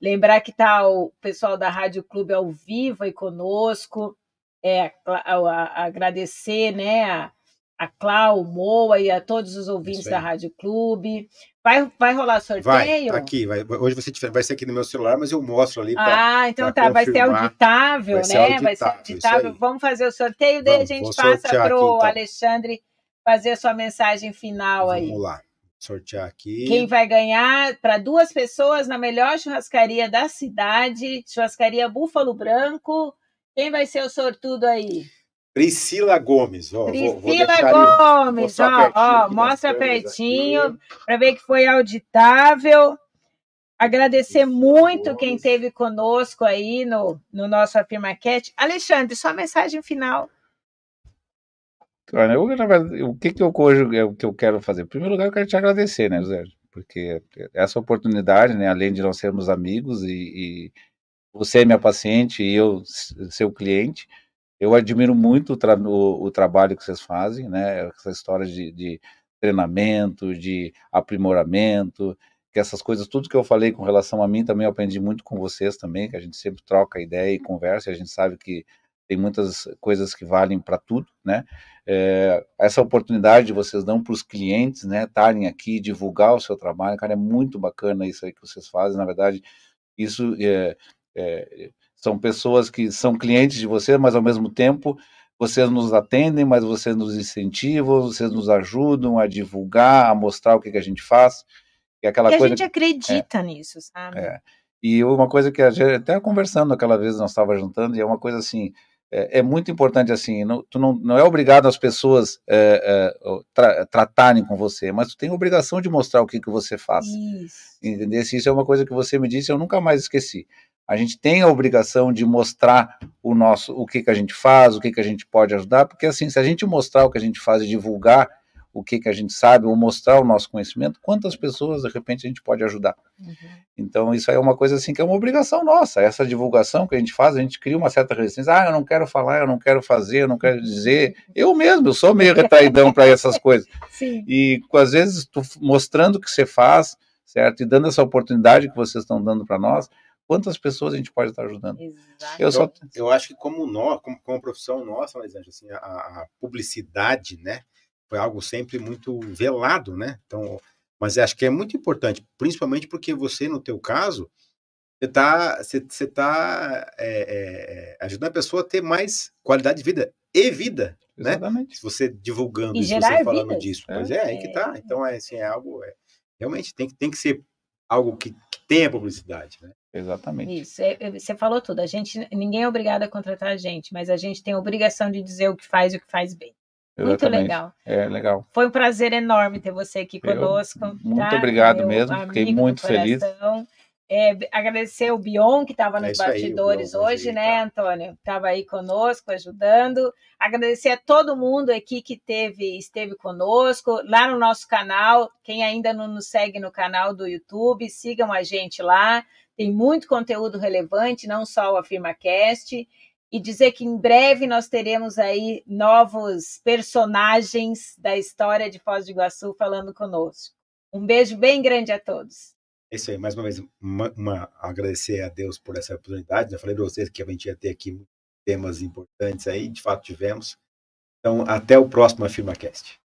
[0.00, 4.16] Lembrar que tá o pessoal da Rádio Clube ao vivo aí conosco,
[4.62, 7.32] é, a, a, a, agradecer, né, a,
[7.78, 11.28] a Clau, Moa e a todos os ouvintes da Rádio Clube.
[11.62, 12.64] Vai, vai rolar sorteio?
[12.64, 13.46] Vai, tá aqui.
[13.46, 15.94] Vai, hoje você vai ser aqui no meu celular, mas eu mostro ali.
[15.94, 16.90] Pra, ah, então tá.
[16.90, 18.24] Vai ser auditável, vai né?
[18.24, 19.54] Ser auditável, vai ser auditável.
[19.54, 22.02] Vamos fazer o sorteio, daí a gente passa para o então.
[22.02, 22.82] Alexandre
[23.24, 25.06] fazer a sua mensagem final Vamos aí.
[25.08, 25.40] Vamos lá.
[25.78, 26.64] Sortear aqui.
[26.66, 33.14] Quem vai ganhar para duas pessoas na melhor churrascaria da cidade, churrascaria Búfalo Branco.
[33.54, 35.04] Quem vai ser o sortudo aí?
[35.54, 36.86] Priscila Gomes, ó.
[36.86, 40.76] Priscila vou, Gomes, ó, ó, mostra pertinho
[41.06, 42.98] para ver que foi auditável.
[43.78, 45.18] Agradecer Priscila muito Gomes.
[45.18, 48.52] quem esteve conosco aí no, no nosso AfirmaCast.
[48.56, 50.28] Alexandre, sua mensagem final.
[52.12, 54.82] Olha, eu, verdade, o que, que eu hoje é o que eu quero fazer?
[54.82, 56.44] Em primeiro lugar, eu quero te agradecer, né, José?
[56.70, 57.22] Porque
[57.54, 60.72] essa oportunidade, né, além de nós sermos amigos e, e
[61.32, 62.82] você é minha paciente e eu
[63.30, 64.08] seu cliente,
[64.60, 67.88] eu admiro muito o, tra o, o, trabalho que vocês fazem, né?
[67.88, 69.00] Essa história de, de,
[69.40, 72.16] treinamento, de aprimoramento,
[72.52, 75.22] que essas coisas, tudo que eu falei com relação a mim também eu aprendi muito
[75.22, 78.38] com vocês também, que a gente sempre troca ideia e conversa, e a gente sabe
[78.38, 78.64] que
[79.06, 81.44] tem muitas coisas que valem para tudo, né?
[81.86, 85.04] É, essa oportunidade vocês dão para os clientes, né?
[85.04, 88.96] Estarem aqui, divulgar o seu trabalho, cara, é muito bacana isso aí que vocês fazem.
[88.96, 89.42] Na verdade,
[89.98, 90.76] isso é,
[91.14, 91.70] é
[92.04, 94.94] são pessoas que são clientes de você, mas ao mesmo tempo
[95.38, 100.60] vocês nos atendem, mas vocês nos incentivam, vocês nos ajudam a divulgar, a mostrar o
[100.60, 101.44] que, que a gente faz.
[102.02, 104.18] E aquela e coisa a gente acredita é, nisso, sabe?
[104.18, 104.38] É.
[104.82, 108.04] E uma coisa que a gente até conversando aquela vez nós estava juntando, e é
[108.04, 108.70] uma coisa assim,
[109.10, 113.38] é, é muito importante assim, não, tu não, não é obrigado as pessoas é, é,
[113.54, 117.06] tra, tratarem com você, mas tu tem obrigação de mostrar o que, que você faz.
[117.06, 117.78] Isso.
[117.82, 118.20] Entendeu?
[118.20, 120.46] Isso é uma coisa que você me disse, eu nunca mais esqueci.
[120.86, 124.76] A gente tem a obrigação de mostrar o nosso, o que, que a gente faz,
[124.76, 127.18] o que, que a gente pode ajudar, porque assim, se a gente mostrar o que
[127.18, 128.28] a gente faz e divulgar
[128.74, 132.26] o que, que a gente sabe, ou mostrar o nosso conhecimento, quantas pessoas de repente
[132.26, 132.96] a gente pode ajudar.
[133.20, 133.34] Uhum.
[133.78, 136.00] Então, isso aí é uma coisa assim que é uma obrigação nossa.
[136.00, 138.52] Essa divulgação que a gente faz, a gente cria uma certa resistência.
[138.52, 141.14] Ah, eu não quero falar, eu não quero fazer, eu não quero dizer.
[141.34, 143.66] Eu mesmo, eu sou meio retraidão para essas coisas.
[143.90, 144.24] Sim.
[144.26, 147.62] E às vezes, tu, mostrando o que você faz, certo?
[147.62, 149.88] E dando essa oportunidade que vocês estão dando para nós,
[150.26, 151.78] quantas pessoas a gente pode estar ajudando.
[152.38, 152.72] Eu, só...
[152.94, 157.62] eu, acho que como nós, como, como profissão nossa, mas assim, a, a, publicidade, né,
[158.08, 160.18] foi algo sempre muito velado, né?
[160.26, 160.60] Então,
[161.00, 164.30] mas acho que é muito importante, principalmente porque você, no teu caso,
[164.98, 169.84] você está você, você tá, é, é, ajudando a pessoa a ter mais qualidade de
[169.84, 171.32] vida e vida, né?
[171.32, 171.68] Exatamente.
[171.70, 171.74] né?
[171.74, 173.60] Se você divulgando e isso, você falando vida.
[173.60, 173.84] disso.
[173.88, 173.94] É.
[173.94, 174.72] Pois é, aí que tá.
[174.74, 174.78] É.
[174.78, 175.84] Então, é, assim, é algo...
[175.84, 175.94] É,
[176.38, 177.42] realmente tem, tem que ser
[177.88, 179.72] algo que, que tenha publicidade, né?
[179.94, 180.62] Exatamente.
[180.62, 181.80] Isso, é, é, você falou tudo.
[181.80, 185.08] A gente, ninguém é obrigado a contratar a gente, mas a gente tem a obrigação
[185.08, 186.52] de dizer o que faz e o que faz bem.
[186.96, 187.38] Exatamente.
[187.38, 187.72] Muito legal.
[187.84, 188.46] É legal.
[188.50, 190.84] Foi um prazer enorme ter você aqui conosco.
[190.84, 191.36] Eu, muito tá?
[191.36, 193.22] obrigado Meu mesmo, fiquei muito feliz.
[194.16, 197.82] É, agradecer o Bion, que estava nos é bastidores aí, hoje, né, tá.
[197.82, 198.12] Antônio?
[198.12, 200.14] Estava aí conosco, ajudando.
[200.38, 205.32] Agradecer a todo mundo aqui que teve, esteve conosco, lá no nosso canal.
[205.42, 209.26] Quem ainda não nos segue no canal do YouTube, sigam a gente lá.
[209.56, 212.88] Tem muito conteúdo relevante, não só o AfirmaCast.
[213.32, 219.10] E dizer que em breve nós teremos aí novos personagens da história de Foz do
[219.10, 220.54] Iguaçu falando conosco.
[220.92, 222.53] Um beijo bem grande a todos.
[222.94, 226.52] É isso aí, mais uma vez, uma, uma, agradecer a Deus por essa oportunidade.
[226.52, 228.00] Já falei para vocês que a gente ia ter aqui
[228.44, 230.56] temas importantes aí, de fato tivemos.
[231.18, 233.00] Então, até o próximo AfirmaCast.